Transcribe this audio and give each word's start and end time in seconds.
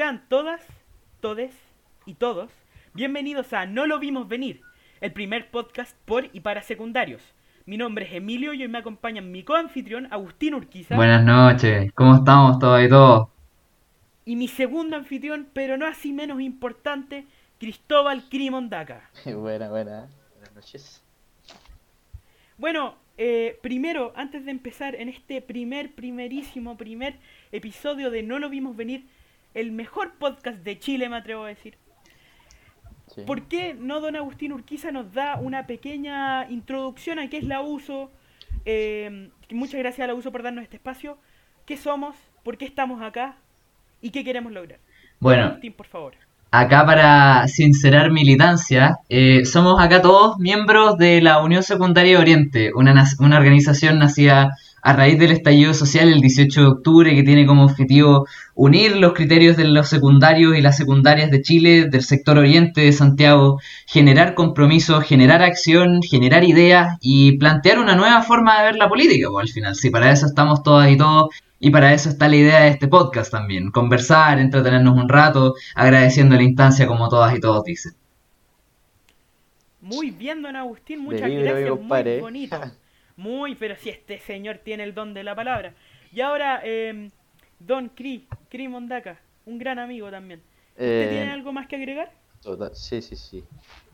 Sean 0.00 0.22
todas, 0.30 0.62
todes 1.20 1.52
y 2.06 2.14
todos 2.14 2.50
bienvenidos 2.94 3.52
a 3.52 3.66
No 3.66 3.84
lo 3.84 3.98
vimos 3.98 4.28
venir, 4.28 4.62
el 5.02 5.12
primer 5.12 5.50
podcast 5.50 5.94
por 6.06 6.30
y 6.32 6.40
para 6.40 6.62
secundarios. 6.62 7.22
Mi 7.66 7.76
nombre 7.76 8.06
es 8.06 8.14
Emilio 8.14 8.54
y 8.54 8.62
hoy 8.62 8.68
me 8.68 8.78
acompaña 8.78 9.20
mi 9.20 9.42
coanfitrión 9.42 10.10
Agustín 10.10 10.54
Urquiza. 10.54 10.96
Buenas 10.96 11.22
noches, 11.22 11.92
¿cómo 11.92 12.14
estamos 12.14 12.58
todos 12.58 12.82
y 12.82 12.88
todos? 12.88 13.28
Y 14.24 14.36
mi 14.36 14.48
segundo 14.48 14.96
anfitrión, 14.96 15.48
pero 15.52 15.76
no 15.76 15.86
así 15.86 16.14
menos 16.14 16.40
importante, 16.40 17.26
Cristóbal 17.58 18.24
Crimondaca. 18.30 19.10
buena, 19.26 19.68
buena. 19.68 20.08
Buenas 20.32 20.54
noches. 20.54 21.02
Bueno, 22.56 22.94
eh, 23.18 23.58
primero, 23.60 24.14
antes 24.16 24.46
de 24.46 24.50
empezar 24.50 24.94
en 24.94 25.10
este 25.10 25.42
primer, 25.42 25.94
primerísimo, 25.94 26.78
primer 26.78 27.18
episodio 27.52 28.10
de 28.10 28.22
No 28.22 28.38
lo 28.38 28.48
vimos 28.48 28.74
venir, 28.74 29.04
el 29.54 29.72
mejor 29.72 30.12
podcast 30.18 30.58
de 30.58 30.78
Chile, 30.78 31.08
me 31.08 31.16
atrevo 31.16 31.44
a 31.44 31.48
decir. 31.48 31.76
Sí. 33.14 33.22
¿Por 33.26 33.42
qué 33.42 33.74
no 33.74 34.00
don 34.00 34.16
Agustín 34.16 34.52
Urquiza 34.52 34.92
nos 34.92 35.12
da 35.12 35.36
una 35.36 35.66
pequeña 35.66 36.48
introducción 36.48 37.18
a 37.18 37.28
qué 37.28 37.38
es 37.38 37.44
la 37.44 37.60
USO? 37.60 38.10
Eh, 38.64 39.30
muchas 39.50 39.80
gracias 39.80 40.04
a 40.04 40.06
la 40.08 40.14
USO 40.14 40.30
por 40.30 40.42
darnos 40.42 40.62
este 40.62 40.76
espacio. 40.76 41.18
¿Qué 41.66 41.76
somos? 41.76 42.16
¿Por 42.44 42.56
qué 42.56 42.64
estamos 42.64 43.02
acá? 43.02 43.36
¿Y 44.00 44.10
qué 44.10 44.24
queremos 44.24 44.52
lograr? 44.52 44.78
Bueno. 45.18 45.46
Agustín, 45.46 45.72
por 45.72 45.86
favor. 45.86 46.14
Acá 46.52 46.84
para 46.84 47.46
sincerar 47.46 48.10
militancia, 48.10 48.98
eh, 49.08 49.44
somos 49.44 49.80
acá 49.80 50.02
todos 50.02 50.36
miembros 50.38 50.98
de 50.98 51.20
la 51.20 51.40
Unión 51.40 51.62
Secundaria 51.62 52.18
Oriente, 52.18 52.72
una, 52.74 53.04
una 53.20 53.38
organización 53.38 54.00
nacida 54.00 54.56
a 54.82 54.92
raíz 54.92 55.18
del 55.18 55.32
estallido 55.32 55.74
social 55.74 56.08
el 56.08 56.20
18 56.20 56.60
de 56.60 56.66
octubre 56.66 57.14
que 57.14 57.22
tiene 57.22 57.46
como 57.46 57.64
objetivo 57.64 58.26
unir 58.54 58.96
los 58.96 59.12
criterios 59.14 59.56
de 59.56 59.64
los 59.64 59.88
secundarios 59.88 60.56
y 60.56 60.60
las 60.60 60.76
secundarias 60.76 61.30
de 61.30 61.42
Chile, 61.42 61.88
del 61.88 62.02
sector 62.02 62.38
oriente 62.38 62.82
de 62.82 62.92
Santiago, 62.92 63.60
generar 63.86 64.34
compromisos, 64.34 65.04
generar 65.04 65.42
acción, 65.42 66.00
generar 66.02 66.44
ideas 66.44 66.98
y 67.00 67.38
plantear 67.38 67.78
una 67.78 67.96
nueva 67.96 68.22
forma 68.22 68.58
de 68.58 68.66
ver 68.66 68.76
la 68.76 68.88
política, 68.88 69.28
pues, 69.30 69.48
al 69.48 69.52
final, 69.52 69.74
sí, 69.74 69.90
para 69.90 70.10
eso 70.10 70.26
estamos 70.26 70.62
todas 70.62 70.90
y 70.90 70.96
todos 70.96 71.30
y 71.62 71.70
para 71.70 71.92
eso 71.92 72.08
está 72.08 72.26
la 72.26 72.36
idea 72.36 72.60
de 72.60 72.68
este 72.68 72.88
podcast 72.88 73.30
también, 73.30 73.70
conversar, 73.70 74.38
entretenernos 74.38 74.96
un 74.96 75.08
rato, 75.08 75.54
agradeciendo 75.74 76.34
la 76.34 76.42
instancia 76.42 76.86
como 76.86 77.08
todas 77.08 77.36
y 77.36 77.40
todos 77.40 77.64
dicen. 77.64 77.92
Muy 79.82 80.10
bien, 80.10 80.40
don 80.40 80.56
Agustín, 80.56 81.00
muchas 81.00 81.30
gracias, 81.30 81.78
muy 81.78 82.20
bonito. 82.20 82.60
Muy, 83.16 83.54
pero 83.54 83.76
si 83.76 83.90
este 83.90 84.18
señor 84.18 84.58
tiene 84.58 84.84
el 84.84 84.94
don 84.94 85.14
de 85.14 85.24
la 85.24 85.34
palabra. 85.34 85.74
Y 86.12 86.20
ahora, 86.20 86.60
eh, 86.64 87.10
don 87.58 87.88
Cri, 87.90 88.28
Cri 88.48 88.68
Mondaca, 88.68 89.20
un 89.44 89.58
gran 89.58 89.78
amigo 89.78 90.10
también. 90.10 90.42
¿Usted 90.84 91.08
Eh, 91.08 91.08
tiene 91.08 91.30
algo 91.30 91.52
más 91.52 91.66
que 91.66 91.76
agregar? 91.76 92.10
total- 92.40 92.74
sí, 92.74 93.02
sí, 93.02 93.16
sí. 93.16 93.48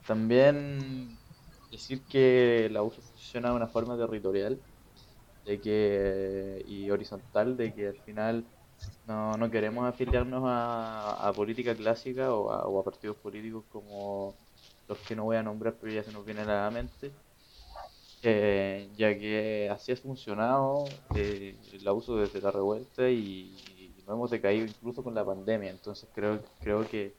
También 0.04 1.18
decir 1.70 2.06
que 2.06 2.68
la 2.70 2.82
USO 2.82 3.02
funciona 3.02 3.50
de 3.50 3.56
una 3.56 3.68
forma 3.68 3.96
territorial 3.98 4.62
de 5.44 5.60
que, 5.60 6.62
y 6.66 6.90
horizontal, 6.90 7.56
de 7.56 7.74
que 7.74 7.88
al 7.88 7.96
final 7.96 8.48
no, 9.04 9.38
no 9.38 9.50
queremos 9.50 9.88
afiliarnos 9.88 10.44
a, 10.46 11.28
a 11.28 11.34
política 11.34 11.76
clásica 11.76 12.34
o 12.34 12.50
a, 12.52 12.66
o 12.68 12.80
a 12.80 12.84
partidos 12.84 13.16
políticos 13.18 13.66
como 13.68 14.40
los 14.88 15.00
que 15.00 15.16
no 15.16 15.24
voy 15.24 15.36
a 15.38 15.42
nombrar, 15.42 15.78
pero 15.80 15.92
ya 15.92 16.04
se 16.04 16.12
nos 16.12 16.24
vienen 16.26 16.48
a 16.50 16.64
la 16.64 16.70
mente. 16.70 17.16
Eh, 18.22 18.88
ya 18.96 19.16
que 19.16 19.68
así 19.70 19.92
ha 19.92 19.96
funcionado 19.96 20.84
eh, 21.14 21.56
la 21.82 21.92
uso 21.92 22.16
desde 22.16 22.40
la 22.40 22.50
revuelta 22.50 23.08
y, 23.08 23.94
no 24.06 24.14
hemos 24.14 24.30
decaído 24.30 24.64
incluso 24.66 25.02
con 25.02 25.14
la 25.14 25.24
pandemia. 25.24 25.70
Entonces 25.70 26.08
creo, 26.14 26.40
creo 26.60 26.88
que 26.88 27.12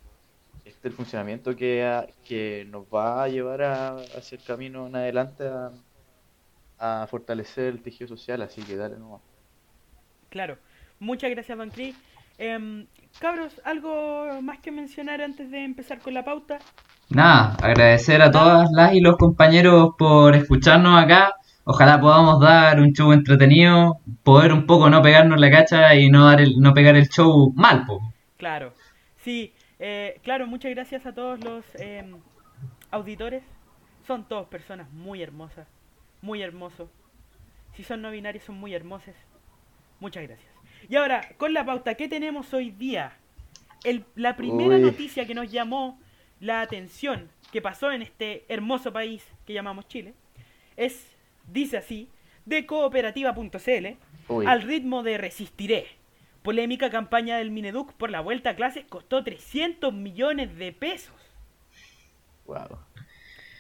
este 0.64 0.80
es 0.80 0.86
el 0.86 0.94
funcionamiento 0.94 1.56
que, 1.56 1.84
ha- 1.84 2.08
que 2.24 2.66
nos 2.70 2.86
va 2.86 3.24
a 3.24 3.28
llevar 3.28 3.62
a, 3.62 3.96
hacia 4.16 4.38
el 4.38 4.44
camino 4.44 4.88
en 4.88 4.96
adelante 4.96 5.44
a, 5.48 5.72
a 6.78 7.08
fortalecer 7.08 7.66
el 7.66 7.82
tejido 7.82 8.08
social. 8.08 8.42
Así 8.42 8.62
que 8.62 8.78
dale 8.78 8.98
nomás. 8.98 9.22
Claro. 10.30 10.58
Muchas 11.00 11.30
gracias, 11.30 11.58
don 11.58 11.70
Cri. 11.70 11.96
Em, 12.38 12.88
cabros, 13.20 13.62
¿algo 13.64 14.42
más 14.42 14.60
que 14.60 14.72
mencionar 14.72 15.22
antes 15.22 15.50
de 15.52 15.64
empezar 15.64 16.00
con 16.00 16.14
la 16.14 16.24
pauta? 16.24 16.60
Nada, 17.10 17.56
agradecer 17.62 18.22
a 18.22 18.32
todas 18.32 18.70
las 18.72 18.94
y 18.94 19.00
los 19.02 19.18
compañeros 19.18 19.92
por 19.98 20.36
escucharnos 20.36 21.02
acá. 21.02 21.34
Ojalá 21.64 22.00
podamos 22.00 22.40
dar 22.40 22.80
un 22.80 22.94
show 22.94 23.12
entretenido, 23.12 24.00
poder 24.24 24.54
un 24.54 24.66
poco 24.66 24.90
no 24.90 25.02
pegarnos 25.02 25.40
la 25.40 25.52
cacha 25.52 25.96
y 25.96 26.10
no 26.10 26.26
dar 26.26 26.42
el, 26.42 26.60
no 26.60 26.74
pegar 26.74 26.96
el 26.96 27.10
show 27.10 27.52
mal, 27.56 27.86
po. 27.86 28.02
Claro. 28.38 28.74
Sí, 29.18 29.54
eh, 29.80 30.20
claro, 30.24 30.48
muchas 30.48 30.72
gracias 30.72 31.06
a 31.06 31.14
todos 31.14 31.40
los 31.44 31.66
em, 31.76 32.16
auditores. 32.92 33.44
Son 34.06 34.28
todos 34.28 34.48
personas 34.48 34.90
muy 34.92 35.22
hermosas, 35.22 35.68
muy 36.22 36.42
hermosos. 36.42 36.90
Si 37.76 37.84
son 37.84 38.02
no 38.02 38.12
binarios, 38.12 38.44
son 38.46 38.56
muy 38.58 38.74
hermosos. 38.74 39.14
Muchas 40.00 40.24
gracias. 40.24 40.50
Y 40.90 40.96
ahora, 40.96 41.22
con 41.38 41.54
la 41.54 41.66
pauta, 41.66 41.96
¿qué 41.96 42.08
tenemos 42.08 42.54
hoy 42.54 42.72
día? 42.72 43.14
El- 43.84 44.06
la 44.16 44.36
primera 44.36 44.76
Uy. 44.76 44.82
noticia 44.82 45.26
que 45.26 45.36
nos 45.36 45.52
llamó 45.52 46.00
la 46.40 46.62
atención 46.62 47.30
que 47.52 47.62
pasó 47.62 47.92
en 47.92 48.02
este 48.02 48.46
hermoso 48.50 48.92
país 48.94 49.26
que 49.46 49.54
llamamos 49.54 49.88
Chile 49.88 50.14
es, 50.76 51.16
dice 51.48 51.78
así, 51.78 52.10
de 52.46 52.66
cooperativa.cl 52.66 54.46
al 54.46 54.62
ritmo 54.62 55.04
de 55.04 55.18
Resistiré. 55.18 55.88
Polémica 56.44 56.90
campaña 56.90 57.38
del 57.38 57.52
Mineduc 57.52 57.94
por 57.94 58.10
la 58.10 58.22
vuelta 58.22 58.52
a 58.52 58.56
clases 58.56 58.86
costó 58.86 59.24
300 59.24 59.94
millones 59.94 60.56
de 60.58 60.72
pesos. 60.72 61.16
wow. 62.46 62.80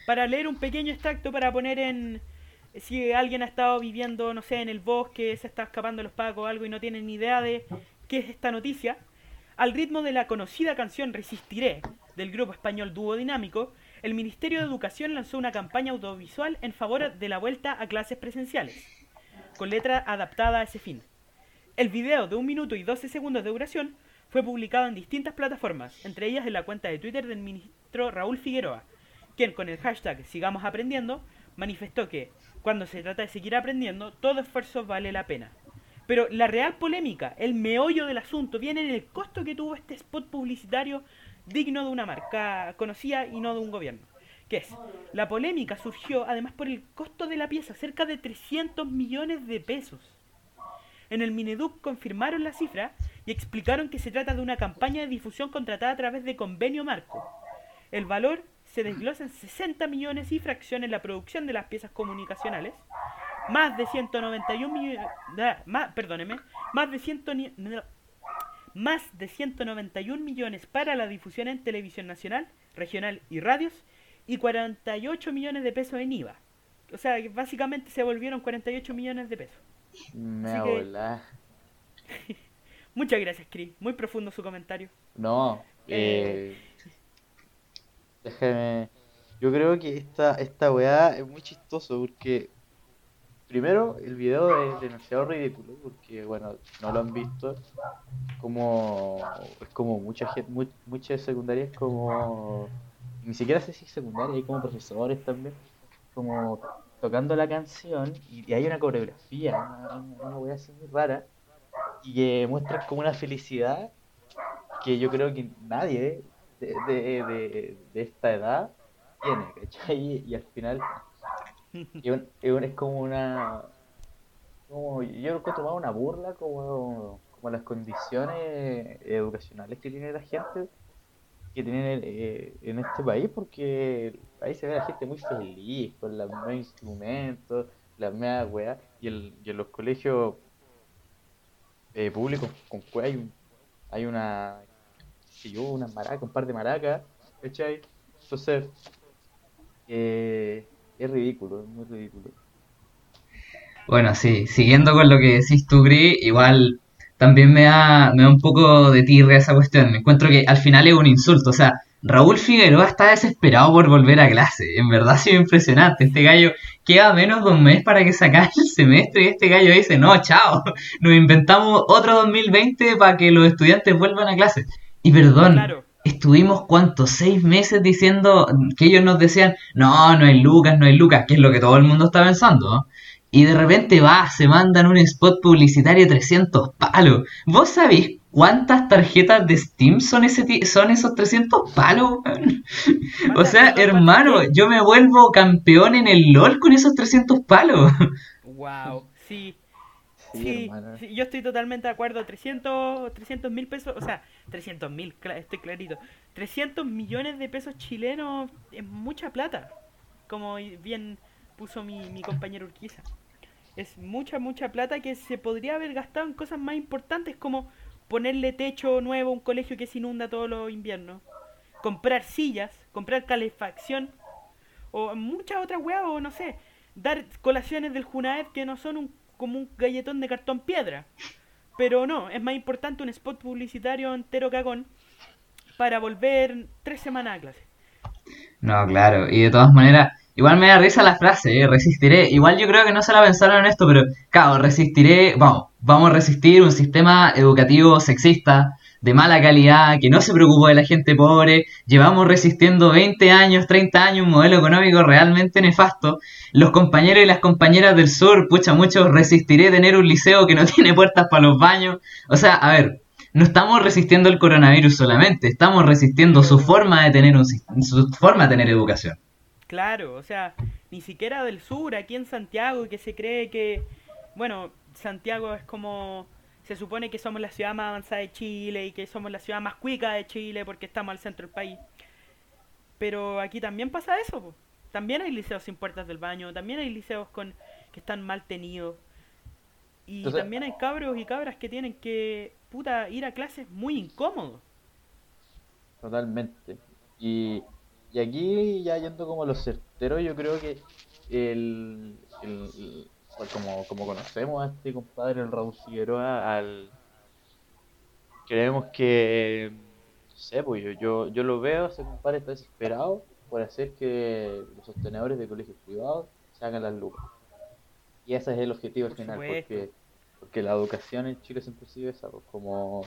Para 0.05 0.25
leer 0.25 0.47
un 0.47 0.55
pequeño 0.55 0.93
extracto 0.93 1.31
para 1.31 1.51
poner 1.51 1.79
en... 1.79 2.21
Si 2.75 3.11
alguien 3.11 3.41
ha 3.41 3.45
estado 3.45 3.79
viviendo, 3.79 4.33
no 4.33 4.41
sé, 4.41 4.61
en 4.61 4.69
el 4.69 4.79
bosque, 4.79 5.35
se 5.35 5.47
está 5.47 5.63
escapando 5.63 6.03
los 6.03 6.11
pacos 6.11 6.43
o 6.43 6.45
algo 6.45 6.63
y 6.63 6.69
no 6.69 6.79
tiene 6.79 7.01
ni 7.01 7.15
idea 7.15 7.41
de 7.41 7.65
qué 8.07 8.19
es 8.19 8.29
esta 8.29 8.51
noticia, 8.51 8.97
al 9.57 9.73
ritmo 9.73 10.03
de 10.03 10.11
la 10.11 10.27
conocida 10.27 10.75
canción 10.75 11.11
Resistiré 11.11 11.81
del 12.17 12.31
grupo 12.31 12.51
español 12.51 12.95
Dúo 12.95 13.15
Dinámico, 13.15 13.73
el 14.01 14.15
Ministerio 14.15 14.59
de 14.59 14.65
Educación 14.65 15.13
lanzó 15.13 15.37
una 15.37 15.51
campaña 15.51 15.91
audiovisual 15.91 16.57
en 16.61 16.73
favor 16.73 17.13
de 17.13 17.29
la 17.29 17.37
vuelta 17.37 17.77
a 17.79 17.87
clases 17.87 18.17
presenciales, 18.17 18.75
con 19.55 19.69
letra 19.69 20.03
adaptada 20.05 20.59
a 20.59 20.63
ese 20.63 20.79
fin. 20.79 21.03
El 21.77 21.89
video 21.89 22.27
de 22.27 22.35
1 22.35 22.43
minuto 22.43 22.75
y 22.75 22.81
12 22.81 23.07
segundos 23.07 23.43
de 23.43 23.51
duración 23.51 23.95
fue 24.29 24.41
publicado 24.41 24.87
en 24.87 24.95
distintas 24.95 25.35
plataformas, 25.35 26.03
entre 26.05 26.25
ellas 26.25 26.47
en 26.47 26.53
la 26.53 26.63
cuenta 26.63 26.89
de 26.89 26.97
Twitter 26.97 27.27
del 27.27 27.37
ministro 27.37 28.09
Raúl 28.09 28.39
Figueroa, 28.39 28.83
quien 29.35 29.53
con 29.53 29.69
el 29.69 29.77
hashtag 29.77 30.25
Sigamos 30.25 30.65
Aprendiendo 30.65 31.21
manifestó 31.55 32.09
que, 32.09 32.31
cuando 32.63 32.87
se 32.87 33.03
trata 33.03 33.21
de 33.21 33.27
seguir 33.27 33.55
aprendiendo, 33.55 34.11
todo 34.11 34.41
esfuerzo 34.41 34.85
vale 34.85 35.11
la 35.11 35.27
pena. 35.27 35.51
Pero 36.07 36.27
la 36.31 36.47
real 36.47 36.77
polémica, 36.77 37.35
el 37.37 37.53
meollo 37.53 38.07
del 38.07 38.17
asunto, 38.17 38.57
viene 38.57 38.81
en 38.81 38.95
el 38.95 39.05
costo 39.05 39.43
que 39.43 39.55
tuvo 39.55 39.75
este 39.75 39.93
spot 39.93 40.29
publicitario 40.29 41.03
digno 41.47 41.83
de 41.83 41.89
una 41.89 42.05
marca 42.05 42.73
conocida 42.77 43.25
y 43.25 43.39
no 43.39 43.53
de 43.53 43.59
un 43.61 43.71
gobierno. 43.71 44.01
Que 44.49 44.57
es, 44.57 44.69
la 45.11 45.27
polémica 45.27 45.77
surgió 45.77 46.25
además 46.27 46.53
por 46.53 46.67
el 46.67 46.83
costo 46.95 47.27
de 47.27 47.35
la 47.35 47.49
pieza, 47.49 47.73
cerca 47.73 48.05
de 48.05 48.17
300 48.17 48.87
millones 48.89 49.45
de 49.47 49.59
pesos. 49.59 49.99
En 51.09 51.21
el 51.21 51.31
Mineduc 51.31 51.81
confirmaron 51.81 52.43
la 52.43 52.53
cifra 52.53 52.91
y 53.25 53.31
explicaron 53.31 53.89
que 53.89 53.99
se 53.99 54.11
trata 54.11 54.33
de 54.33 54.41
una 54.41 54.57
campaña 54.57 55.01
de 55.01 55.07
difusión 55.07 55.49
contratada 55.49 55.91
a 55.93 55.97
través 55.97 56.23
de 56.23 56.35
convenio 56.35 56.83
marco. 56.83 57.25
El 57.91 58.05
valor 58.05 58.43
se 58.65 58.83
desglosa 58.83 59.23
en 59.23 59.29
60 59.29 59.87
millones 59.87 60.31
y 60.31 60.39
fracción 60.39 60.83
en 60.83 60.91
la 60.91 61.01
producción 61.01 61.47
de 61.47 61.53
las 61.53 61.65
piezas 61.65 61.91
comunicacionales, 61.91 62.73
más 63.49 63.77
de 63.77 63.85
191 63.87 64.73
millones, 64.73 65.07
más, 65.65 65.93
perdóneme, 65.93 66.37
más 66.73 66.91
de 66.91 66.99
100 66.99 67.23
ni- 67.35 67.53
no, 67.55 67.81
más 68.77 69.01
de 69.17 69.27
191 69.27 70.23
millones 70.23 70.67
para 70.67 70.95
la 70.95 71.07
difusión 71.07 71.47
en 71.47 71.63
televisión 71.63 72.05
nacional, 72.05 72.47
regional 72.75 73.21
y 73.29 73.39
radios 73.39 73.73
y 74.27 74.37
48 74.37 75.33
millones 75.33 75.63
de 75.63 75.71
pesos 75.71 75.99
en 75.99 76.11
IVA. 76.11 76.35
O 76.93 76.97
sea, 76.97 77.19
que 77.21 77.29
básicamente 77.29 77.89
se 77.89 78.03
volvieron 78.03 78.39
48 78.39 78.93
millones 78.93 79.29
de 79.29 79.37
pesos. 79.37 79.57
Me 80.13 80.53
que-. 80.63 80.85
Muchas 82.95 83.19
gracias, 83.19 83.47
Chris. 83.49 83.71
Muy 83.79 83.93
profundo 83.93 84.29
su 84.31 84.43
comentario. 84.43 84.89
No, 85.15 85.63
Eh. 85.87 86.55
eh, 86.55 86.57
déjame. 88.23 88.89
Yo 89.41 89.51
creo 89.51 89.77
que 89.79 89.97
esta, 89.97 90.35
esta 90.35 90.71
weá 90.71 91.17
es 91.17 91.25
muy 91.27 91.41
chistoso 91.41 91.99
porque, 91.99 92.49
primero, 93.47 93.97
el 93.99 94.15
video 94.15 94.55
es 94.57 94.79
demasiado 94.79 95.25
ridículo 95.25 95.79
porque, 95.81 96.25
bueno, 96.25 96.59
no 96.79 96.91
lo 96.91 96.99
han 96.99 97.13
visto. 97.13 97.63
Como, 98.37 99.57
es 99.61 99.69
como 99.71 99.99
mucha 100.01 100.27
gente, 100.27 100.51
mu- 100.51 100.73
muchas 100.85 101.21
secundarias, 101.23 101.73
como, 101.73 102.77
ni 103.21 103.33
siquiera 103.33 103.61
sé 103.61 103.73
si 103.73 103.85
es 103.85 103.91
secundaria, 103.91 104.35
hay 104.35 104.45
como 104.45 104.61
profesores 104.61 105.23
también, 105.23 105.59
como 106.13 106.69
tocando 106.99 107.35
la 107.35 107.49
canción 107.49 108.23
y, 108.27 108.51
hay 108.53 108.65
una 108.67 108.79
coreografía, 108.79 109.57
una, 109.57 109.77
una, 109.91 110.37
una 110.37 110.53
así 110.55 110.73
muy 110.73 110.87
rara 110.91 111.29
y 112.01 112.15
que 112.15 112.47
muestran 112.47 112.85
como 112.85 113.01
una 113.01 113.13
felicidad 113.13 113.93
que 114.79 114.99
yo 114.99 115.09
creo 115.11 115.33
que 115.33 115.53
nadie 115.59 115.99
de, 116.59 116.81
de, 116.81 117.23
de, 117.23 117.77
de 117.91 118.01
esta 118.01 118.33
edad 118.33 118.77
tiene, 119.19 119.53
¿cachai? 119.53 120.23
Y 120.25 120.35
al 120.35 120.43
final 120.53 120.89
es, 122.01 122.51
un- 122.51 122.63
es 122.63 122.75
como 122.75 122.99
una... 123.01 123.73
Como, 124.67 125.03
yo 125.03 125.31
lo 125.33 125.39
encuentro 125.39 125.63
más 125.65 125.73
una 125.75 125.91
burla 125.91 126.35
como, 126.35 127.25
como 127.29 127.49
las 127.51 127.63
condiciones 127.63 128.99
educacionales 129.01 129.79
que 129.81 129.91
tiene 129.91 130.11
la 130.13 130.21
gente 130.21 130.69
que 131.53 131.63
tienen 131.63 132.01
eh, 132.03 132.57
en 132.61 132.79
este 132.79 133.03
país, 133.03 133.29
porque 133.35 134.23
ahí 134.41 134.55
se 134.55 134.67
ve 134.67 134.75
la 134.75 134.81
gente 134.81 135.05
muy 135.07 135.17
feliz, 135.19 135.97
con 135.99 136.17
los 136.17 136.31
mismos 136.31 136.53
instrumentos, 136.55 137.73
las 137.97 138.11
mismas 138.13 138.47
weas, 138.51 138.83
y, 138.99 139.07
el, 139.07 139.39
y 139.43 139.49
en 139.51 139.57
los 139.57 139.69
colegios 139.69 140.37
eh, 141.93 142.11
públicos 142.11 142.49
con 142.69 142.83
hay, 143.03 143.33
hay 143.89 144.05
una, 144.05 144.67
sé 145.29 145.51
yo, 145.51 145.63
una 145.63 145.87
maraca, 145.87 146.25
un 146.25 146.33
par 146.33 146.45
de 146.47 146.53
maracas. 146.53 147.07
Entonces, 147.41 148.71
eh, 149.85 150.71
es 150.99 151.09
ridículo, 151.09 151.63
es 151.63 151.67
muy 151.69 151.85
ridículo. 151.85 152.31
Bueno, 153.87 154.15
sí, 154.15 154.47
siguiendo 154.47 154.93
con 154.93 155.09
lo 155.09 155.17
que 155.17 155.39
decís 155.39 155.65
tú, 155.65 155.81
Gris, 155.81 156.17
igual 156.21 156.79
también 157.17 157.53
me 157.53 157.63
da, 157.63 158.13
me 158.13 158.23
da 158.23 158.29
un 158.29 158.39
poco 158.39 158.91
de 158.91 159.03
tirria 159.03 159.37
esa 159.37 159.55
cuestión. 159.55 159.95
Encuentro 159.95 160.29
que 160.29 160.43
al 160.45 160.57
final 160.57 160.87
es 160.87 160.93
un 160.93 161.07
insulto. 161.07 161.49
O 161.49 161.53
sea, 161.53 161.73
Raúl 162.03 162.37
Figueroa 162.37 162.85
está 162.85 163.09
desesperado 163.09 163.71
por 163.71 163.89
volver 163.89 164.19
a 164.19 164.29
clase. 164.29 164.75
En 164.77 164.89
verdad 164.89 165.15
ha 165.15 165.17
sido 165.17 165.41
impresionante. 165.41 166.05
Este 166.05 166.21
gallo 166.21 166.51
queda 166.85 167.13
menos 167.13 167.43
de 167.43 167.51
un 167.51 167.63
mes 167.63 167.83
para 167.83 168.03
que 168.03 168.13
se 168.13 168.25
acabe 168.25 168.49
el 168.57 168.67
semestre 168.67 169.23
y 169.23 169.27
este 169.27 169.47
gallo 169.47 169.73
dice, 169.73 169.97
no, 169.97 170.21
chao, 170.21 170.63
nos 171.01 171.13
inventamos 171.13 171.83
otro 171.87 172.15
2020 172.15 172.97
para 172.97 173.17
que 173.17 173.31
los 173.31 173.47
estudiantes 173.47 173.97
vuelvan 173.97 174.27
a 174.27 174.35
clase. 174.35 174.65
Y 175.01 175.11
perdón, 175.11 175.53
Claro. 175.53 175.86
Estuvimos 176.07 176.63
cuántos, 176.67 177.09
seis 177.11 177.43
meses 177.43 177.81
diciendo 177.83 178.47
que 178.77 178.85
ellos 178.85 179.03
nos 179.03 179.19
decían, 179.19 179.55
no, 179.75 180.17
no 180.17 180.25
hay 180.25 180.41
Lucas, 180.41 180.77
no 180.79 180.85
hay 180.85 180.95
Lucas, 180.97 181.25
que 181.27 181.35
es 181.35 181.39
lo 181.39 181.51
que 181.51 181.59
todo 181.59 181.77
el 181.77 181.83
mundo 181.83 182.05
está 182.05 182.23
pensando, 182.23 182.69
¿no? 182.69 182.87
Y 183.29 183.43
de 183.43 183.53
repente 183.55 183.99
va, 183.99 184.29
se 184.29 184.47
mandan 184.47 184.87
un 184.87 184.97
spot 184.97 185.41
publicitario 185.41 186.05
de 186.05 186.09
300 186.11 186.69
palos. 186.77 187.27
¿Vos 187.45 187.67
sabéis 187.69 188.19
cuántas 188.31 188.87
tarjetas 188.87 189.45
de 189.45 189.57
Steam 189.57 189.99
son, 189.99 190.23
ese 190.23 190.65
son 190.65 190.91
esos 190.91 191.13
300 191.13 191.71
palos? 191.73 192.09
O 192.11 192.21
¿Cuántas- 193.33 193.51
sea, 193.51 193.73
hermano, 193.77 194.43
yo 194.53 194.69
me 194.69 194.81
vuelvo 194.81 195.29
campeón 195.31 195.95
en 195.95 196.07
el 196.07 196.31
LOL 196.31 196.57
con 196.59 196.71
esos 196.71 196.95
300 196.95 197.39
palos. 197.45 197.91
Wow, 198.45 199.03
sí. 199.27 199.55
Sí, 200.33 200.69
Sí, 200.99 201.13
yo 201.13 201.23
estoy 201.23 201.41
totalmente 201.41 201.87
de 201.87 201.93
acuerdo. 201.93 202.25
300 202.25 203.11
mil 203.51 203.67
pesos, 203.67 203.95
o 203.97 204.01
sea, 204.01 204.23
300 204.49 204.91
mil, 204.91 205.15
estoy 205.35 205.59
clarito. 205.59 205.97
300 206.33 206.85
millones 206.85 207.39
de 207.39 207.49
pesos 207.49 207.77
chilenos 207.77 208.51
es 208.71 208.83
mucha 208.83 209.31
plata. 209.31 209.69
Como 210.27 210.55
bien 210.55 211.17
puso 211.55 211.83
mi, 211.83 212.09
mi 212.09 212.21
compañero 212.21 212.65
Urquiza. 212.65 213.01
Es 213.75 213.97
mucha, 213.97 214.39
mucha 214.39 214.71
plata 214.71 214.99
que 214.99 215.15
se 215.15 215.37
podría 215.37 215.75
haber 215.75 215.93
gastado 215.93 216.25
en 216.25 216.33
cosas 216.33 216.59
más 216.59 216.75
importantes 216.75 217.35
como 217.35 217.71
ponerle 218.07 218.53
techo 218.53 219.01
nuevo 219.01 219.29
a 219.29 219.33
un 219.33 219.39
colegio 219.39 219.77
que 219.77 219.87
se 219.87 219.99
inunda 219.99 220.29
todos 220.29 220.49
los 220.49 220.71
inviernos. 220.71 221.21
Comprar 221.81 222.23
sillas, 222.23 222.71
comprar 222.91 223.25
calefacción 223.25 224.09
o 224.91 225.15
muchas 225.15 225.63
otras 225.63 225.79
weas, 225.81 226.03
o 226.05 226.19
no 226.19 226.31
sé, 226.31 226.55
dar 226.95 227.25
colaciones 227.41 227.93
del 227.93 228.03
Junaed 228.03 228.47
que 228.47 228.65
no 228.65 228.77
son 228.77 228.97
un, 228.97 229.13
como 229.37 229.59
un 229.59 229.69
galletón 229.77 230.19
de 230.19 230.27
cartón 230.27 230.59
piedra. 230.59 231.05
Pero 231.77 232.07
no, 232.07 232.29
es 232.29 232.41
más 232.41 232.55
importante 232.55 233.03
un 233.03 233.09
spot 233.09 233.39
publicitario 233.39 234.13
entero 234.13 234.49
cagón 234.49 234.87
para 235.77 235.99
volver 235.99 236.65
tres 236.83 236.99
semanas 236.99 237.37
a 237.37 237.41
clase. 237.41 237.67
No, 238.61 238.85
claro, 238.87 239.29
y 239.29 239.43
de 239.43 239.51
todas 239.51 239.71
maneras, 239.71 240.13
igual 240.35 240.57
me 240.57 240.67
da 240.67 240.79
risa 240.79 241.03
la 241.03 241.15
frase, 241.15 241.59
¿eh? 241.59 241.67
resistiré. 241.67 242.29
Igual 242.29 242.57
yo 242.57 242.67
creo 242.67 242.83
que 242.83 242.91
no 242.91 243.01
se 243.01 243.13
la 243.13 243.23
pensaron 243.23 243.59
en 243.59 243.67
esto, 243.67 243.85
pero 243.87 244.03
claro, 244.29 244.57
resistiré, 244.57 245.35
vamos, 245.37 245.67
vamos 245.79 246.09
a 246.09 246.13
resistir 246.13 246.61
un 246.63 246.71
sistema 246.71 247.31
educativo 247.35 247.99
sexista, 247.99 248.76
de 249.01 249.13
mala 249.13 249.41
calidad, 249.41 249.97
que 249.99 250.09
no 250.09 250.21
se 250.21 250.33
preocupó 250.33 250.67
de 250.67 250.75
la 250.75 250.83
gente 250.83 251.15
pobre. 251.15 251.65
Llevamos 251.85 252.27
resistiendo 252.27 252.91
20 252.91 253.31
años, 253.31 253.67
30 253.67 254.03
años, 254.03 254.25
un 254.25 254.31
modelo 254.31 254.57
económico 254.57 255.03
realmente 255.03 255.61
nefasto. 255.61 256.19
Los 256.53 256.71
compañeros 256.71 257.23
y 257.23 257.27
las 257.27 257.39
compañeras 257.39 257.95
del 257.95 258.09
sur, 258.09 258.47
pucha, 258.49 258.73
muchos 258.73 259.09
resistiré 259.11 259.71
tener 259.71 259.95
un 259.95 260.07
liceo 260.07 260.47
que 260.47 260.55
no 260.55 260.65
tiene 260.75 260.93
puertas 260.93 261.27
para 261.29 261.43
los 261.43 261.57
baños. 261.57 261.97
O 262.29 262.37
sea, 262.37 262.55
a 262.55 262.71
ver, 262.71 263.01
no 263.33 263.43
estamos 263.43 263.83
resistiendo 263.83 264.29
el 264.29 264.39
coronavirus 264.39 264.97
solamente, 264.97 265.47
estamos 265.47 265.85
resistiendo 265.85 266.43
su 266.43 266.59
forma 266.59 267.03
de 267.03 267.11
tener 267.11 267.37
un, 267.37 267.45
su 267.45 268.09
forma 268.09 268.43
de 268.45 268.49
tener 268.49 268.69
educación. 268.69 269.19
Claro, 269.67 270.15
o 270.15 270.23
sea, 270.23 270.55
ni 270.91 271.01
siquiera 271.01 271.43
del 271.43 271.59
sur, 271.59 271.93
aquí 271.93 272.15
en 272.15 272.25
Santiago, 272.25 272.87
que 272.89 272.97
se 272.97 273.13
cree 273.13 273.49
que, 273.49 273.83
bueno, 274.35 274.71
Santiago 274.93 275.53
es 275.53 275.61
como, 275.63 276.25
se 276.67 276.75
supone 276.75 277.09
que 277.09 277.17
somos 277.17 277.39
la 277.41 277.49
ciudad 277.49 277.73
más 277.73 277.89
avanzada 277.89 278.21
de 278.21 278.31
Chile 278.31 278.85
y 278.87 278.91
que 278.91 279.07
somos 279.07 279.31
la 279.31 279.39
ciudad 279.39 279.61
más 279.61 279.75
cuica 279.75 280.13
de 280.13 280.27
Chile 280.27 280.65
porque 280.65 280.85
estamos 280.85 281.11
al 281.13 281.19
centro 281.19 281.47
del 281.47 281.53
país. 281.53 281.79
Pero 282.97 283.39
aquí 283.39 283.61
también 283.61 283.89
pasa 283.89 284.19
eso, 284.19 284.41
po. 284.41 284.55
también 284.91 285.21
hay 285.21 285.31
liceos 285.31 285.63
sin 285.63 285.75
puertas 285.75 286.07
del 286.07 286.17
baño, 286.17 286.51
también 286.53 286.79
hay 286.79 286.89
liceos 286.89 287.27
con 287.29 287.53
que 287.91 287.99
están 287.99 288.21
mal 288.21 288.43
tenidos. 288.45 288.95
Y 290.07 290.17
Entonces- 290.19 290.41
también 290.41 290.63
hay 290.63 290.73
cabros 290.79 291.17
y 291.17 291.25
cabras 291.25 291.55
que 291.57 291.69
tienen 291.69 291.93
que, 291.93 292.53
puta, 292.71 293.09
ir 293.09 293.23
a 293.25 293.33
clases 293.33 293.69
muy 293.69 293.97
incómodos. 293.97 294.59
Totalmente. 296.01 296.77
Y, 297.19 297.63
y 298.11 298.19
aquí, 298.19 298.83
ya 298.83 298.97
yendo 298.97 299.27
como 299.27 299.43
a 299.43 299.45
lo 299.45 299.55
certero, 299.55 300.19
yo 300.19 300.35
creo 300.35 300.59
que 300.59 300.77
el- 301.29 302.17
pues 303.37 303.49
como, 303.51 303.85
como 303.87 304.05
conocemos 304.05 304.63
a 304.63 304.67
este 304.73 304.93
compadre, 304.93 305.41
el 305.41 305.51
Raúl 305.51 305.73
Figueroa, 305.73 306.57
al, 306.57 306.89
creemos 308.47 308.85
que, 308.93 309.71
no 309.73 310.35
sé, 310.35 310.63
pues 310.63 310.83
yo, 310.83 310.91
yo, 310.91 311.27
yo 311.29 311.43
lo 311.43 311.59
veo, 311.59 311.87
ese 311.87 312.03
compadre 312.03 312.37
está 312.39 312.51
desesperado 312.51 313.23
por 313.49 313.61
hacer 313.61 313.93
que 313.95 314.63
los 314.75 314.85
sostenedores 314.85 315.37
de 315.37 315.47
colegios 315.47 315.77
privados 315.85 316.27
se 316.53 316.65
hagan 316.65 316.83
las 316.83 316.93
lucas. 316.93 317.23
Y 318.25 318.35
ese 318.35 318.53
es 318.53 318.59
el 318.59 318.71
objetivo 318.71 319.07
al 319.07 319.11
Por 319.13 319.17
final, 319.21 319.35
supuesto. 319.37 319.67
porque, 319.73 319.91
porque 320.39 320.63
la 320.63 320.71
educación 320.73 321.27
en 321.27 321.41
Chile 321.41 321.61
siempre 321.61 321.85
ha 321.85 321.89
sido 321.89 322.09
esa, 322.09 322.29
pues, 322.29 322.43
como 322.51 323.03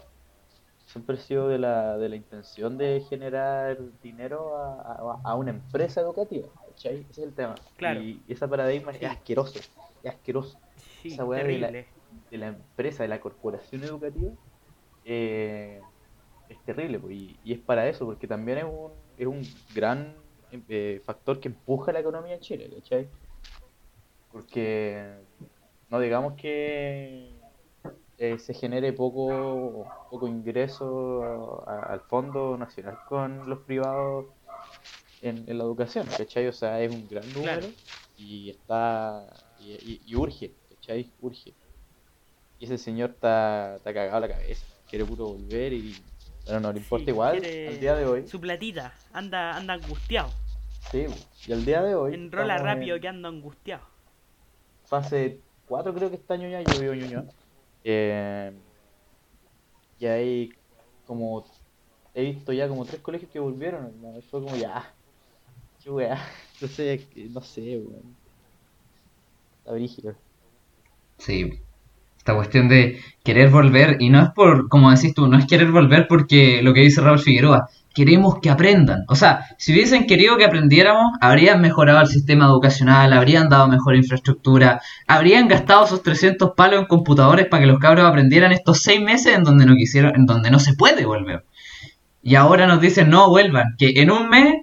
siempre 0.87 1.17
ha 1.17 1.21
sido 1.21 1.47
de 1.49 1.59
la, 1.59 1.99
de 1.99 2.09
la 2.09 2.17
intención 2.17 2.77
de 2.79 3.01
generar 3.09 3.79
dinero 4.03 4.57
a, 4.57 4.81
a- 4.81 5.21
a 5.25 5.35
una 5.37 5.51
empresa 5.51 6.01
educativa. 6.01 6.49
Ese 6.77 7.05
es 7.11 7.19
el 7.19 7.35
tema. 7.35 7.55
Claro. 7.77 8.01
Y 8.01 8.23
ese 8.27 8.49
paradigma 8.49 8.93
es 8.93 9.03
asqueroso, 9.05 9.61
es 10.03 10.11
asqueroso. 10.15 10.59
Sí, 11.03 11.09
Esa 11.15 11.25
weá 11.25 11.45
de 11.45 11.59
la- 11.59 11.69
terrible. 11.69 11.87
De 12.31 12.39
la 12.39 12.47
empresa, 12.49 13.03
de 13.03 13.09
la 13.09 13.21
corporación 13.21 13.83
educativa, 13.83 14.31
eh, 15.05 15.83
es 16.49 16.59
terrible, 16.65 16.99
pues, 17.01 17.15
y, 17.17 17.41
y 17.43 17.53
es 17.53 17.59
para 17.61 17.89
eso, 17.89 18.07
porque 18.07 18.27
también 18.29 18.59
es 18.59 18.65
un, 18.65 18.93
es 19.17 19.27
un 19.27 19.43
gran 19.75 20.17
eh, 20.69 21.01
factor 21.05 21.41
que 21.41 21.49
empuja 21.49 21.93
la 21.93 22.01
economía 22.01 22.35
en 22.35 22.41
Chile, 22.41 22.71
¿cachai? 22.75 23.09
Porque 24.31 25.25
no 25.89 25.99
digamos 25.99 26.35
que 26.35 27.41
eh, 28.19 28.39
se 28.39 28.55
genere 28.55 28.93
poco, 28.93 29.87
poco 30.11 30.29
ingreso 30.29 31.65
a- 31.69 31.93
al 31.93 32.01
Fondo 32.03 32.57
Nacional 32.57 32.99
con 33.09 33.49
los 33.49 33.61
privados 33.61 34.27
en, 35.21 35.45
en 35.49 35.59
la 35.59 35.65
educación, 35.65 36.07
¿cachai? 36.17 36.47
O 36.47 36.53
sea, 36.53 36.81
es 36.81 36.91
un 36.91 37.09
gran 37.09 37.27
número 37.33 37.43
Claro. 37.43 37.69
y 38.17 38.51
está 38.51 39.27
y, 39.61 39.73
y- 39.75 40.03
y 40.07 40.17
urge, 40.17 40.59
¿cachai? 40.69 41.15
Urge. 41.19 41.57
Y 42.59 42.67
ese 42.67 42.79
señor 42.79 43.11
está, 43.11 43.77
está 43.77 43.95
cagado 43.95 44.21
la 44.21 44.29
cabeza, 44.29 44.67
quiere 44.87 45.07
puto 45.07 45.29
volver 45.29 45.73
y 45.73 46.05
bueno, 46.45 46.61
no 46.61 46.73
le 46.73 46.79
importa 46.79 47.11
Sí, 47.11 47.11
igual 47.11 47.51
al 47.65 47.79
día 47.79 47.95
de 47.97 48.07
hoy. 48.07 48.31
Su 48.31 48.41
platita, 48.41 48.95
anda, 49.13 49.57
anda 49.57 49.75
angustiado. 49.75 50.35
Sí, 50.79 51.07
y 51.45 51.53
al 51.53 51.65
día 51.65 51.83
de 51.83 51.95
hoy 51.95 52.15
Enrola 52.17 52.59
rápido 52.59 52.95
en 52.97 53.01
que 53.01 53.09
anda 53.09 53.31
angustiado. 53.31 53.87
fase 54.85 55.45
4 55.65 55.95
creo 55.95 56.11
que 56.11 56.17
está 56.17 56.37
Ñuñoa, 56.37 56.63
yo 56.63 56.79
vivo 56.79 56.93
en 56.93 57.01
Ñuñoa. 57.01 57.27
Eh, 57.83 58.53
y 59.97 60.07
ahí 60.07 60.51
como 61.05 61.45
he 62.15 62.23
visto 62.25 62.53
ya 62.53 62.69
como 62.69 62.87
tres 62.87 63.03
colegios 63.03 63.31
que 63.31 63.39
volvieron, 63.41 63.87
hermano, 63.87 64.19
y 64.19 64.23
fue 64.23 64.43
como 64.43 64.57
ya, 64.57 64.99
qué 65.79 65.91
weá, 65.91 66.19
entonces 66.55 67.11
no 67.33 67.43
sé, 67.43 67.79
weón. 67.81 68.20
Está. 69.77 70.15
Sí. 71.19 71.61
Esta 72.19 72.35
cuestión 72.35 72.69
de 72.69 73.01
querer 73.25 73.49
volver, 73.49 73.97
y 74.01 74.11
no 74.11 74.23
es 74.23 74.29
por, 74.31 74.69
como 74.69 74.91
decís 74.91 75.15
tú, 75.15 75.27
no 75.27 75.39
es 75.39 75.47
querer 75.47 75.71
volver 75.71 76.07
porque 76.07 76.61
lo 76.63 76.75
que 76.75 76.81
dice 76.81 77.01
Raúl 77.01 77.19
Figueroa, 77.19 77.69
queremos 77.95 78.41
que 78.41 78.51
aprendan. 78.51 79.05
O 79.09 79.15
sea, 79.15 79.47
si 79.59 79.73
hubiesen 79.73 80.07
querido 80.07 80.37
que 80.37 80.45
aprendiéramos, 80.45 81.13
habrían 81.21 81.61
mejorado 81.61 82.01
el 82.01 82.09
sistema 82.09 82.47
educacional, 82.47 83.13
habrían 83.13 83.49
dado 83.49 83.69
mejor 83.69 83.97
infraestructura, 83.97 84.81
habrían 85.07 85.49
gastado 85.49 85.87
esos 85.87 86.03
300 86.03 86.53
palos 86.57 86.81
en 86.81 86.87
computadores 86.87 87.47
para 87.47 87.63
que 87.63 87.67
los 87.67 87.79
cabros 87.79 88.05
aprendieran 88.07 88.53
estos 88.53 88.83
seis 88.83 89.01
meses 89.01 89.35
en 89.35 89.45
donde 89.45 89.67
no 89.67 89.75
quisieron, 89.75 90.15
en 90.15 90.27
donde 90.27 90.51
no 90.51 90.59
se 90.59 90.75
puede 90.75 91.05
volver. 91.07 91.45
Y 92.23 92.35
ahora 92.35 92.67
nos 92.67 92.81
dicen, 92.81 93.11
no 93.11 93.31
vuelvan, 93.31 93.77
que 93.79 93.93
en 93.97 94.11
un 94.11 94.29
mes 94.29 94.55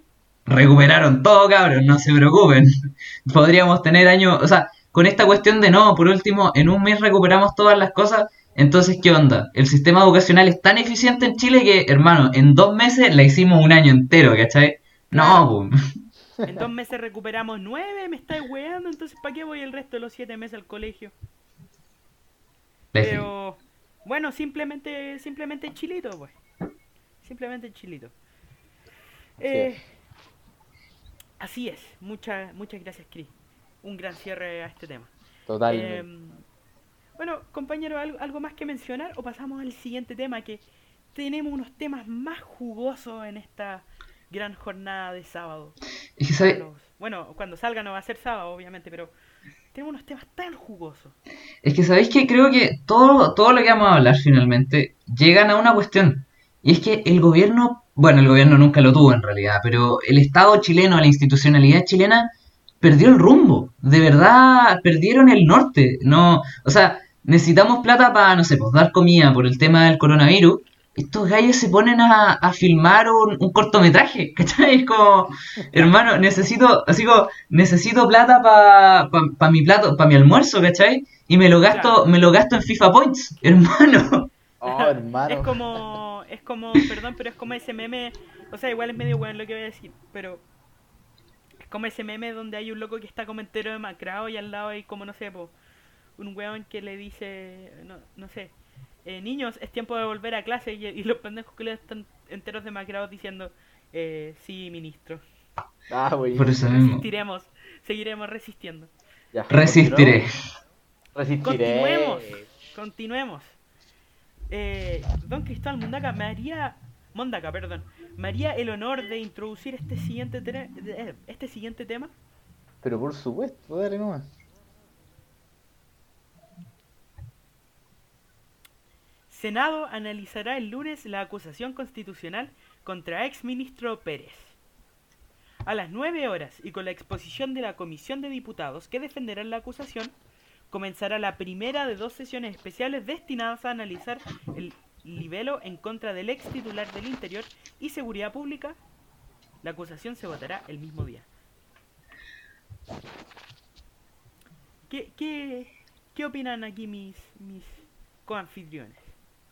recuperaron 0.45 1.23
todo, 1.23 1.49
cabrón, 1.49 1.85
no 1.85 1.99
se 1.99 2.13
preocupen. 2.13 2.65
Podríamos 3.33 3.81
tener 3.81 4.07
años, 4.07 4.39
o 4.41 4.47
sea, 4.47 4.67
con 4.97 5.05
esta 5.05 5.27
cuestión 5.27 5.61
de 5.61 5.69
no, 5.69 5.93
por 5.93 6.07
último, 6.07 6.51
en 6.55 6.69
un 6.69 6.81
mes 6.81 6.99
recuperamos 6.99 7.53
todas 7.53 7.77
las 7.77 7.91
cosas, 7.91 8.31
entonces, 8.55 8.97
¿qué 8.99 9.11
onda? 9.11 9.51
El 9.53 9.67
sistema 9.67 10.01
educacional 10.01 10.47
es 10.47 10.59
tan 10.59 10.79
eficiente 10.79 11.27
en 11.27 11.35
Chile 11.35 11.61
que, 11.63 11.85
hermano, 11.87 12.31
en 12.33 12.55
dos 12.55 12.75
meses 12.75 13.15
la 13.15 13.21
hicimos 13.21 13.63
un 13.63 13.71
año 13.71 13.91
entero, 13.91 14.35
¿cachai? 14.35 14.77
No, 15.11 15.47
boom. 15.47 15.69
En 16.39 16.55
dos 16.55 16.71
meses 16.71 16.99
recuperamos 16.99 17.59
nueve, 17.59 18.09
me 18.09 18.15
estáis 18.15 18.41
weando, 18.49 18.89
entonces 18.89 19.15
¿para 19.21 19.35
qué 19.35 19.43
voy 19.43 19.59
el 19.59 19.71
resto 19.71 19.97
de 19.97 19.99
los 19.99 20.13
siete 20.13 20.35
meses 20.35 20.55
al 20.55 20.65
colegio? 20.65 21.11
Pero, 22.91 23.55
bueno, 24.03 24.31
simplemente, 24.31 25.19
simplemente 25.19 25.71
chilito, 25.75 26.09
pues. 26.17 26.31
Simplemente 27.21 27.71
chilito. 27.71 28.09
Eh, 29.39 29.77
así 31.37 31.69
es. 31.69 31.79
Muchas, 32.01 32.51
muchas 32.55 32.81
gracias, 32.81 33.05
Chris. 33.11 33.27
Un 33.84 33.98
gran 33.98 34.13
cierre 34.13 34.63
a 34.63 34.67
este 34.67 34.88
tema. 34.88 35.07
Totalmente. 35.46 35.98
Em, 35.98 36.29
bueno, 37.15 37.41
compañero, 37.51 37.98
¿algo, 37.98 38.19
¿algo 38.19 38.39
más 38.39 38.53
que 38.53 38.65
mencionar 38.65 39.12
o 39.15 39.24
pasamos 39.24 39.62
al 39.62 39.72
siguiente 39.72 40.15
tema? 40.15 40.41
Que 40.41 40.60
tenemos 41.13 41.51
unos 41.51 41.72
temas 41.77 42.07
más 42.07 42.41
jugosos 42.41 43.25
en 43.25 43.38
esta 43.38 43.84
gran 44.29 44.53
jornada 44.53 45.13
de 45.13 45.24
sábado. 45.24 45.74
Bueno, 47.00 47.34
cuando 47.36 47.57
salga 47.57 47.84
no 47.84 47.91
va 47.91 48.00
a 48.00 48.03
ser 48.03 48.17
sábado, 48.17 48.51
obviamente, 48.51 48.89
pero 48.89 49.12
tenemos 49.74 49.93
unos 49.93 50.05
temas 50.05 50.25
tan 50.36 50.55
jugosos. 50.55 51.13
Es 51.62 51.74
que 51.74 51.84
sabéis 51.84 52.10
que 52.10 52.25
creo 52.25 52.51
que 52.51 52.79
todo, 52.86 53.34
todo 53.34 53.53
lo 53.53 53.62
que 53.62 53.69
vamos 53.69 53.88
a 53.88 53.96
hablar 53.96 54.15
finalmente 54.15 54.96
llegan 55.15 55.50
a 55.50 55.57
una 55.57 55.74
cuestión. 55.74 56.25
Y 56.63 56.72
es 56.72 56.79
que 56.79 57.03
el 57.05 57.22
gobierno, 57.22 57.84
bueno, 57.93 58.19
el 58.19 58.27
gobierno 58.27 58.57
nunca 58.57 58.81
lo 58.81 58.91
tuvo 58.91 59.13
en 59.13 59.22
realidad, 59.22 59.60
pero 59.62 60.00
el 60.07 60.17
Estado 60.17 60.60
chileno, 60.60 61.00
la 61.00 61.05
institucionalidad 61.05 61.86
chilena, 61.86 62.31
perdió 62.79 63.10
el 63.10 63.19
rumbo. 63.19 63.74
De 63.81 64.00
verdad, 64.00 64.79
perdieron 64.84 65.29
el 65.29 65.46
norte. 65.46 66.00
No, 66.01 66.41
o 66.65 66.69
sea, 66.69 67.00
necesitamos 67.24 67.79
plata 67.84 68.13
para, 68.13 68.36
no 68.36 68.43
sé, 68.43 68.57
pues 68.57 68.72
dar 68.74 68.91
comida 68.91 69.34
por 69.34 69.46
el 69.46 69.57
tema 69.57 69.86
del 69.86 69.98
coronavirus 69.98 70.62
estos 70.98 71.29
gallos 71.29 71.55
se 71.55 71.69
ponen 71.69 72.01
a, 72.01 72.51
filmar 72.53 73.07
un, 73.10 73.51
cortometraje, 73.51 74.34
¿cachai? 74.36 74.77
Es 74.77 74.86
como, 74.86 75.29
hermano, 75.72 76.17
necesito, 76.17 76.84
así 76.88 77.05
como, 77.05 77.29
necesito 77.50 78.07
plata 78.07 78.41
para 78.41 79.10
pa, 79.38 79.51
mi 79.51 79.62
plato, 79.62 79.96
para 79.96 80.10
mi 80.10 80.15
almuerzo, 80.15 80.60
¿cachai? 80.60 81.05
Y 81.27 81.38
me 81.38 81.50
lo 81.50 81.60
gasto, 81.60 82.05
me 82.07 82.17
lo 82.17 82.31
gasto 82.31 82.55
en 82.55 82.63
FIFA 82.63 82.91
Points, 82.91 83.38
hermano. 83.43 84.31
Oh, 84.60 84.81
hermano. 84.81 85.36
Es 85.36 85.41
como, 85.41 86.24
es 86.29 86.41
como, 86.41 86.74
perdón, 86.89 87.13
pero 87.15 87.29
es 87.29 87.36
como 87.36 87.53
ese 87.53 87.74
meme, 87.74 88.12
o 88.51 88.57
sea, 88.57 88.72
igual 88.72 88.89
es 88.89 88.98
medio 88.98 89.19
bueno 89.19 89.38
lo 89.38 89.46
que 89.46 89.53
voy 89.53 89.62
a 89.62 89.65
decir, 89.65 89.91
pero 90.12 90.39
como 91.69 91.86
ese 91.86 92.03
meme 92.03 92.31
donde 92.31 92.57
hay 92.57 92.71
un 92.71 92.79
loco 92.79 93.00
que 93.00 93.07
está 93.07 93.25
como 93.25 93.41
entero 93.41 93.71
demacrado 93.71 94.29
y 94.29 94.38
al 94.38 94.51
lado 94.51 94.69
hay 94.69 94.83
como, 94.83 95.05
no 95.05 95.13
sé, 95.13 95.31
un 96.17 96.36
weón 96.36 96.65
que 96.69 96.81
le 96.81 96.97
dice, 96.97 97.71
no, 97.86 97.97
no 98.15 98.27
sé, 98.29 98.50
eh, 99.05 99.21
niños, 99.21 99.57
es 99.62 99.71
tiempo 99.71 99.95
de 99.95 100.05
volver 100.05 100.36
a 100.36 100.43
clase 100.43 100.74
y, 100.74 101.03
los 101.03 101.17
pendejos 101.17 101.53
que 101.55 101.63
le 101.63 101.74
están 101.74 102.05
enteros 102.29 102.63
demacrados 102.63 103.09
diciendo, 103.09 103.51
eh, 103.93 104.36
sí, 104.45 104.69
ministro. 104.71 105.19
Ah, 105.89 106.09
Por 106.09 106.50
eso 106.50 106.67
Resistiremos, 106.67 107.43
seguiremos 107.83 108.29
resistiendo. 108.29 108.88
Resistiré. 109.50 110.25
Resistiré. 111.15 111.41
Continuemos, 111.43 112.24
continuemos. 112.75 113.43
Eh, 114.50 115.01
don 115.25 115.43
Cristóbal 115.43 115.77
Mondaca 115.77 116.12
me 116.12 116.25
haría, 116.25 116.75
Mondaca, 117.13 117.51
perdón, 117.51 117.83
me 118.17 118.27
haría 118.27 118.51
el 118.55 118.69
honor 118.69 119.07
de 119.07 119.19
introducir 119.19 119.75
este 119.75 119.95
siguiente, 119.95 120.41
este 121.27 121.47
siguiente 121.47 121.86
tema. 121.86 122.09
Pero 122.81 123.00
por 123.00 123.13
supuesto, 123.13 123.77
dale 123.77 123.97
nomás. 123.97 124.38
Senado 129.29 129.86
analizará 129.86 130.57
el 130.57 130.69
lunes 130.69 131.05
la 131.05 131.21
acusación 131.21 131.74
constitucional 131.74 132.50
contra 132.83 133.27
ex 133.27 133.43
ministro 133.43 134.00
Pérez. 134.00 134.33
A 135.63 135.75
las 135.75 135.91
9 135.91 136.27
horas 136.27 136.59
y 136.63 136.71
con 136.71 136.86
la 136.86 136.91
exposición 136.91 137.53
de 137.53 137.62
la 137.62 137.75
Comisión 137.75 138.21
de 138.21 138.29
Diputados 138.29 138.88
que 138.88 139.00
defenderán 139.00 139.51
la 139.51 139.57
acusación, 139.57 140.09
comenzará 140.71 141.19
la 141.19 141.38
primera 141.38 141.86
de 141.86 141.95
dos 141.95 142.13
sesiones 142.13 142.55
especiales 142.55 143.05
destinadas 143.05 143.63
a 143.63 143.71
analizar 143.71 144.17
el 144.55 144.74
libelo 145.07 145.59
en 145.63 145.77
contra 145.77 146.13
del 146.13 146.29
ex 146.29 146.43
titular 146.51 146.91
del 146.91 147.07
Interior 147.07 147.43
y 147.79 147.89
Seguridad 147.89 148.31
Pública. 148.31 148.75
La 149.63 149.71
acusación 149.71 150.15
se 150.15 150.27
votará 150.27 150.61
el 150.67 150.79
mismo 150.79 151.05
día. 151.05 151.23
¿Qué, 154.89 155.11
qué, 155.17 156.25
opinan 156.25 156.63
aquí 156.63 156.87
mis, 156.87 157.15
mis 157.39 157.63
coanfitriones? 158.25 158.97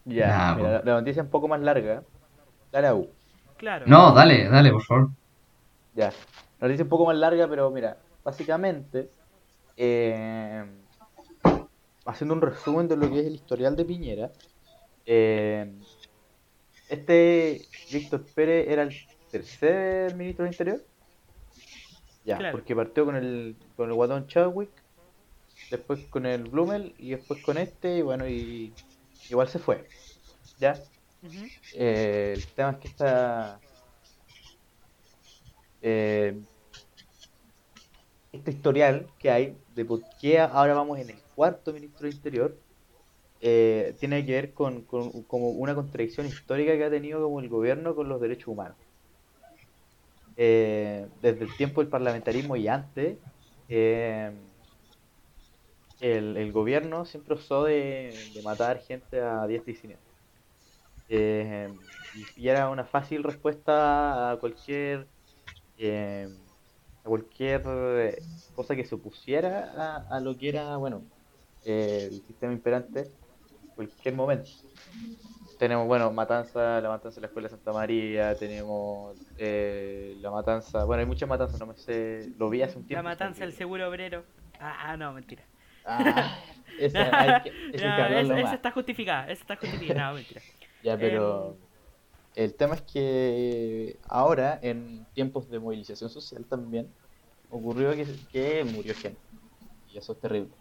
Ya, 0.05 0.55
la, 0.55 0.93
noticia 0.99 1.21
es 1.21 1.25
un 1.25 1.31
poco 1.31 1.47
más 1.47 1.59
larga. 1.59 2.03
Dale 2.71 2.87
a 2.87 2.95
U. 2.95 3.09
Claro. 3.57 3.85
No, 3.87 4.13
dale, 4.13 4.47
dale, 4.47 4.71
por 4.71 4.83
favor. 4.83 5.09
Ya. 5.95 6.11
La 6.59 6.67
noticia 6.67 6.81
es 6.81 6.85
un 6.85 6.89
poco 6.89 7.05
más 7.05 7.17
larga, 7.17 7.47
pero 7.47 7.69
mira, 7.71 7.97
básicamente, 8.23 9.09
eh, 9.75 10.63
haciendo 12.05 12.33
un 12.33 12.41
resumen 12.41 12.87
de 12.87 12.97
lo 12.97 13.09
que 13.09 13.19
es 13.19 13.25
el 13.25 13.35
historial 13.35 13.75
de 13.75 13.85
Piñera, 13.85 14.31
eh, 15.05 15.71
este 16.89 17.61
Víctor 17.91 18.25
Pérez 18.33 18.67
era 18.67 18.83
el 18.83 18.95
tercer 19.31 20.15
ministro 20.15 20.45
del 20.45 20.53
Interior. 20.53 20.83
Ya, 22.23 22.51
porque 22.51 22.75
partió 22.75 23.05
con 23.05 23.15
el, 23.15 23.55
con 23.75 23.89
el 23.89 23.95
Guatón 23.95 24.27
Chadwick, 24.27 24.71
después 25.69 25.99
con 26.05 26.25
el 26.25 26.45
Blumel 26.45 26.95
y 26.97 27.11
después 27.11 27.43
con 27.43 27.57
este, 27.57 27.97
y 27.97 28.01
bueno, 28.01 28.27
y 28.27 28.73
igual 29.29 29.47
se 29.47 29.59
fue. 29.59 29.87
¿Ya? 30.59 30.81
Eh, 31.73 32.33
el 32.35 32.47
tema 32.47 32.71
es 32.71 32.77
que 32.77 32.87
está. 32.87 33.59
Eh, 35.81 36.39
este 38.31 38.51
historial 38.51 39.07
que 39.19 39.29
hay 39.29 39.57
de 39.75 39.85
por 39.85 40.01
qué 40.19 40.39
ahora 40.39 40.73
vamos 40.73 40.99
en 40.99 41.11
el 41.11 41.19
cuarto 41.35 41.71
ministro 41.73 42.07
de 42.07 42.15
Interior 42.15 42.57
eh, 43.47 43.95
tiene 43.99 44.25
que 44.25 44.31
ver 44.31 44.53
con, 44.53 44.81
como 44.81 45.49
una 45.49 45.75
contradicción 45.75 46.25
histórica 46.25 46.75
que 46.75 46.83
ha 46.83 46.89
tenido 46.89 47.21
como 47.21 47.39
el 47.39 47.49
gobierno 47.49 47.93
con 47.95 48.09
los 48.09 48.19
derechos 48.19 48.47
humanos. 48.47 48.77
desde 50.35 51.43
el 51.43 51.55
tiempo 51.55 51.81
del 51.81 51.89
parlamentarismo 51.89 52.55
y 52.55 52.67
antes, 52.67 53.17
el, 55.99 56.51
gobierno 56.51 57.05
siempre 57.05 57.35
usó 57.35 57.65
de, 57.65 58.13
matar 58.43 58.81
gente 58.81 59.21
a 59.21 59.45
diestra 59.47 59.71
y 59.71 59.75
siniestra. 59.75 60.11
Eh, 61.07 61.71
y 62.35 62.47
era 62.47 62.69
una 62.69 62.83
fácil 62.83 63.23
respuesta 63.23 64.31
a 64.31 64.37
cualquier 64.37 65.07
eh, 65.77 66.27
a 67.03 67.07
cualquier 67.07 67.61
eh, 67.67 68.21
cosa 68.55 68.75
que 68.75 68.85
se 68.85 68.95
opusiera 68.95 70.03
a, 70.09 70.19
lo 70.19 70.35
que 70.35 70.49
era 70.49 70.77
bueno 70.77 71.03
el 71.63 72.23
sistema 72.25 72.53
imperante 72.53 73.11
cualquier 73.75 74.15
momento 74.15 74.49
tenemos 75.59 75.87
bueno 75.87 76.11
matanza 76.11 76.81
la 76.81 76.89
matanza 76.89 77.15
de 77.15 77.21
la 77.21 77.27
escuela 77.27 77.47
de 77.47 77.55
Santa 77.55 77.71
María 77.71 78.35
tenemos 78.35 79.15
la 79.37 80.31
matanza 80.31 80.83
bueno 80.85 81.01
hay 81.01 81.05
muchas 81.05 81.29
matanzas 81.29 81.59
no 81.59 81.67
me 81.67 81.77
sé 81.77 82.29
lo 82.37 82.49
vi 82.49 82.61
hace 82.61 82.77
un 82.77 82.85
tiempo 82.85 83.03
la 83.03 83.09
matanza 83.09 83.41
del 83.41 83.53
seguro 83.53 83.87
obrero 83.87 84.23
ah, 84.59 84.91
ah 84.91 84.97
no 84.97 85.13
mentira 85.13 85.43
Ah, 85.85 86.39
esa, 86.79 87.43
está 88.53 88.71
justificada, 88.71 89.25
esa 89.25 89.41
está 89.41 89.55
justificada, 89.55 90.09
no, 90.09 90.15
mentira. 90.15 90.41
Ya, 90.83 90.95
pero 90.95 91.57
em, 92.35 92.43
el 92.43 92.53
tema 92.53 92.75
es 92.75 92.81
que 92.83 93.97
ahora, 94.07 94.59
en 94.61 95.03
tiempos 95.13 95.49
de 95.49 95.57
movilización 95.59 96.11
social 96.11 96.45
también, 96.45 96.87
ocurrió 97.49 97.91
que, 98.31 98.63
murió 98.71 98.93
gente. 98.93 99.19
Y 99.91 99.97
eso 99.97 100.13
es 100.13 100.19
terrible. 100.19 100.51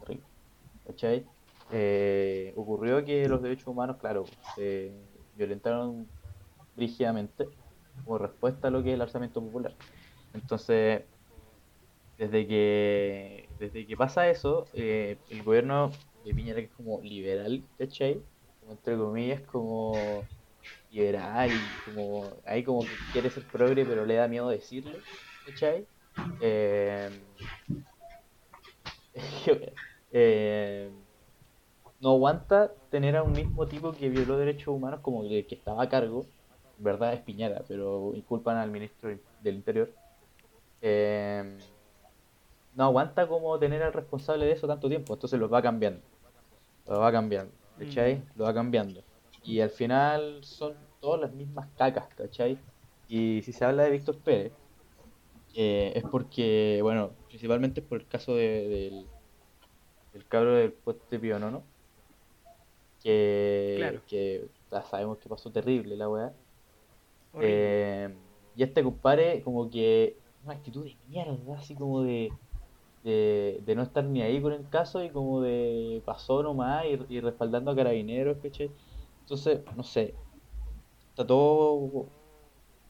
terrible. 0.00 0.26
¿Cachai? 0.86 1.24
Eh, 1.72 2.52
ocurrió 2.56 3.04
que 3.04 3.28
los 3.28 3.42
derechos 3.42 3.68
humanos, 3.68 3.96
claro, 3.98 4.24
se 4.56 4.92
violentaron 5.36 6.08
rígidamente 6.76 7.48
como 8.04 8.18
respuesta 8.18 8.68
a 8.68 8.70
lo 8.70 8.82
que 8.82 8.90
es 8.90 8.94
el 8.94 9.02
alzamiento 9.02 9.40
popular. 9.40 9.74
Entonces, 10.32 11.02
desde 12.18 12.46
que 12.46 13.48
desde 13.58 13.86
que 13.86 13.96
pasa 13.96 14.28
eso, 14.28 14.66
eh, 14.74 15.16
el 15.30 15.42
gobierno 15.42 15.90
de 16.24 16.34
Piñera, 16.34 16.60
que 16.60 16.66
es 16.66 16.72
como 16.72 17.00
liberal, 17.02 17.62
¿cachai? 17.78 18.22
Entre 18.68 18.96
comillas, 18.96 19.40
como 19.42 20.26
liberal, 20.90 21.50
como 21.84 22.24
ahí 22.44 22.62
como 22.62 22.80
que 22.82 22.88
quiere 23.12 23.30
ser 23.30 23.44
progre, 23.44 23.84
pero 23.84 24.04
le 24.04 24.14
da 24.14 24.28
miedo 24.28 24.48
decirlo, 24.48 24.98
¿cachai? 25.46 25.86
Eh, 26.42 27.08
eh, 30.12 30.90
no 32.00 32.10
aguanta 32.12 32.72
tener 32.90 33.16
a 33.16 33.22
un 33.22 33.34
mismo 33.34 33.68
tipo 33.68 33.92
que 33.96 34.08
violó 34.08 34.36
derechos 34.38 34.68
humanos 34.68 35.00
como 35.02 35.24
el 35.24 35.46
que 35.46 35.54
estaba 35.56 35.82
a 35.82 35.88
cargo 35.88 36.26
en 36.78 36.84
verdad 36.84 37.12
es 37.14 37.20
Piñera, 37.22 37.64
pero 37.68 38.12
inculpan 38.14 38.56
al 38.56 38.70
ministro 38.70 39.10
del 39.42 39.54
Interior. 39.56 39.94
Eh, 40.80 41.58
no 42.72 42.84
aguanta 42.84 43.28
como 43.28 43.58
tener 43.58 43.82
al 43.82 43.92
responsable 43.92 44.46
de 44.46 44.52
eso 44.52 44.66
tanto 44.66 44.88
tiempo, 44.88 45.14
entonces 45.14 45.38
lo 45.38 45.48
va 45.48 45.62
cambiando. 45.62 46.02
Lo 46.86 47.00
va 47.00 47.12
cambiando, 47.12 47.54
¿cachai? 47.78 48.16
Mm. 48.16 48.38
Lo 48.38 48.44
va 48.44 48.54
cambiando. 48.54 49.04
Y 49.42 49.60
al 49.60 49.70
final 49.70 50.44
son 50.44 50.76
todas 51.00 51.20
las 51.20 51.32
mismas 51.34 51.70
cacas, 51.76 52.08
¿cachai? 52.14 52.58
Y 53.08 53.42
si 53.42 53.52
se 53.52 53.64
habla 53.64 53.84
de 53.84 53.90
Víctor 53.90 54.22
Pérez, 54.22 54.52
eh, 55.54 55.92
es 55.96 56.04
porque, 56.04 56.80
bueno, 56.82 57.16
principalmente 57.28 57.82
por 57.82 58.00
el 58.00 58.08
caso 58.08 58.34
de- 58.36 58.68
del, 58.68 59.12
del 60.12 60.26
cabro 60.28 60.54
del 60.54 60.72
puente 60.72 61.18
Pío 61.18 61.38
Nono, 61.38 61.69
que, 63.02 63.76
Claro. 63.78 64.00
que 64.06 64.48
ya 64.70 64.82
sabemos 64.84 65.18
que 65.18 65.28
pasó 65.28 65.50
terrible 65.52 65.96
la 65.96 66.08
weá. 66.08 66.32
Eh, 67.40 68.14
y 68.56 68.62
este 68.62 68.82
compadre, 68.82 69.42
como 69.42 69.70
que 69.70 70.16
una 70.44 70.54
actitud 70.54 70.84
de 70.84 70.96
mierda, 71.08 71.56
así 71.56 71.74
como 71.74 72.02
de, 72.02 72.30
de, 73.04 73.60
de 73.64 73.74
no 73.74 73.82
estar 73.82 74.04
ni 74.04 74.22
ahí 74.22 74.40
con 74.42 74.52
el 74.52 74.68
caso 74.68 75.02
y 75.04 75.10
como 75.10 75.40
de 75.42 76.02
pasó 76.04 76.42
nomás 76.42 76.84
y, 76.86 77.14
y 77.16 77.20
respaldando 77.20 77.70
a 77.70 77.76
carabineros, 77.76 78.38
¿cachai? 78.42 78.70
Entonces, 79.20 79.60
no 79.76 79.82
sé, 79.84 80.14
está 81.10 81.26
todo. 81.26 82.06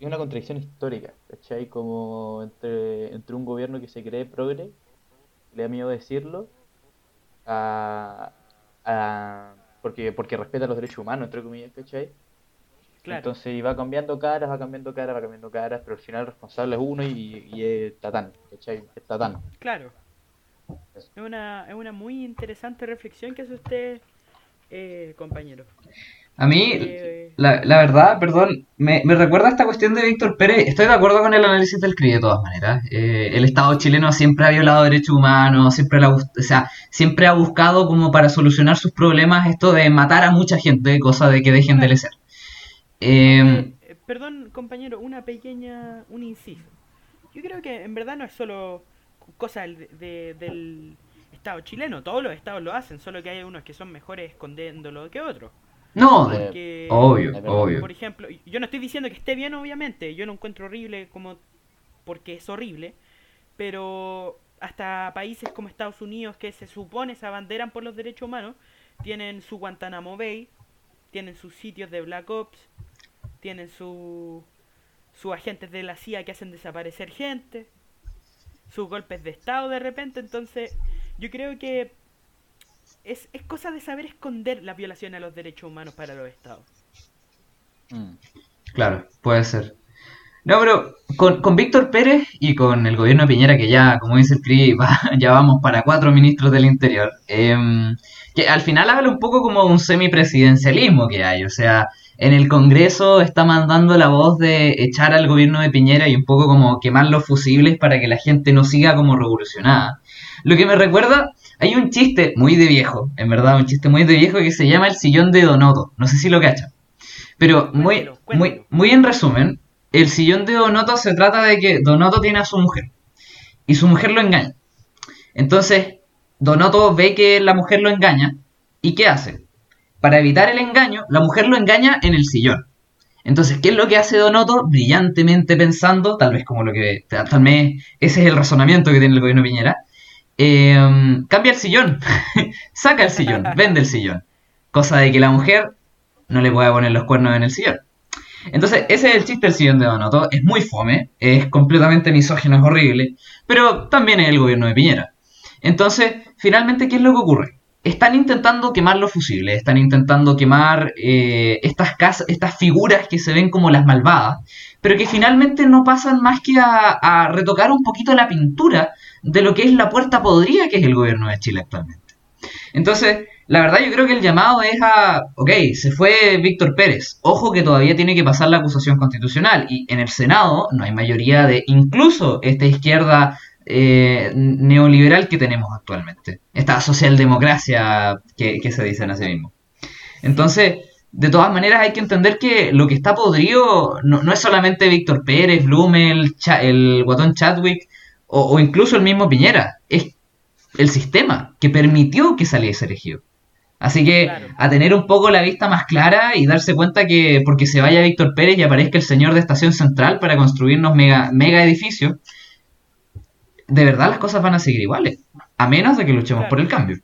Es 0.00 0.07
una 0.07 0.19
contradicción 0.19 0.59
histórica, 0.59 1.14
¿cachai? 1.29 1.69
Como 1.69 2.43
entre, 2.43 3.14
entre 3.14 3.37
un 3.37 3.45
gobierno 3.45 3.81
que 3.81 3.88
se 3.88 4.02
cree 4.02 4.25
progre, 4.26 4.73
le 5.55 5.62
da 5.62 5.69
miedo 5.69 5.88
decirlo, 5.88 6.49
a, 7.47 8.33
a- 8.85 9.55
porque, 9.83 10.13
porque 10.13 10.37
respeta 10.37 10.67
los 10.67 10.77
derechos 10.77 10.99
humanos, 10.99 11.27
entre 11.27 11.43
comillas, 11.43 11.73
¿cachai? 11.75 12.11
Claro. 13.03 13.19
Entonces 13.19 13.55
y 13.55 13.63
va 13.63 13.75
cambiando 13.75 14.19
caras, 14.19 14.51
va 14.51 14.59
cambiando 14.59 14.93
caras, 14.93 15.17
va 15.17 15.21
cambiando 15.21 15.51
caras, 15.51 15.81
pero 15.83 15.97
al 15.97 16.03
final 16.03 16.21
el 16.21 16.27
responsable 16.27 16.77
es 16.77 16.83
uno 16.83 17.03
y, 17.03 17.49
y 17.53 17.65
es 17.65 17.99
Tatán, 17.99 18.33
¿cachai? 18.51 18.85
Es 18.95 19.03
Tatán. 19.05 19.41
Claro. 19.59 19.91
Es 20.95 21.11
una, 21.17 21.67
es 21.69 21.75
una 21.75 21.93
muy 21.93 22.25
interesante 22.25 22.87
reflexión 22.87 23.35
que 23.35 23.43
hace 23.43 23.55
usted, 23.55 24.01
eh, 24.71 25.15
compañero. 25.17 25.65
A 26.41 26.47
mí, 26.47 26.73
la, 27.37 27.63
la 27.65 27.79
verdad, 27.79 28.19
perdón, 28.19 28.67
me, 28.77 29.03
me 29.05 29.15
recuerda 29.15 29.49
esta 29.49 29.65
cuestión 29.65 29.95
de 29.95 30.03
Víctor 30.05 30.37
Pérez. 30.37 30.67
Estoy 30.69 30.87
de 30.87 30.93
acuerdo 30.93 31.21
con 31.23 31.33
el 31.35 31.45
análisis 31.45 31.81
del 31.81 31.95
CRI 31.95 32.13
de 32.13 32.21
todas 32.21 32.43
maneras. 32.43 32.83
Eh, 32.91 33.31
el 33.35 33.45
Estado 33.45 33.79
chileno 33.79 34.13
siempre 34.13 34.45
ha 34.47 34.51
violado 34.51 34.83
derechos 34.85 35.15
humanos, 35.17 35.75
siempre, 35.75 36.01
gust- 36.01 36.37
o 36.39 36.43
sea, 36.43 36.71
siempre 36.91 37.27
ha 37.27 37.33
buscado 37.33 37.87
como 37.87 38.11
para 38.11 38.29
solucionar 38.29 38.77
sus 38.77 38.93
problemas 38.93 39.49
esto 39.49 39.73
de 39.73 39.89
matar 39.91 40.25
a 40.25 40.31
mucha 40.33 40.59
gente, 40.59 40.99
cosa 40.99 41.29
de 41.31 41.43
que 41.43 41.53
dejen 41.53 41.79
de 41.79 41.89
lecer. 41.89 42.11
Eh, 43.01 43.73
Eh, 43.83 43.97
perdón, 44.07 44.51
compañero, 44.53 45.01
una 45.01 45.25
pequeña, 45.25 46.05
un 46.11 46.23
inciso. 46.23 46.63
Yo 47.35 47.43
creo 47.43 47.63
que 47.63 47.85
en 47.85 47.95
verdad 47.95 48.17
no 48.17 48.25
es 48.25 48.33
solo 48.33 48.83
cosa 49.39 49.63
del, 49.63 49.89
de- 49.99 50.35
del 50.39 50.97
Estado 51.33 51.61
chileno, 51.61 52.03
todos 52.03 52.23
los 52.23 52.33
estados 52.33 52.63
lo 52.63 52.73
hacen, 52.75 52.99
solo 52.99 53.23
que 53.23 53.31
hay 53.31 53.43
unos 53.45 53.63
que 53.63 53.73
son 53.73 53.91
mejores 53.93 54.31
escondiéndolo 54.33 55.11
que 55.11 55.21
otros. 55.21 55.51
No, 55.95 56.31
Porque, 56.31 56.89
obvio, 56.91 57.37
obvio. 57.47 57.81
por 57.81 57.91
ejemplo, 57.91 58.29
yo 58.47 58.61
no 58.61 58.67
estoy 58.67 58.79
diciendo 58.79 59.09
que 59.09 59.17
esté 59.17 59.35
bien, 59.35 59.55
obviamente, 59.55 60.15
yo 60.15 60.27
lo 60.27 60.33
encuentro 60.33 60.67
horrible 60.67 61.09
como 61.09 61.39
porque 62.05 62.35
es 62.35 62.49
horrible, 62.49 62.95
pero 63.57 64.39
hasta 64.61 65.11
países 65.15 65.51
como 65.51 65.69
Estados 65.69 66.01
Unidos 66.03 66.37
que 66.37 66.53
se 66.53 66.67
supone 66.67 67.15
se 67.15 67.27
abanderan 67.27 67.71
por 67.71 67.83
los 67.83 67.97
derechos 67.97 68.29
humanos, 68.29 68.55
tienen 69.03 69.43
su 69.43 69.59
Guantánamo 69.59 70.17
Bay, 70.17 70.49
tienen 71.11 71.35
sus 71.35 71.55
sitios 71.55 71.91
de 71.91 72.03
Black 72.03 72.29
Ops, 72.31 72.69
tienen 73.41 73.69
su 73.69 74.45
sus 75.13 75.33
agentes 75.33 75.71
de 75.71 75.83
la 75.83 75.97
CIA 75.97 76.25
que 76.25 76.33
hacen 76.33 76.53
desaparecer 76.53 77.11
gente, 77.11 77.67
sus 78.71 78.89
golpes 78.89 79.23
de 79.23 79.31
estado 79.31 79.69
de 79.69 79.81
repente, 79.81 80.21
entonces 80.21 80.76
yo 81.19 81.31
creo 81.31 81.59
que 81.59 81.93
es, 83.04 83.28
es 83.32 83.43
cosa 83.43 83.71
de 83.71 83.80
saber 83.80 84.06
esconder 84.06 84.63
la 84.63 84.75
violación 84.75 85.15
a 85.15 85.21
los 85.21 85.34
derechos 85.34 85.71
humanos 85.71 85.95
para 85.95 86.15
los 86.15 86.28
estados. 86.28 86.65
Mm. 87.91 88.13
Claro, 88.75 89.06
puede 89.21 89.45
ser. 89.45 89.75
No, 90.45 90.58
pero 90.58 90.95
con, 91.17 91.43
con 91.43 91.54
Víctor 91.54 91.91
Pérez 91.91 92.26
y 92.41 92.54
con 92.54 92.86
el 92.86 92.97
gobierno 92.97 93.25
de 93.25 93.28
Piñera, 93.28 93.56
que 93.58 93.69
ya, 93.69 93.99
como 93.99 94.17
dice 94.17 94.34
el 94.34 94.41
CRI, 94.41 94.73
va- 94.80 94.99
ya 95.19 95.32
vamos 95.32 95.60
para 95.63 95.82
cuatro 95.82 96.13
ministros 96.13 96.50
del 96.50 96.65
Interior, 96.65 97.10
em, 97.26 97.97
que 98.34 98.49
al 98.49 98.60
final 98.63 98.89
habla 98.89 99.10
un 99.10 99.19
poco 99.19 99.43
como 99.43 99.65
un 99.65 99.78
semipresidencialismo 99.78 101.08
que 101.08 101.25
hay. 101.25 101.45
O 101.45 101.50
sea, 101.50 101.89
en 102.17 102.32
el 102.32 102.49
Congreso 102.49 103.21
está 103.21 103.45
mandando 103.45 103.99
la 103.99 104.08
voz 104.08 104.39
de 104.39 104.75
echar 104.78 105.13
al 105.13 105.28
gobierno 105.28 105.60
de 105.60 105.71
Piñera 105.71 106.08
y 106.08 106.17
un 106.17 106.25
poco 106.25 106.47
como 106.47 106.80
quemar 106.80 107.06
los 107.06 107.26
fusibles 107.26 107.76
para 107.78 108.00
que 108.00 108.08
la 108.08 108.17
gente 108.17 108.52
no 108.52 108.65
siga 108.65 108.95
como 108.95 109.17
revolucionada. 109.17 110.00
Lo 110.45 110.56
que 110.56 110.65
me 110.65 110.75
recuerda, 110.76 111.32
hay 111.61 111.75
un 111.75 111.91
chiste 111.91 112.33
muy 112.37 112.57
de 112.57 112.67
viejo, 112.67 113.11
en 113.17 113.29
verdad, 113.29 113.57
un 113.57 113.67
chiste 113.67 113.91
muy 113.91 114.05
de 114.05 114.17
viejo 114.17 114.39
que 114.39 114.51
se 114.51 114.67
llama 114.67 114.89
El 114.89 114.97
sillón 114.97 115.31
de 115.31 115.43
Donoto. 115.43 115.93
No 115.99 116.07
sé 116.07 116.17
si 116.17 116.31
lo 116.31 116.41
cachan. 116.41 116.73
Pero 117.37 117.71
muy, 117.75 118.09
muy, 118.33 118.63
muy 118.71 118.91
en 118.91 119.05
resumen, 119.05 119.61
el 119.93 120.09
sillón 120.09 120.47
de 120.47 120.55
Donoto 120.55 120.97
se 120.97 121.15
trata 121.15 121.43
de 121.43 121.59
que 121.59 121.81
Donoto 121.83 122.21
tiene 122.21 122.39
a 122.39 122.47
su 122.47 122.59
mujer 122.59 122.91
y 123.67 123.75
su 123.75 123.87
mujer 123.87 124.13
lo 124.13 124.23
engaña. 124.23 124.55
Entonces, 125.35 125.97
Donoto 126.39 126.95
ve 126.95 127.15
que 127.15 127.41
la 127.41 127.53
mujer 127.53 127.81
lo 127.81 127.91
engaña 127.91 128.37
y 128.81 128.95
¿qué 128.95 129.07
hace? 129.07 129.45
Para 130.01 130.19
evitar 130.19 130.49
el 130.49 130.59
engaño, 130.59 131.05
la 131.11 131.21
mujer 131.21 131.47
lo 131.47 131.59
engaña 131.59 131.99
en 132.03 132.15
el 132.15 132.25
sillón. 132.25 132.67
Entonces, 133.23 133.59
¿qué 133.59 133.69
es 133.69 133.77
lo 133.77 133.87
que 133.87 133.99
hace 133.99 134.17
Donoto? 134.17 134.67
Brillantemente 134.67 135.57
pensando, 135.57 136.17
tal 136.17 136.33
vez 136.33 136.45
como 136.45 136.65
lo 136.65 136.73
que, 136.73 137.05
tal 137.07 137.43
vez 137.43 137.85
ese 138.01 138.23
es 138.23 138.29
el 138.29 138.37
razonamiento 138.37 138.91
que 138.91 138.99
tiene 138.99 139.15
el 139.15 139.21
gobierno 139.21 139.43
Piñera, 139.43 139.77
eh, 140.43 141.23
cambia 141.29 141.53
el 141.53 141.59
sillón, 141.59 142.00
saca 142.73 143.05
el 143.05 143.11
sillón, 143.11 143.45
vende 143.57 143.81
el 143.81 143.87
sillón. 143.87 144.25
Cosa 144.71 144.97
de 144.97 145.13
que 145.13 145.21
la 145.21 145.31
mujer 145.31 145.73
no 146.29 146.41
le 146.41 146.50
pueda 146.50 146.73
poner 146.73 146.93
los 146.93 147.05
cuernos 147.05 147.37
en 147.37 147.43
el 147.43 147.50
sillón. 147.50 147.81
Entonces, 148.50 148.87
ese 148.89 149.11
es 149.11 149.17
el 149.17 149.25
chiste 149.26 149.49
del 149.49 149.55
sillón 149.55 149.79
de 149.79 149.85
Donoto. 149.85 150.31
Es 150.31 150.43
muy 150.43 150.63
fome, 150.63 151.11
es 151.19 151.49
completamente 151.49 152.11
misógino, 152.11 152.57
es 152.57 152.63
horrible, 152.63 153.17
pero 153.47 153.89
también 153.89 154.19
es 154.21 154.31
el 154.31 154.39
gobierno 154.39 154.67
de 154.67 154.73
Piñera. 154.73 155.13
Entonces, 155.61 156.15
finalmente, 156.39 156.89
¿qué 156.89 156.97
es 156.97 157.03
lo 157.03 157.13
que 157.13 157.19
ocurre? 157.19 157.59
Están 157.85 158.15
intentando 158.15 158.73
quemar 158.73 158.97
los 158.97 159.13
fusibles, 159.13 159.59
están 159.59 159.76
intentando 159.76 160.37
quemar 160.37 160.95
eh, 160.97 161.61
estas, 161.63 161.97
casas, 161.97 162.26
estas 162.29 162.57
figuras 162.57 163.09
que 163.09 163.19
se 163.19 163.35
ven 163.35 163.50
como 163.50 163.71
las 163.71 163.85
malvadas, 163.85 164.39
pero 164.81 164.97
que 164.97 165.07
finalmente 165.07 165.67
no 165.67 165.85
pasan 165.85 166.23
más 166.23 166.41
que 166.41 166.59
a, 166.59 166.93
a 166.93 167.29
retocar 167.29 167.71
un 167.71 167.83
poquito 167.83 168.15
la 168.15 168.26
pintura 168.26 168.95
de 169.23 169.43
lo 169.43 169.54
que 169.54 169.63
es 169.65 169.73
la 169.73 169.89
puerta 169.89 170.23
podrida 170.23 170.69
que 170.69 170.78
es 170.78 170.83
el 170.83 170.95
gobierno 170.95 171.28
de 171.28 171.39
Chile 171.39 171.61
actualmente. 171.61 172.15
Entonces, 172.73 173.26
la 173.49 173.61
verdad 173.61 173.80
yo 173.85 173.93
creo 173.93 174.06
que 174.06 174.15
el 174.15 174.23
llamado 174.23 174.63
es 174.63 174.80
a, 174.80 175.23
ok, 175.35 175.50
se 175.75 175.91
fue 175.93 176.39
Víctor 176.43 176.75
Pérez, 176.75 177.19
ojo 177.23 177.52
que 177.52 177.63
todavía 177.63 177.97
tiene 177.97 178.15
que 178.15 178.25
pasar 178.25 178.49
la 178.49 178.59
acusación 178.59 178.97
constitucional 178.97 179.67
y 179.69 179.87
en 179.93 180.00
el 180.00 180.09
Senado 180.09 180.69
no 180.73 180.85
hay 180.85 180.93
mayoría 180.93 181.47
de 181.47 181.65
incluso 181.67 182.39
esta 182.43 182.65
izquierda 182.65 183.39
eh, 183.67 184.33
neoliberal 184.35 185.28
que 185.28 185.37
tenemos 185.37 185.69
actualmente, 185.75 186.41
esta 186.54 186.80
socialdemocracia 186.80 188.21
que, 188.37 188.59
que 188.61 188.73
se 188.73 188.85
dice 188.85 189.04
en 189.04 189.17
sí 189.17 189.25
mismo. 189.26 189.52
Entonces, 190.23 190.78
de 191.13 191.28
todas 191.28 191.52
maneras 191.52 191.80
hay 191.80 191.93
que 191.93 192.00
entender 192.00 192.39
que 192.39 192.73
lo 192.73 192.87
que 192.87 192.95
está 192.95 193.15
podrido 193.15 193.99
no, 194.04 194.23
no 194.23 194.33
es 194.33 194.39
solamente 194.39 194.89
Víctor 194.89 195.25
Pérez, 195.25 195.65
Blumel, 195.65 196.37
Cha- 196.37 196.63
el 196.63 197.02
guatón 197.04 197.35
Chadwick 197.35 197.89
o, 198.32 198.54
o 198.54 198.58
incluso 198.60 198.97
el 198.97 199.02
mismo 199.02 199.28
Piñera, 199.28 199.78
es 199.88 200.14
el 200.78 200.88
sistema 200.88 201.56
que 201.60 201.71
permitió 201.71 202.36
que 202.36 202.47
saliese 202.47 202.84
elegido. 202.86 203.23
Así 203.78 204.04
que 204.04 204.25
Claro. 204.26 204.47
a 204.58 204.69
tener 204.69 204.93
un 204.95 205.06
poco 205.06 205.30
la 205.30 205.40
vista 205.43 205.69
más 205.69 205.84
clara 205.86 206.36
y 206.36 206.47
darse 206.47 206.75
cuenta 206.75 207.06
que 207.06 207.43
porque 207.45 207.66
se 207.66 207.80
vaya 207.80 208.02
Víctor 208.02 208.34
Pérez 208.34 208.58
y 208.58 208.62
aparezca 208.62 208.99
el 208.99 209.04
señor 209.04 209.32
de 209.34 209.40
Estación 209.40 209.73
Central 209.73 210.19
para 210.21 210.36
construirnos 210.36 210.95
mega, 210.95 211.30
mega 211.32 211.64
edificios, 211.64 212.16
de 213.66 213.84
verdad 213.84 214.10
las 214.10 214.19
cosas 214.19 214.43
van 214.43 214.54
a 214.54 214.58
seguir 214.58 214.80
iguales, 214.82 215.21
a 215.56 215.66
menos 215.69 215.97
de 215.97 216.04
que 216.04 216.12
luchemos 216.12 216.43
Claro. 216.43 216.50
por 216.50 216.60
el 216.60 216.69
cambio. 216.69 216.99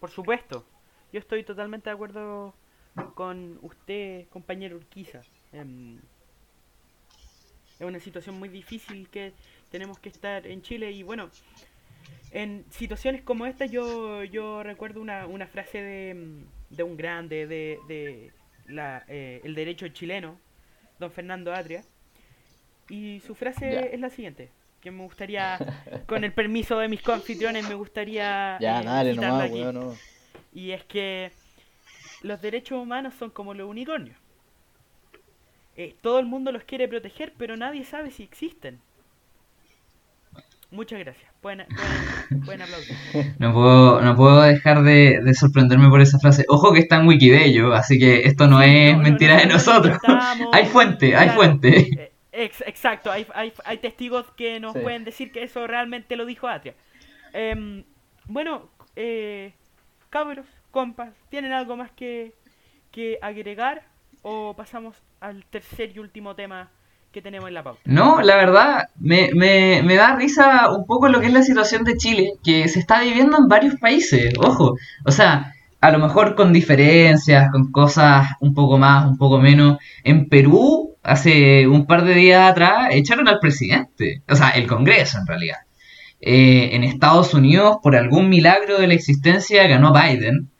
Por 0.00 0.10
supuesto, 0.10 0.64
yo 1.12 1.20
estoy 1.20 1.44
totalmente 1.44 1.90
de 1.90 1.94
acuerdo 1.94 2.54
con 3.14 3.58
usted, 3.62 4.26
compañero 4.30 4.76
Urquiza. 4.76 5.20
Em, 5.52 5.98
es 7.78 7.86
una 7.86 8.00
situación 8.00 8.38
muy 8.38 8.48
difícil 8.48 9.08
que 9.10 9.32
tenemos 9.72 9.98
que 10.00 10.10
estar 10.10 10.46
en 10.46 10.62
Chile 10.62 10.92
y 10.92 11.02
bueno, 11.04 11.32
en 12.30 12.64
situaciones 12.70 13.22
como 13.22 13.46
esta 13.46 13.66
yo, 13.66 14.24
yo 14.24 14.62
recuerdo 14.62 15.00
una, 15.00 15.26
una 15.26 15.46
frase 15.48 15.82
de, 15.82 16.14
mm, 16.14 16.46
de 16.76 16.82
un 16.84 16.96
grande 16.96 17.46
de, 17.46 17.84
de 17.88 18.32
la, 18.66 19.04
eh, 19.08 19.40
el 19.44 19.54
derecho 19.54 19.88
chileno, 19.88 20.40
don 20.98 21.12
Fernando 21.12 21.54
Adria, 21.54 21.86
y 22.88 23.20
su 23.20 23.34
frase 23.34 23.94
es 23.94 24.00
la 24.00 24.10
siguiente, 24.10 24.54
que 24.80 24.90
me 24.90 25.02
gustaría, 25.04 25.62
con 26.06 26.24
el 26.24 26.32
permiso 26.34 26.78
de 26.78 26.88
mis 26.88 27.02
confitriones, 27.02 27.64
me 27.64 27.74
gustaría 27.74 28.58
Ya, 28.58 28.82
eh, 28.82 28.84
dale 28.84 29.14
citarla 29.14 29.16
nomás, 29.16 29.50
aquí. 29.50 29.60
weón, 29.60 29.74
no. 29.74 30.00
Y 30.52 30.72
es 30.72 30.84
que 30.84 31.32
los 32.22 32.40
derechos 32.42 32.78
humanos 32.82 33.14
son 33.14 33.30
como 33.30 33.54
los 33.54 33.68
unicornios. 33.68 34.18
eh, 35.76 35.96
todo 36.02 36.18
el 36.18 36.26
mundo 36.26 36.52
los 36.52 36.64
quiere 36.64 36.88
proteger, 36.88 37.34
pero 37.36 37.56
nadie 37.56 37.84
sabe 37.84 38.10
si 38.10 38.22
existen. 38.22 38.82
Muchas 40.72 40.98
gracias. 41.00 41.30
Pueden 41.42 41.60
aplaudir. 41.60 42.96
No 43.38 43.52
puedo, 43.52 44.00
no 44.00 44.16
puedo 44.16 44.42
dejar 44.42 44.82
de, 44.82 45.20
de 45.22 45.34
sorprenderme 45.34 45.88
por 45.88 46.00
esa 46.00 46.18
frase. 46.18 46.44
Ojo 46.48 46.72
que 46.72 46.80
está 46.80 46.96
en 46.96 47.06
Wikideyo, 47.06 47.72
así 47.74 47.98
que 47.98 48.22
esto 48.22 48.46
no 48.48 48.60
Sí, 48.62 48.68
es 48.68 48.96
no, 48.96 49.02
mentira 49.02 49.34
no, 49.34 49.40
de 49.40 49.46
nosotros. 49.46 49.98
hay 50.52 50.66
fuente, 50.66 51.14
hay 51.14 51.26
Claro. 51.26 51.32
fuente. 51.34 51.78
Eh, 51.78 52.12
ex- 52.32 52.62
exacto, 52.66 53.10
hay, 53.12 53.26
hay, 53.34 53.52
hay 53.64 53.78
testigos 53.78 54.26
que 54.36 54.58
nos 54.60 54.72
Sí. 54.72 54.78
pueden 54.80 55.04
decir 55.04 55.30
que 55.30 55.42
eso 55.42 55.66
realmente 55.66 56.16
lo 56.16 56.24
dijo 56.24 56.48
Atria. 56.48 56.74
Em, 57.34 57.84
bueno, 58.26 58.70
eh, 58.96 59.52
cabros, 60.10 60.46
compas, 60.70 61.10
¿tienen 61.28 61.52
algo 61.52 61.76
más 61.76 61.90
que, 61.92 62.32
que 62.90 63.18
agregar 63.20 63.82
o 64.22 64.54
pasamos 64.56 64.96
al 65.20 65.44
tercer 65.46 65.92
y 65.94 65.98
último 65.98 66.34
tema 66.34 66.70
tenemos 67.20 67.48
en 67.48 67.54
la? 67.54 67.64
No, 67.84 68.22
la 68.22 68.36
verdad, 68.36 68.88
me, 68.98 69.30
me, 69.34 69.82
me 69.82 69.96
da 69.96 70.16
risa 70.16 70.72
un 70.72 70.86
poco 70.86 71.08
lo 71.08 71.20
que 71.20 71.26
es 71.26 71.32
la 71.32 71.42
situación 71.42 71.84
de 71.84 71.96
Chile, 71.96 72.32
que 72.42 72.68
se 72.68 72.78
está 72.78 73.02
viviendo 73.02 73.36
en 73.36 73.48
varios 73.48 73.74
países, 73.76 74.32
ojo. 74.38 74.76
O 75.04 75.10
sea, 75.10 75.52
a 75.82 75.90
lo 75.90 75.98
mejor 75.98 76.36
con 76.36 76.52
diferencias, 76.52 77.50
con 77.50 77.72
cosas 77.72 78.28
un 78.40 78.54
poco 78.54 78.78
más, 78.78 79.04
un 79.04 79.18
poco 79.18 79.38
menos. 79.38 79.78
En 80.04 80.28
Perú, 80.28 80.96
hace 81.02 81.66
un 81.66 81.86
par 81.86 82.04
de 82.04 82.14
días 82.14 82.50
atrás, 82.50 82.88
echaron 82.92 83.26
al 83.26 83.40
presidente, 83.40 84.22
o 84.30 84.36
sea, 84.36 84.50
el 84.50 84.68
Congreso 84.68 85.18
en 85.18 85.26
realidad. 85.26 85.58
Eh, 86.20 86.70
en 86.76 86.84
Estados 86.84 87.34
Unidos, 87.34 87.78
por 87.82 87.96
algún 87.96 88.28
milagro 88.28 88.78
de 88.78 88.86
la 88.86 88.94
existencia, 88.94 89.66
ganó 89.66 89.92
Biden. 89.92 90.51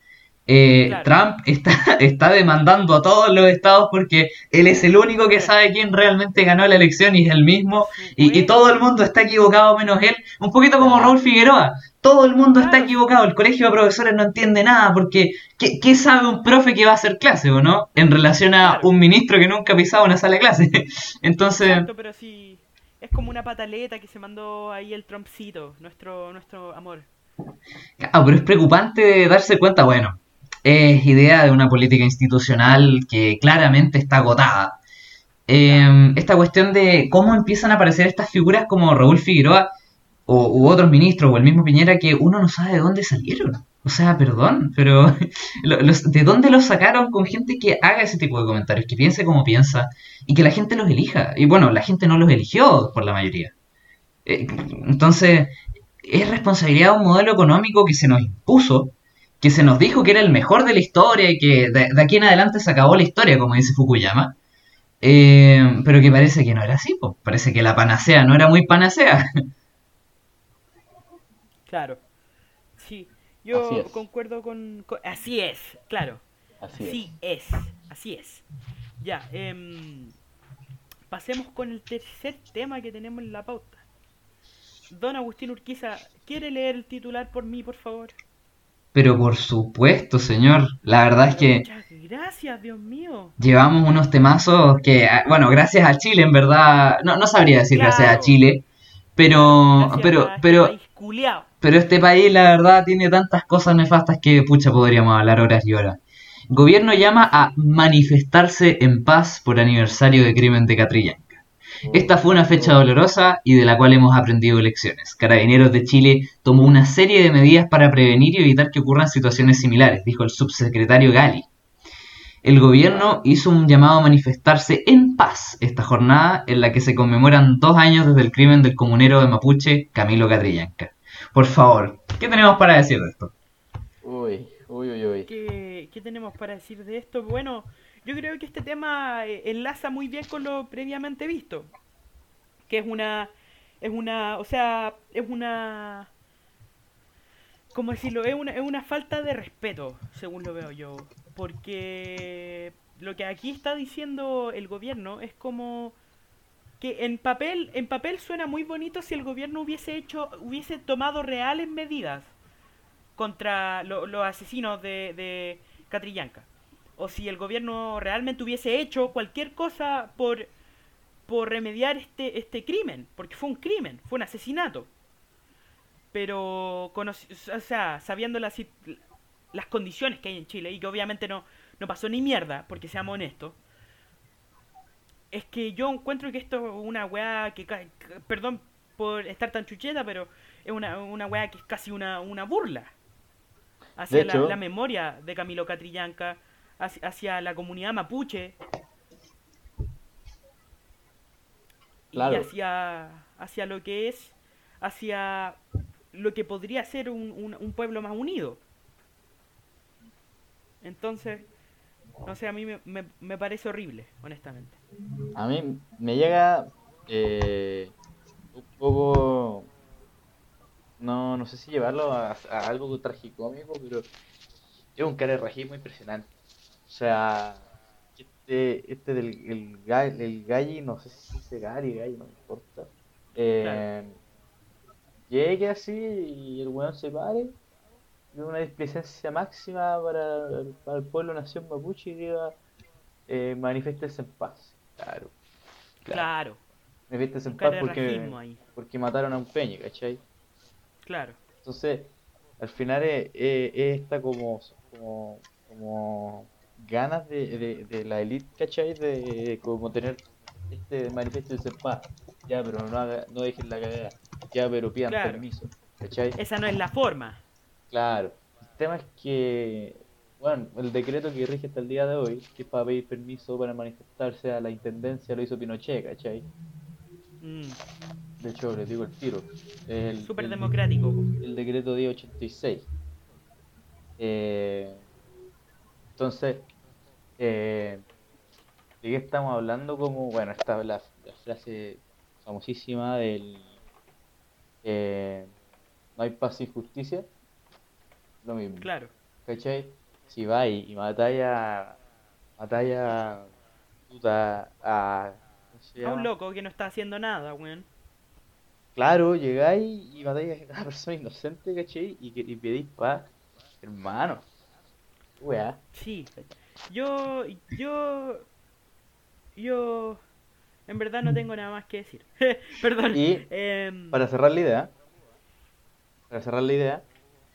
Eh, 0.46 0.86
Claro. 0.88 1.04
Trump 1.04 1.36
está, 1.46 1.70
está 2.00 2.30
demandando 2.32 2.94
a 2.94 3.02
todos 3.02 3.28
los 3.32 3.46
estados 3.46 3.88
porque 3.90 4.28
él 4.50 4.66
es 4.66 4.82
el 4.84 4.96
único 4.96 5.28
que 5.28 5.40
sabe 5.40 5.72
quién 5.72 5.92
realmente 5.92 6.44
ganó 6.44 6.66
la 6.66 6.74
elección 6.76 7.14
y 7.14 7.26
es 7.26 7.32
el 7.34 7.44
mismo. 7.44 7.86
Y, 8.16 8.36
y 8.38 8.44
todo 8.46 8.70
el 8.72 8.80
mundo 8.80 9.02
está 9.04 9.22
equivocado 9.22 9.78
menos 9.78 10.02
él. 10.02 10.16
Un 10.40 10.50
poquito 10.50 10.78
como 10.78 10.98
Raúl 11.00 11.18
Figueroa. 11.20 11.72
Todo 12.00 12.24
el 12.24 12.34
mundo 12.34 12.60
está 12.60 12.78
equivocado. 12.80 13.24
El 13.24 13.34
colegio 13.34 13.66
de 13.66 13.72
profesores 13.72 14.14
no 14.14 14.24
entiende 14.24 14.64
nada 14.64 14.92
porque 14.92 15.30
¿qué, 15.58 15.78
qué 15.80 15.94
sabe 15.94 16.26
un 16.28 16.42
profe 16.42 16.74
que 16.74 16.84
va 16.84 16.90
a 16.92 16.94
hacer 16.94 17.18
clase 17.18 17.50
o 17.50 17.62
no? 17.62 17.90
En 17.94 18.10
relación 18.10 18.54
a 18.54 18.80
Claro. 18.80 18.88
un 18.88 18.98
ministro 18.98 19.38
que 19.38 19.46
nunca 19.48 19.72
ha 19.74 19.76
pisado 19.76 20.04
una 20.04 20.16
sala 20.16 20.34
de 20.34 20.40
clase. 20.40 20.70
Entonces, 21.22 21.68
Exacto, 21.68 21.94
pero 21.94 22.12
sí, 22.12 22.58
es 23.00 23.10
como 23.10 23.30
una 23.30 23.42
pataleta 23.44 23.98
que 24.00 24.06
se 24.08 24.18
mandó 24.18 24.72
ahí 24.72 24.92
el 24.94 25.04
Trumpcito, 25.04 25.76
nuestro, 25.80 26.32
nuestro 26.32 26.74
amor. 26.74 27.04
Ah, 28.12 28.22
pero 28.24 28.36
es 28.36 28.42
preocupante 28.42 29.28
darse 29.28 29.58
cuenta, 29.58 29.84
bueno, 29.84 30.18
es 30.62 31.04
idea 31.04 31.44
de 31.44 31.50
una 31.50 31.68
política 31.68 32.04
institucional 32.04 33.06
que 33.08 33.38
claramente 33.40 33.98
está 33.98 34.18
agotada. 34.18 34.80
Eh, 35.48 36.12
esta 36.16 36.36
cuestión 36.36 36.72
de 36.72 37.08
cómo 37.10 37.34
empiezan 37.34 37.72
a 37.72 37.74
aparecer 37.74 38.06
estas 38.06 38.30
figuras 38.30 38.66
como 38.68 38.94
Raúl 38.94 39.18
Figueroa 39.18 39.70
o, 40.24 40.48
u 40.48 40.68
otros 40.68 40.90
ministros 40.90 41.32
o 41.32 41.36
el 41.36 41.42
mismo 41.42 41.64
Piñera 41.64 41.98
que 41.98 42.14
uno 42.14 42.40
no 42.40 42.48
sabe 42.48 42.72
de 42.72 42.78
dónde 42.78 43.02
salieron. 43.02 43.64
O 43.84 43.88
sea, 43.88 44.16
perdón, 44.16 44.72
pero 44.76 45.16
¿de 45.64 46.22
dónde 46.22 46.50
los 46.50 46.64
sacaron 46.64 47.10
con 47.10 47.26
gente 47.26 47.58
que 47.60 47.78
haga 47.82 48.02
ese 48.02 48.18
tipo 48.18 48.38
de 48.40 48.46
comentarios, 48.46 48.86
que 48.88 48.96
piense 48.96 49.24
como 49.24 49.42
piensa 49.42 49.88
y 50.26 50.34
que 50.34 50.44
la 50.44 50.52
gente 50.52 50.76
los 50.76 50.88
elija? 50.88 51.34
Y 51.36 51.46
bueno, 51.46 51.70
la 51.72 51.82
gente 51.82 52.06
no 52.06 52.18
los 52.18 52.30
eligió 52.30 52.92
por 52.94 53.04
la 53.04 53.12
mayoría. 53.12 53.54
Eh, 54.24 54.46
entonces, 54.86 55.48
es 56.02 56.30
responsabilidad 56.30 56.92
de 56.92 56.98
un 56.98 57.04
modelo 57.04 57.32
económico 57.32 57.84
que 57.84 57.94
se 57.94 58.06
nos 58.08 58.20
impuso, 58.22 58.90
que 59.42 59.50
se 59.50 59.64
nos 59.64 59.78
dijo 59.78 60.02
que 60.04 60.12
era 60.12 60.20
el 60.22 60.30
mejor 60.30 60.64
de 60.64 60.74
la 60.74 60.80
historia 60.80 61.30
y 61.30 61.38
que 61.38 61.70
de, 61.70 61.88
de 61.94 62.02
aquí 62.02 62.16
en 62.16 62.24
adelante 62.24 62.60
se 62.60 62.70
acabó 62.70 62.96
la 62.96 63.02
historia, 63.04 63.38
como 63.38 63.54
dice 63.56 63.74
Fukuyama, 63.74 64.36
eh, 65.02 65.80
pero 65.84 66.00
que 66.00 66.12
parece 66.12 66.44
que 66.44 66.54
no 66.54 66.62
era 66.64 66.74
así, 66.76 66.96
pues. 67.00 67.14
parece 67.24 67.52
que 67.52 67.62
la 67.62 67.76
panacea 67.76 68.24
no 68.24 68.34
era 68.36 68.48
muy 68.48 68.66
panacea. 68.66 69.26
Claro. 71.68 71.98
Sí, 72.76 73.08
yo 73.44 73.66
Así 73.66 73.78
es. 73.80 73.86
concuerdo 73.86 74.42
con, 74.42 74.84
con- 74.86 75.00
Así 75.04 75.40
es, 75.40 75.58
claro. 75.88 76.20
Así 76.60 76.84
es. 76.84 76.90
Sí 76.90 77.12
es, 77.20 77.44
así 77.90 78.14
es. 78.14 78.42
Ya, 79.02 79.28
em, 79.32 80.08
pasemos 81.08 81.48
con 81.48 81.70
el 81.72 81.82
tercer 81.82 82.36
tema 82.52 82.80
que 82.80 82.92
tenemos 82.92 83.22
en 83.24 83.32
la 83.32 83.44
pauta. 83.44 83.78
Don 84.90 85.16
Agustín 85.16 85.50
Urquiza, 85.50 85.96
¿quiere 86.26 86.50
leer 86.50 86.76
el 86.76 86.84
titular 86.84 87.30
por 87.30 87.44
mí, 87.44 87.62
por 87.62 87.74
favor? 87.76 88.10
Pero 88.92 89.16
por 89.16 89.36
supuesto, 89.36 90.18
señor, 90.18 90.68
la 90.82 91.04
verdad 91.04 91.28
es 91.28 91.36
que 91.36 91.58
Muchas 91.58 91.84
gracias, 92.08 92.62
Dios 92.62 92.78
mío. 92.78 93.32
llevamos 93.38 93.88
unos 93.88 94.10
temazos 94.10 94.76
que, 94.82 95.06
ah, 95.06 95.24
bueno, 95.28 95.48
gracias 95.48 95.88
a 95.88 95.96
Chile, 95.96 96.22
en 96.22 96.32
verdad, 96.32 96.98
no, 97.04 97.16
no 97.16 97.26
sabría 97.26 97.60
decir 97.60 97.78
gracias 97.78 98.08
a. 98.08 98.20
Chile, 98.20 98.64
pero, 99.14 99.78
Gracias 99.78 100.00
pero, 100.02 100.20
este 100.28 100.40
pero. 100.42 100.78
Pero 101.60 101.78
este 101.78 102.00
país, 102.00 102.32
la 102.32 102.42
verdad, 102.42 102.84
tiene 102.84 103.08
tantas 103.08 103.44
cosas 103.44 103.74
nefastas 103.76 104.18
que, 104.20 104.42
pucha, 104.42 104.70
podríamos 104.70 105.18
hablar 105.18 105.40
horas 105.40 105.66
y 105.66 105.74
horas. 105.74 105.98
Gobierno 106.48 106.92
llama 106.92 107.28
a 107.32 107.52
manifestarse 107.56 108.78
en 108.80 109.04
paz 109.04 109.40
por 109.44 109.58
aniversario 109.58 110.24
de 110.24 110.34
crimen 110.34 110.66
de 110.66 110.76
Catrillanca. 110.76 111.21
Esta 111.92 112.16
fue 112.16 112.32
una 112.32 112.44
fecha 112.44 112.74
dolorosa 112.74 113.40
y 113.42 113.54
de 113.54 113.64
la 113.64 113.76
cual 113.76 113.92
hemos 113.92 114.16
aprendido 114.16 114.60
lecciones. 114.60 115.16
Carabineros 115.16 115.72
de 115.72 115.82
Chile 115.82 116.28
tomó 116.42 116.64
una 116.64 116.86
serie 116.86 117.22
de 117.22 117.32
medidas 117.32 117.66
para 117.68 117.90
prevenir 117.90 118.38
y 118.38 118.42
evitar 118.42 118.70
que 118.70 118.78
ocurran 118.78 119.08
situaciones 119.08 119.58
similares, 119.58 120.04
dijo 120.04 120.22
el 120.22 120.30
subsecretario 120.30 121.12
Gali. 121.12 121.44
El 122.44 122.60
gobierno 122.60 123.20
hizo 123.24 123.50
un 123.50 123.66
llamado 123.66 123.98
a 123.98 124.02
manifestarse 124.02 124.84
en 124.86 125.16
paz 125.16 125.56
esta 125.60 125.82
jornada 125.82 126.44
en 126.46 126.60
la 126.60 126.70
que 126.70 126.80
se 126.80 126.94
conmemoran 126.94 127.58
dos 127.58 127.76
años 127.76 128.06
desde 128.06 128.20
el 128.20 128.30
crimen 128.30 128.62
del 128.62 128.76
comunero 128.76 129.20
de 129.20 129.28
Mapuche, 129.28 129.88
Camilo 129.92 130.28
Catrillanca. 130.28 130.92
Por 131.32 131.46
favor, 131.46 132.00
¿qué 132.20 132.28
tenemos 132.28 132.56
para 132.58 132.76
decir 132.76 133.00
de 133.00 133.10
esto? 133.10 133.32
Uy, 134.02 134.46
uy, 134.68 134.90
uy, 134.90 135.06
uy. 135.06 135.24
¿Qué, 135.24 135.88
qué 135.92 136.00
tenemos 136.00 136.32
para 136.36 136.54
decir 136.54 136.84
de 136.84 136.96
esto? 136.96 137.24
Bueno, 137.24 137.64
yo 138.04 138.14
creo 138.14 138.38
que 138.38 138.46
este 138.46 138.60
tema 138.62 139.26
eh, 139.26 139.42
enlaza 139.50 139.90
muy 139.90 140.08
bien 140.08 140.24
con 140.24 140.44
lo 140.44 140.66
previamente 140.68 141.26
visto. 141.26 141.64
Que 142.68 142.78
es 142.78 142.86
una. 142.86 143.28
Es 143.80 143.90
una. 143.90 144.38
O 144.38 144.44
sea, 144.44 144.94
es 145.12 145.24
una. 145.28 146.08
¿Cómo 147.74 147.92
decirlo? 147.92 148.24
Es 148.24 148.34
una, 148.34 148.52
es 148.52 148.60
una 148.60 148.82
falta 148.82 149.22
de 149.22 149.32
respeto, 149.32 149.98
según 150.14 150.42
lo 150.42 150.52
veo 150.52 150.70
yo. 150.70 150.96
Porque 151.34 152.72
lo 153.00 153.16
que 153.16 153.24
aquí 153.24 153.50
está 153.50 153.74
diciendo 153.74 154.52
el 154.54 154.68
gobierno 154.68 155.20
es 155.20 155.32
como 155.34 155.92
que 156.80 157.04
en 157.04 157.16
papel, 157.16 157.70
en 157.74 157.86
papel 157.86 158.18
suena 158.18 158.46
muy 158.46 158.64
bonito 158.64 159.00
si 159.02 159.14
el 159.14 159.22
gobierno 159.22 159.60
hubiese 159.62 159.96
hecho, 159.96 160.28
hubiese 160.40 160.78
tomado 160.78 161.22
reales 161.22 161.68
medidas 161.68 162.22
contra 163.16 163.84
lo- 163.84 164.06
los 164.06 164.24
asesinos 164.24 164.82
de, 164.82 165.14
de 165.16 165.58
Catrillanca. 165.88 166.42
O 166.96 167.08
si 167.08 167.28
el 167.28 167.36
gobierno 167.36 168.00
realmente 168.00 168.42
hubiese 168.42 168.80
hecho 168.80 169.08
cualquier 169.08 169.52
cosa 169.52 170.12
por, 170.16 170.46
por 171.26 171.48
remediar 171.48 171.96
este, 171.96 172.38
este 172.38 172.64
crimen, 172.64 173.06
porque 173.16 173.36
fue 173.36 173.50
un 173.50 173.56
crimen, 173.56 174.00
fue 174.08 174.16
un 174.16 174.22
asesinato. 174.22 174.86
Pero, 176.12 176.92
o 176.94 177.60
sea, 177.60 178.00
sabiendo 178.00 178.38
las, 178.38 178.60
las 179.52 179.66
condiciones 179.66 180.18
que 180.18 180.28
hay 180.28 180.38
en 180.38 180.46
Chile, 180.46 180.70
y 180.70 180.78
que 180.78 180.86
obviamente 180.86 181.26
no, 181.26 181.44
no 181.80 181.86
pasó 181.86 182.08
ni 182.08 182.20
mierda, 182.20 182.66
porque 182.68 182.88
seamos 182.88 183.14
honestos, 183.14 183.52
es 185.30 185.44
que 185.46 185.72
yo 185.72 185.90
encuentro 185.90 186.30
que 186.30 186.38
esto 186.38 186.56
es 186.66 186.72
una 186.74 187.06
weá 187.06 187.52
que, 187.54 187.66
perdón 188.26 188.60
por 188.96 189.26
estar 189.26 189.50
tan 189.50 189.64
chucheta, 189.64 190.04
pero 190.04 190.28
es 190.64 190.70
una, 190.70 190.98
una 190.98 191.26
weá 191.26 191.50
que 191.50 191.58
es 191.58 191.64
casi 191.64 191.90
una, 191.90 192.20
una 192.20 192.44
burla 192.44 192.84
hacia 193.96 194.24
la 194.24 194.56
memoria 194.56 195.18
de 195.24 195.34
Camilo 195.34 195.66
Catrillanca, 195.66 196.36
hacia, 196.82 197.08
hacia 197.08 197.40
la 197.40 197.54
comunidad 197.54 197.92
mapuche 197.92 198.54
Claro. 202.10 202.36
y 202.36 202.40
hacia, 202.40 203.10
hacia 203.38 203.66
lo 203.66 203.82
que 203.82 204.08
es, 204.08 204.32
hacia 204.80 205.56
lo 206.12 206.34
que 206.34 206.44
podría 206.44 206.84
ser 206.84 207.08
un, 207.08 207.30
un, 207.30 207.54
un 207.58 207.72
pueblo 207.72 208.02
más 208.02 208.12
unido. 208.12 208.58
Entonces, 210.82 211.40
no 212.26 212.34
sé, 212.34 212.48
a 212.48 212.52
mí 212.52 212.66
me, 212.66 212.80
me, 212.84 213.04
me 213.20 213.38
parece 213.38 213.68
horrible, 213.68 214.06
honestamente. 214.22 214.76
A 215.34 215.46
mí 215.46 215.78
me 215.98 216.16
llega 216.16 216.68
eh, 217.08 217.90
un 218.54 218.64
poco, 218.78 219.64
no, 221.00 221.36
no 221.36 221.46
sé 221.46 221.56
si 221.56 221.70
llevarlo 221.70 222.12
a, 222.12 222.32
a 222.50 222.66
algo 222.68 223.00
tragicómico, 223.00 223.72
pero 223.82 224.00
es 224.00 225.04
un 225.04 225.16
carerrajismo 225.16 225.74
impresionante. 225.74 226.31
O 226.92 226.94
sea, 226.94 227.54
este, 228.18 228.92
este 228.92 229.14
del 229.14 229.28
el, 229.50 230.20
el 230.20 230.44
Galli, 230.44 230.82
no 230.82 230.98
sé 231.00 231.08
si 231.08 231.38
dice 231.38 231.58
Gali, 231.58 231.94
Galli, 231.94 232.18
no 232.18 232.24
me 232.26 232.30
importa. 232.32 232.86
Eh, 233.34 234.04
Llegue 235.30 235.70
así 235.70 235.90
y 235.94 236.60
el 236.60 236.68
weón 236.68 236.94
se 236.94 237.10
pare 237.10 237.46
de 238.34 238.44
una 238.44 238.58
displicencia 238.58 239.30
máxima 239.30 240.02
para, 240.02 240.48
el- 240.60 240.74
para 240.84 240.98
el 240.98 241.04
pueblo 241.04 241.32
nación 241.32 241.66
mapuche 241.66 242.10
y 242.10 242.14
diga 242.14 242.52
eh, 243.26 243.56
manifiéstense 243.58 244.20
en 244.20 244.28
paz. 244.32 244.74
Claro. 244.94 245.30
Claro. 246.04 246.58
Viste 247.08 247.38
en 247.38 247.56
paz 247.56 247.70
porque, 247.80 248.18
porque 248.74 248.98
mataron 248.98 249.32
a 249.32 249.38
un 249.38 249.46
peña, 249.46 249.78
¿cachai? 249.78 250.18
Claro. 251.06 251.32
Entonces, 251.60 252.02
al 252.60 252.68
final 252.68 253.02
es, 253.02 253.30
es- 253.32 253.72
es 253.74 254.00
esta 254.02 254.20
como, 254.20 254.60
como, 254.90 255.40
como 255.68 256.51
ganas 256.92 257.28
de, 257.28 257.58
de, 257.58 257.84
de 257.86 258.04
la 258.04 258.20
elite, 258.20 258.54
¿cachai? 258.56 258.94
De 258.94 259.60
como 259.62 259.90
tener 259.92 260.22
este 260.70 261.10
manifiesto 261.10 261.54
y 261.54 261.56
decir, 261.58 261.80
pa, 261.80 262.10
ya, 262.48 262.64
pero 262.64 262.88
no, 262.90 262.98
haga, 262.98 263.26
no 263.30 263.42
dejen 263.42 263.68
la 263.70 263.80
cagada, 263.80 264.20
ya, 264.52 264.70
pero 264.70 264.92
pidan 264.92 265.10
Claro. 265.12 265.32
permiso, 265.32 265.70
¿cachai? 266.00 266.30
Esa 266.38 266.58
no 266.58 266.66
es 266.66 266.76
la 266.76 266.88
forma. 266.90 267.38
Claro. 267.90 268.28
El 268.60 268.68
tema 268.76 268.96
es 268.96 269.04
que, 269.22 270.06
bueno, 270.38 270.70
el 270.76 270.92
decreto 270.92 271.32
que 271.32 271.46
rige 271.46 271.66
hasta 271.68 271.80
el 271.80 271.88
día 271.88 272.06
de 272.06 272.16
hoy, 272.16 272.40
que 272.54 272.62
es 272.62 272.68
para 272.68 272.86
pedir 272.86 273.08
permiso 273.08 273.58
para 273.58 273.74
manifestarse 273.74 274.50
a 274.52 274.60
la 274.60 274.70
intendencia, 274.70 275.34
lo 275.36 275.42
hizo 275.42 275.58
Pinochet, 275.58 276.04
¿cachai? 276.04 276.46
Mm, 277.42 277.68
De 278.38 278.50
hecho, 278.50 278.74
les 278.76 278.88
digo 278.88 279.04
el 279.04 279.16
tiro. 279.16 279.42
El, 279.86 280.18
Súper 280.26 280.44
el- 280.44 280.50
democrático. 280.50 281.14
el 281.40 281.54
decreto 281.56 281.94
1086. 281.94 282.88
Eh, 284.18 284.96
entonces, 286.14 286.62
eh, 287.44 287.98
¿de 289.02 289.08
qué 289.08 289.16
estamos 289.16 289.54
hablando? 289.54 289.96
Como, 289.98 290.30
bueno, 290.30 290.52
esta 290.52 290.80
es 290.80 290.86
la, 290.86 291.00
la 291.24 291.32
frase 291.44 291.98
famosísima 292.44 293.16
del 293.18 293.58
eh, 294.84 295.46
no 296.16 296.24
hay 296.24 296.30
paz 296.30 296.56
sin 296.56 296.72
justicia. 296.72 297.24
Lo 298.44 298.54
mismo, 298.54 298.76
Claro. 298.80 299.08
¿cachai? 299.46 299.86
Si 300.28 300.46
vais 300.46 300.88
y 300.88 300.94
matáis 300.94 301.42
a, 301.42 301.96
matáis 302.58 302.94
a, 302.96 303.44
puta, 304.08 304.68
a, 304.82 305.32
¿cómo 305.70 305.82
se 305.82 306.04
A 306.04 306.12
un 306.12 306.22
loco 306.22 306.52
que 306.52 306.62
no 306.62 306.68
está 306.68 306.86
haciendo 306.86 307.18
nada, 307.18 307.54
weón. 307.54 307.84
Claro, 308.94 309.36
llegáis 309.36 310.14
y 310.14 310.24
matáis 310.24 310.62
a 310.62 310.72
una 310.72 310.84
persona 310.90 311.16
inocente, 311.16 311.74
¿cachai? 311.74 312.16
Y, 312.20 312.30
que, 312.32 312.40
y 312.40 312.56
pedís 312.56 312.86
paz, 312.96 313.22
hermano. 313.80 314.40
Weá. 315.40 315.76
Sí. 315.92 316.24
Yo, 316.88 317.44
yo, 317.76 318.46
yo, 319.54 320.20
en 320.86 320.98
verdad 320.98 321.22
no 321.22 321.34
tengo 321.34 321.56
nada 321.56 321.70
más 321.72 321.86
que 321.86 321.98
decir. 321.98 322.26
Perdón. 322.80 323.18
Y 323.18 323.48
Em, 323.50 324.10
para 324.10 324.28
cerrar 324.28 324.52
la 324.52 324.60
idea, 324.60 324.94
para 326.28 326.42
cerrar 326.42 326.62
la 326.62 326.72
idea, 326.72 327.08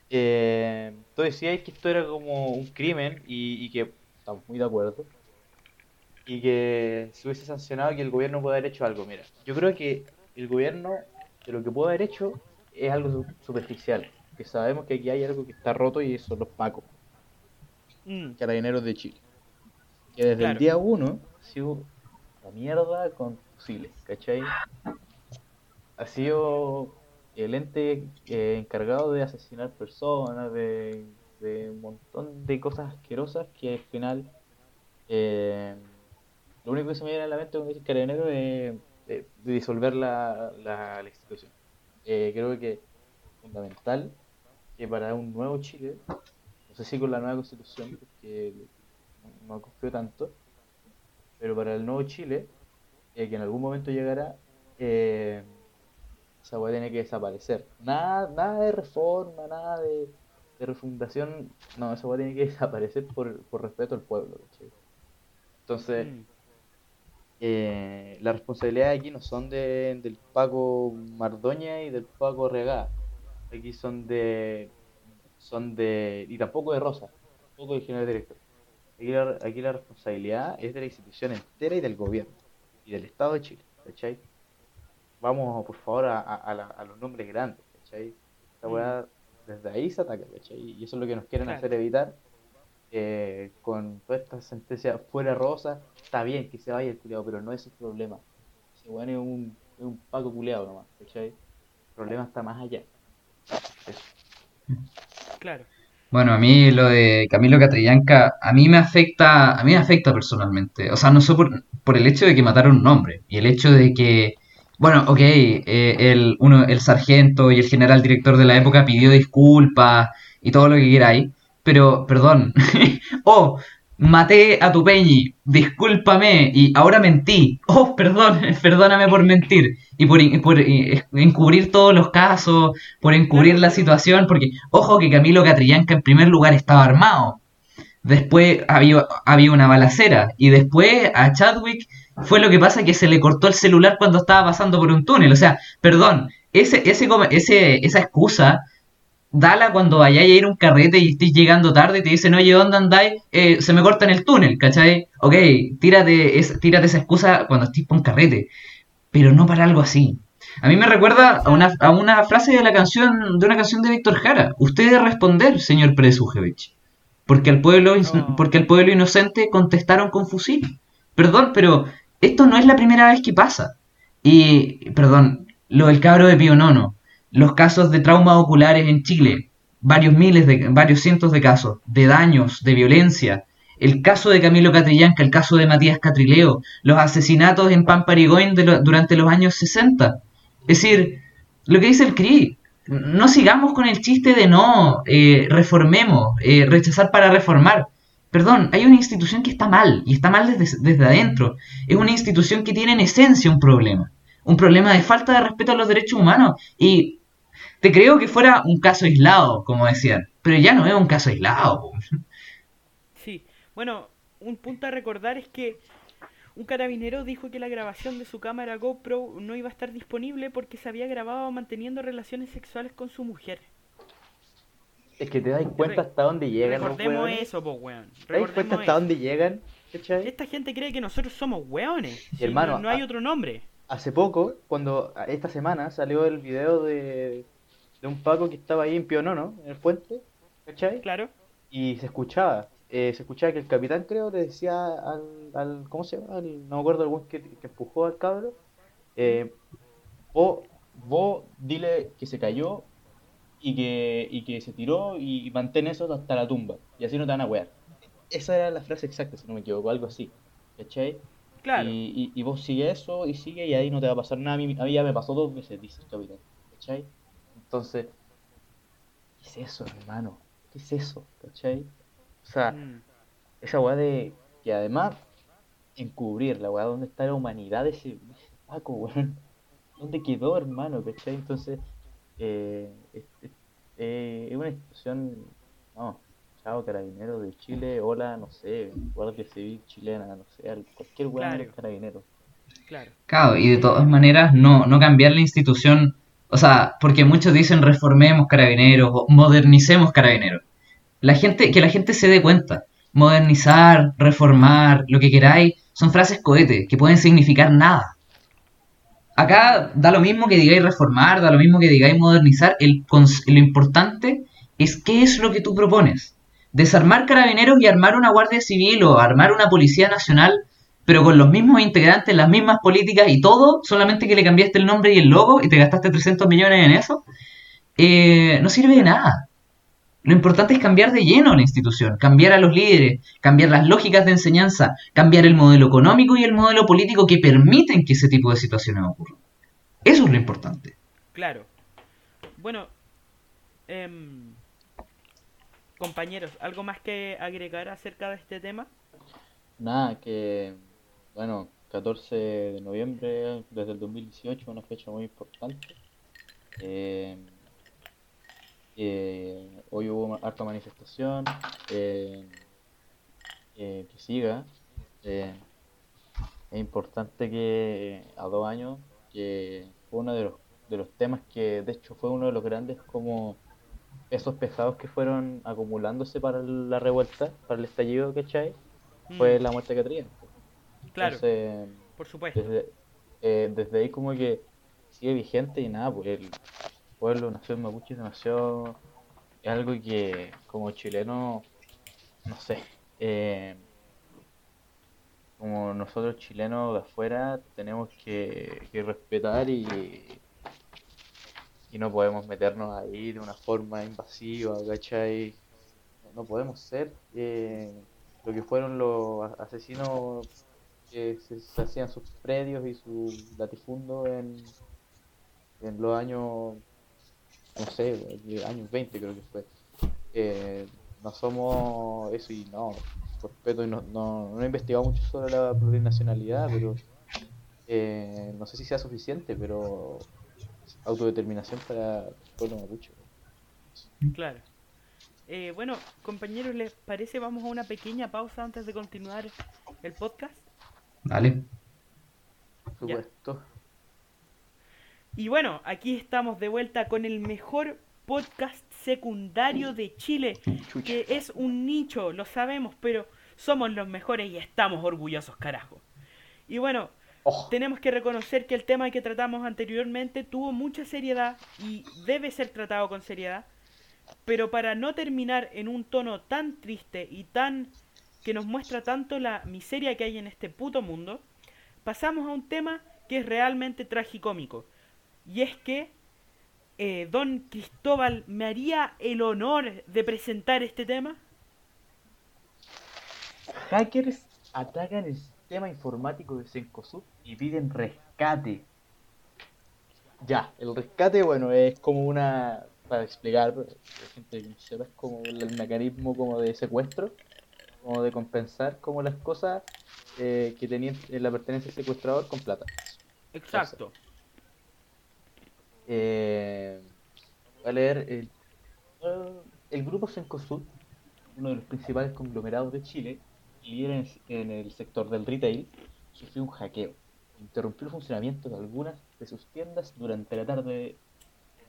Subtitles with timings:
[0.09, 4.65] eh, tú decías que esto era como un crimen y, y que estamos muy de
[4.65, 5.07] acuerdo.
[6.25, 9.05] Y que se hubiese sancionado que el gobierno puede haber hecho algo.
[9.05, 11.09] Mira, yo creo que el gobierno
[11.45, 14.13] de lo que puede haber hecho es algo su- superficial.
[14.35, 16.83] Que sabemos que aquí hay algo que está roto y son los pacos.
[18.07, 19.17] Mm, Carabineros de Chile.
[20.15, 21.83] Que desde el día 1 ha sido
[22.43, 24.41] la mierda con fusiles, ¿cachai?
[25.97, 26.95] Ha sido
[27.35, 31.05] el ente eh, encargado de asesinar personas, de,
[31.39, 34.31] de un montón de cosas asquerosas que al final
[35.07, 35.75] eh,
[36.65, 39.51] lo único que se me viene a la mente cuando dice carabinero es de, de
[39.51, 41.51] disolver la, la, la institución.
[42.05, 42.79] Eh, creo que es
[43.41, 44.11] fundamental
[44.77, 45.97] que para un nuevo Chile
[46.83, 48.53] si con la nueva constitución, porque
[49.47, 50.31] no, confío tanto,
[51.39, 52.47] pero para el nuevo Chile,
[53.15, 54.35] eh, que en algún momento llegará,
[54.79, 55.43] eh,
[56.41, 57.67] esa weá tiene que desaparecer.
[57.79, 60.09] Nada, nada de reforma, nada de,
[60.59, 64.71] de refundación, no, esa weá tiene que desaparecer por, por respeto al pueblo, ¿cachai?
[65.61, 66.21] Entonces, mm,
[67.39, 72.89] eh, las responsabilidades aquí no son de, del Paco Mardoña y del Paco Regá.
[73.51, 74.71] Aquí son de.
[75.37, 76.25] Son de.
[76.29, 77.07] y tampoco de Rosa,
[77.41, 78.37] tampoco del general director.
[78.97, 82.33] Aquí la, aquí la responsabilidad es de la institución entera y del gobierno
[82.83, 84.19] y del Estado de Chile, ¿cachai?
[85.19, 88.15] Vamos, por favor, a, a- a la- a los nombres grandes, ¿cachai?
[88.55, 88.71] Esta Mm.
[88.71, 89.07] weá,
[89.45, 90.57] desde ahí se ataca, ¿cachai?
[90.59, 91.57] Y eso es lo que nos quieren Claro.
[91.57, 92.15] hacer evitar
[92.89, 97.41] eh, con todas estas sentencias fuera rosa, está bien que se vaya el culiado, pero
[97.41, 98.17] no es el problema.
[98.73, 101.27] Ese weón es un, es un paco culiado nomás, ¿cachai?
[101.27, 101.35] El
[101.93, 102.83] problema está más allá.
[103.87, 104.01] Eso.
[105.39, 105.63] Claro.
[106.09, 110.13] Bueno, a mí lo de Camilo Catrillanca, a mí me afecta, a mí me afecta
[110.13, 110.89] personalmente.
[110.91, 113.45] O sea, no solo por, por el hecho de que mataron un hombre y el
[113.45, 114.35] hecho de que,
[114.77, 119.09] bueno, ok, eh, el, uno, el sargento y el general director de la época pidió
[119.09, 120.09] disculpas
[120.41, 121.29] y todo lo que queráis,
[121.63, 122.53] pero, perdón,
[123.25, 123.59] oh,
[123.97, 127.59] maté a tu Peñi, discúlpame y ahora mentí.
[127.67, 134.25] Oh, perdón, perdóname por mentir y por, encubrir todos los casos, por encubrir la situación,
[134.27, 137.41] porque ojo que Camilo Catrillanca en primer lugar estaba armado.
[138.03, 141.87] Después había, había una balacera y después a Chadwick
[142.23, 145.03] fue lo que pasa que se le cortó el celular cuando estaba pasando por un
[145.03, 145.31] túnel.
[145.31, 148.61] O sea, perdón, ese, ese, ese, esa excusa,
[149.31, 152.33] dala cuando vayáis a ir a un carrete y estéis llegando tarde y te dicen,
[152.33, 153.21] oye, ¿dónde andáis?
[153.31, 155.07] Eh, se me corta en el túnel, ¿cachai?
[155.19, 155.35] Ok,
[155.79, 158.47] tírate, es, tírate esa excusa cuando estés por un carrete,
[159.11, 160.17] pero no para algo así.
[160.61, 163.81] A mí me recuerda a una, a una frase de la canción, de una canción
[163.81, 164.53] de Víctor Jara.
[164.57, 166.73] Usted debe responder, señor Pérez Ujevich.
[167.25, 168.35] Porque al pueblo, No.
[168.35, 170.79] porque al pueblo inocente contestaron con fusil.
[171.13, 171.85] Perdón, pero
[172.21, 173.75] esto no es la primera vez que pasa.
[174.23, 176.95] Y, perdón, lo del cabro de Pío Nono,
[177.31, 179.49] los casos de traumas oculares en Chile,
[179.81, 183.43] varios miles de, varios cientos de casos, de daños, de violencia,
[183.79, 188.63] el caso de Camilo Catrillanca, el caso de Matías Catrileo, los asesinatos en Pamparigoin de
[188.65, 190.19] lo- durante los años 60.
[190.67, 191.19] Es decir,
[191.65, 196.65] lo que dice el CRI, no sigamos con el chiste de no, eh, reformemos, eh,
[196.67, 197.87] rechazar para reformar.
[198.31, 201.55] Perdón, hay una institución que está mal, y está mal desde, desde adentro.
[201.87, 204.11] Es una institución que tiene en esencia un problema.
[204.43, 206.53] Un problema de falta de respeto a los derechos humanos.
[206.77, 207.16] Y
[207.79, 210.27] te creo que fuera un caso aislado, como decían.
[210.41, 211.81] Pero ya no es un caso aislado.
[211.81, 211.91] po.
[213.23, 214.07] Sí, bueno,
[214.39, 215.79] un punto a recordar es que
[216.55, 220.49] un carabinero dijo que la grabación de su cámara GoPro no iba a estar disponible
[220.49, 223.59] porque se había grabado manteniendo relaciones sexuales con su mujer.
[225.19, 228.05] Es que te das cuenta hasta dónde llegan Recordemos eso, po, weón.
[228.27, 228.93] ¿Te das cuenta hasta eso.
[228.93, 229.61] dónde llegan?
[229.91, 230.27] ¿Cachai?
[230.27, 232.31] Esta gente cree que nosotros somos weones.
[232.33, 233.61] Y Sí, hermano, no, no hay a- otro nombre.
[233.87, 237.45] Hace poco, cuando esta semana salió el video de,
[238.01, 240.21] de un Paco que estaba ahí en Pionono, en el puente,
[240.65, 241.01] ¿cachai?
[241.01, 241.29] Claro.
[241.69, 246.03] Y se escuchaba, eh, se escuchaba que el capitán creo le decía al, al ¿cómo
[246.03, 246.37] se llama?
[246.37, 248.53] Al- no me acuerdo el buen que, que empujó al cabro,
[249.15, 249.53] eh,
[250.33, 252.83] vos, vos dile que se cayó
[253.59, 257.25] y que, y que se tiró y mantén eso hasta la tumba, y así no
[257.25, 257.71] te van a wear.
[258.29, 260.31] Esa era la frase exacta, si no me equivoco, algo así,
[260.77, 261.17] ¿cachai?
[261.61, 261.89] Claro.
[261.89, 264.37] Y, y, y vos sigue eso y sigue y ahí no te va a pasar
[264.37, 264.55] nada.
[264.55, 266.37] A mí, a mí ya me pasó dos veces, dice el capitán.
[266.71, 267.05] ¿Cachai?
[267.67, 268.07] Entonces,
[269.37, 270.39] ¿qué es eso, hermano?
[270.71, 271.27] ¿Qué es eso?
[271.39, 271.81] ¿Cachai?
[272.43, 273.01] O sea, Mm.
[273.61, 275.15] esa weá de que además
[275.95, 279.39] encubrir la weá, ¿dónde está la humanidad de ese, de ese Paco, weón?
[279.97, 281.03] ¿Dónde quedó, hermano?
[281.03, 281.35] ¿Cachai?
[281.35, 281.79] Entonces,
[282.37, 283.51] eh, es, es-
[283.97, 285.35] eh, es una institución,
[285.95, 286.21] no,
[286.63, 291.49] chao, carabinero de Chile, hola, no sé, guardia civil chilena, no sé, al- cualquier weá
[291.57, 291.73] Claro.
[291.75, 292.23] carabineros.
[292.87, 293.11] Claro.
[293.25, 296.15] Claro, y de todas maneras no, no cambiar la institución,
[296.49, 300.61] o sea, porque muchos dicen reformemos carabineros o modernicemos carabineros.
[301.19, 306.39] La gente, que la gente se dé cuenta, modernizar, reformar, lo que queráis, son frases
[306.41, 308.17] cohetes que pueden significar nada.
[309.35, 313.59] Acá da lo mismo que digáis reformar, da lo mismo que digáis modernizar, el, lo
[313.59, 314.43] importante
[314.77, 316.35] es qué es lo que tú propones.
[316.71, 320.53] Desarmar carabineros y armar una guardia civil o armar una policía nacional
[321.07, 324.85] pero con los mismos integrantes, las mismas políticas y todo, solamente que le cambiaste el
[324.85, 327.23] nombre y el logo y te gastaste 300 millones en eso,
[327.97, 329.47] eh, no sirve de nada.
[330.23, 334.25] Lo importante es cambiar de lleno la institución, cambiar a los líderes, cambiar las lógicas
[334.25, 338.51] de enseñanza, cambiar el modelo económico y el modelo político que permiten que ese tipo
[338.51, 339.37] de situaciones ocurran.
[340.03, 340.97] Eso es lo importante.
[341.31, 341.65] Claro.
[342.57, 342.87] Bueno,
[343.87, 344.51] em,
[345.97, 348.87] compañeros, ¿algo más que agregar acerca de este tema?
[349.79, 350.73] Nada, que,
[351.37, 355.77] bueno, 14 de noviembre desde el 2018, una fecha muy importante.
[356.81, 357.37] Eh,
[358.95, 361.45] eh, hoy hubo una harta manifestación,
[361.91, 362.49] eh,
[363.75, 364.65] que siga.
[365.21, 365.53] Es
[366.71, 368.97] importante que a dos años,
[369.31, 370.53] que fue uno de los,
[370.89, 373.57] de los temas que de hecho fue uno de los grandes como
[374.31, 378.73] esos pesados que fueron acumulándose para la revuelta, para el estallido, ¿cachai?
[379.37, 380.27] Fue Mm, la muerte de Catrina.
[381.17, 382.61] Claro, Entonces, por supuesto.
[382.61, 382.89] desde,
[383.41, 384.61] eh, desde ahí como que
[385.09, 386.49] sigue vigente y nada, pues el
[387.19, 388.95] pueblo, nación mapuche es demasiado,
[389.63, 391.63] es algo que como chileno,
[392.45, 392.77] no sé,
[393.19, 393.75] eh,
[395.57, 400.39] como nosotros chilenos de afuera tenemos que, que respetar y,
[401.91, 405.55] y no podemos meternos ahí de una forma invasiva, ¿cachai?
[406.35, 407.91] No podemos ser eh,
[408.45, 410.66] lo que fueron los asesinos
[411.11, 414.55] que se, hacían sus predios y su latifundo en,
[415.81, 416.75] en los años,
[417.79, 419.65] no sé, años 20 creo que fue.
[420.33, 420.87] Eh,
[421.23, 422.91] no somos eso y no,
[423.41, 426.95] por respeto, y no, no, no he investigado mucho sobre la plurinacionalidad, pero
[427.87, 430.19] eh, no sé si sea suficiente, pero
[431.05, 433.11] autodeterminación para el pueblo mapuche.
[434.33, 434.59] Claro.
[435.47, 437.39] Eh, bueno, compañeros, ¿les parece?
[437.39, 439.45] Vamos a una pequeña pausa antes de continuar
[440.03, 440.66] el podcast.
[443.01, 443.15] Ya.
[443.17, 443.63] supuesto.
[445.35, 451.03] Y bueno, aquí estamos de vuelta con el mejor podcast secundario de Chile, Chucha.
[451.03, 456.01] que es un nicho, lo sabemos, pero somos los mejores y estamos orgullosos, carajo.
[456.67, 457.09] Y bueno,
[457.49, 462.51] Oh, tenemos que reconocer que el tema que tratamos anteriormente tuvo mucha seriedad y debe
[462.51, 463.63] ser tratado con seriedad,
[464.43, 467.87] pero para no terminar en un tono tan triste y tan
[468.47, 471.41] que nos muestra tanto la miseria que hay en este puto mundo,
[472.05, 474.85] pasamos a un tema que es realmente tragicómico.
[475.45, 476.11] Y es que
[476.97, 481.35] eh, don Cristóbal me haría el honor de presentar este tema.
[483.89, 488.85] Hackers atacan el sistema informático de Cencosud y piden rescate.
[490.45, 495.77] Ya, el rescate, bueno, es como una, para explicar, la gente que es como el
[495.77, 497.33] mecanismo como de secuestro,
[498.07, 499.83] como de compensar como las cosas
[500.39, 502.85] eh, que tenían en la pertenencia del secuestrador con plata.
[503.51, 504.13] Exacto.
[506.07, 507.01] Eh,
[507.79, 508.49] voy a leer el,
[509.91, 510.83] el grupo Cencosud,
[511.57, 513.39] uno de los principales conglomerados de Chile,
[513.83, 515.89] líder en, en el sector del retail,
[516.31, 517.11] sufrió un hackeo.
[517.59, 521.17] Interrumpió el funcionamiento de algunas de sus tiendas durante la tarde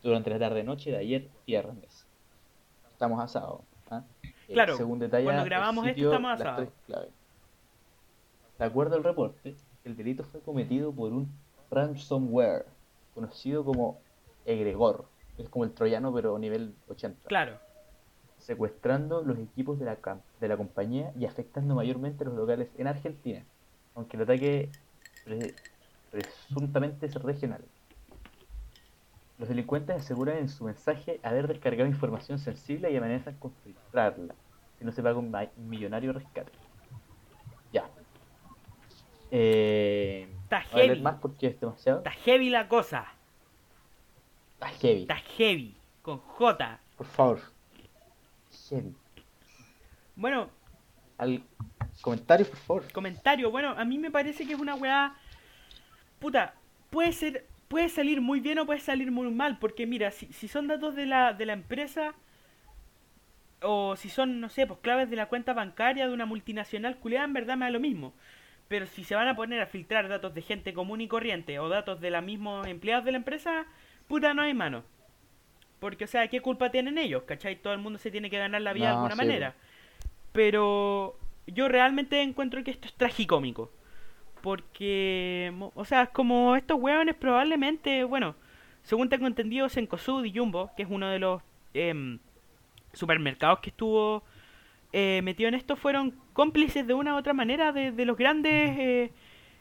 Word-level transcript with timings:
durante 0.02 0.30
la 0.30 0.40
tarde 0.40 0.64
noche 0.64 0.90
de 0.90 0.96
ayer 0.96 1.28
viernes. 1.46 2.06
Estamos 2.90 3.22
a 3.22 3.28
sábado. 3.28 3.62
¿ah? 3.92 4.02
Eh, 4.24 4.34
Claro, 4.54 4.76
según 4.76 4.98
detalla 4.98 5.24
cuando 5.24 5.42
el 5.42 5.48
grabamos 5.48 5.84
esto 5.86 5.94
sitio, 5.94 6.10
estamos 6.10 6.28
a 6.28 6.32
las 6.32 6.38
sábado. 6.42 6.62
tres 6.62 6.72
claves. 6.86 7.10
De 8.58 8.64
acuerdo 8.64 8.96
al 8.96 9.04
reporte, 9.04 9.54
el 9.84 9.96
delito 9.96 10.24
fue 10.24 10.40
cometido 10.40 10.92
por 10.92 11.12
un 11.12 11.28
ransomware, 11.70 12.66
conocido 13.14 13.64
como 13.64 14.00
egregor. 14.44 15.04
Es 15.36 15.48
como 15.48 15.64
el 15.64 15.72
troyano, 15.72 16.12
pero 16.12 16.34
a 16.34 16.38
nivel 16.38 16.74
80. 16.88 17.28
Claro. 17.28 17.58
Secuestrando 18.38 19.22
los 19.22 19.38
equipos 19.38 19.78
de 19.78 19.84
la, 19.84 19.98
de 20.40 20.48
la 20.48 20.56
compañía 20.56 21.12
y 21.18 21.26
afectando 21.26 21.74
mayormente 21.74 22.24
los 22.24 22.34
locales 22.34 22.68
en 22.78 22.86
Argentina, 22.88 23.44
aunque 23.94 24.16
el 24.16 24.22
ataque 24.24 24.68
pre- 25.24 25.54
presuntamente 26.10 27.06
es 27.06 27.14
regional. 27.14 27.60
Los 29.38 29.48
delincuentes 29.48 29.96
aseguran 29.96 30.38
en 30.38 30.48
su 30.48 30.64
mensaje 30.64 31.20
haber 31.22 31.46
descargado 31.46 31.88
información 31.88 32.38
sensible 32.38 32.90
y 32.90 32.96
amenazan 32.96 33.36
con 33.36 33.52
filtrarla 33.64 34.34
si 34.78 34.84
no 34.84 34.92
se 34.92 35.02
paga 35.02 35.18
un, 35.18 35.34
millonario 35.68 36.12
rescate. 36.12 36.52
Ya. 37.72 37.88
Eh, 39.30 40.28
Está 40.44 40.60
no 40.60 40.70
voy 40.72 40.80
a 40.80 40.84
leer 40.84 40.90
heavy. 40.90 41.02
más 41.02 41.16
porque 41.20 41.46
es 41.48 41.60
demasiado. 41.60 41.98
Está 41.98 42.10
heavy 42.12 42.50
la 42.50 42.68
cosa. 42.68 43.06
Está 44.54 44.68
heavy. 44.68 45.02
Está 45.02 45.16
heavy. 45.16 45.76
Con 46.02 46.18
J. 46.18 46.80
Por 46.96 47.06
favor. 47.06 47.40
Heavy. 48.68 48.94
Bueno, 50.16 50.48
Al 51.18 51.42
comentario, 52.00 52.46
por 52.46 52.56
favor. 52.56 52.92
comentario. 52.92 53.50
Bueno, 53.50 53.70
a 53.70 53.84
mí 53.84 53.98
me 53.98 54.10
parece 54.10 54.46
que 54.46 54.54
es 54.54 54.60
una 54.60 54.76
weá. 54.76 55.16
Puta, 56.20 56.54
puede 56.90 57.12
ser. 57.12 57.46
Puede 57.68 57.88
salir 57.88 58.20
muy 58.20 58.40
bien 58.40 58.58
o 58.58 58.66
puede 58.66 58.80
salir 58.80 59.10
muy 59.10 59.30
mal. 59.30 59.58
Porque 59.58 59.86
mira, 59.86 60.10
si, 60.10 60.26
si 60.32 60.48
son 60.48 60.66
datos 60.66 60.94
de 60.94 61.06
la, 61.06 61.32
de 61.32 61.46
la 61.46 61.52
empresa. 61.52 62.14
O 63.60 63.96
si 63.96 64.08
son, 64.08 64.40
no 64.40 64.48
sé, 64.48 64.66
pues 64.66 64.78
claves 64.80 65.10
de 65.10 65.16
la 65.16 65.26
cuenta 65.26 65.52
bancaria 65.52 66.06
de 66.06 66.12
una 66.12 66.26
multinacional 66.26 66.96
culiada, 66.98 67.24
en 67.24 67.32
verdad 67.32 67.56
me 67.56 67.66
da 67.66 67.70
lo 67.70 67.80
mismo. 67.80 68.14
Pero 68.68 68.86
si 68.86 69.02
se 69.02 69.14
van 69.14 69.26
a 69.28 69.34
poner 69.34 69.60
a 69.60 69.66
filtrar 69.66 70.08
datos 70.08 70.34
de 70.34 70.42
gente 70.42 70.72
común 70.72 71.00
y 71.00 71.08
corriente 71.08 71.58
o 71.58 71.68
datos 71.68 72.00
de 72.00 72.10
los 72.10 72.22
mismos 72.22 72.66
empleados 72.66 73.04
de 73.04 73.12
la 73.12 73.18
empresa, 73.18 73.66
puta, 74.06 74.34
no 74.34 74.42
hay 74.42 74.54
mano. 74.54 74.84
Porque, 75.80 76.04
o 76.04 76.08
sea, 76.08 76.28
¿qué 76.28 76.40
culpa 76.40 76.70
tienen 76.70 76.98
ellos? 76.98 77.22
¿Cachai? 77.24 77.56
Todo 77.56 77.72
el 77.72 77.80
mundo 77.80 77.98
se 77.98 78.10
tiene 78.10 78.30
que 78.30 78.38
ganar 78.38 78.60
la 78.60 78.72
vida 78.72 78.86
de 78.86 78.94
alguna 78.94 79.14
sí, 79.14 79.18
manera. 79.18 79.54
Pero 80.32 81.18
yo 81.46 81.68
realmente 81.68 82.20
encuentro 82.20 82.62
que 82.62 82.70
esto 82.70 82.88
es 82.88 82.94
tragicómico. 82.94 83.70
Porque, 84.42 85.52
o 85.74 85.84
sea, 85.84 86.06
como 86.06 86.56
estos 86.56 86.78
hueones 86.80 87.14
probablemente, 87.16 88.04
bueno, 88.04 88.34
según 88.82 89.08
tengo 89.08 89.26
entendido, 89.26 89.68
Cencosud 89.68 90.24
y 90.24 90.36
Jumbo, 90.36 90.70
que 90.76 90.84
es 90.84 90.88
uno 90.90 91.08
de 91.08 91.18
los 91.18 91.42
em, 91.74 92.18
supermercados 92.92 93.60
que 93.60 93.70
estuvo 93.70 94.22
eh, 94.92 95.20
metido 95.22 95.48
en 95.48 95.54
esto, 95.54 95.76
fueron 95.76 96.14
cómplices 96.32 96.86
de 96.86 96.94
una 96.94 97.14
u 97.14 97.18
otra 97.18 97.34
manera 97.34 97.72
de, 97.72 97.92
de 97.92 98.04
los 98.04 98.16
grandes 98.16 98.78
eh, 98.78 99.12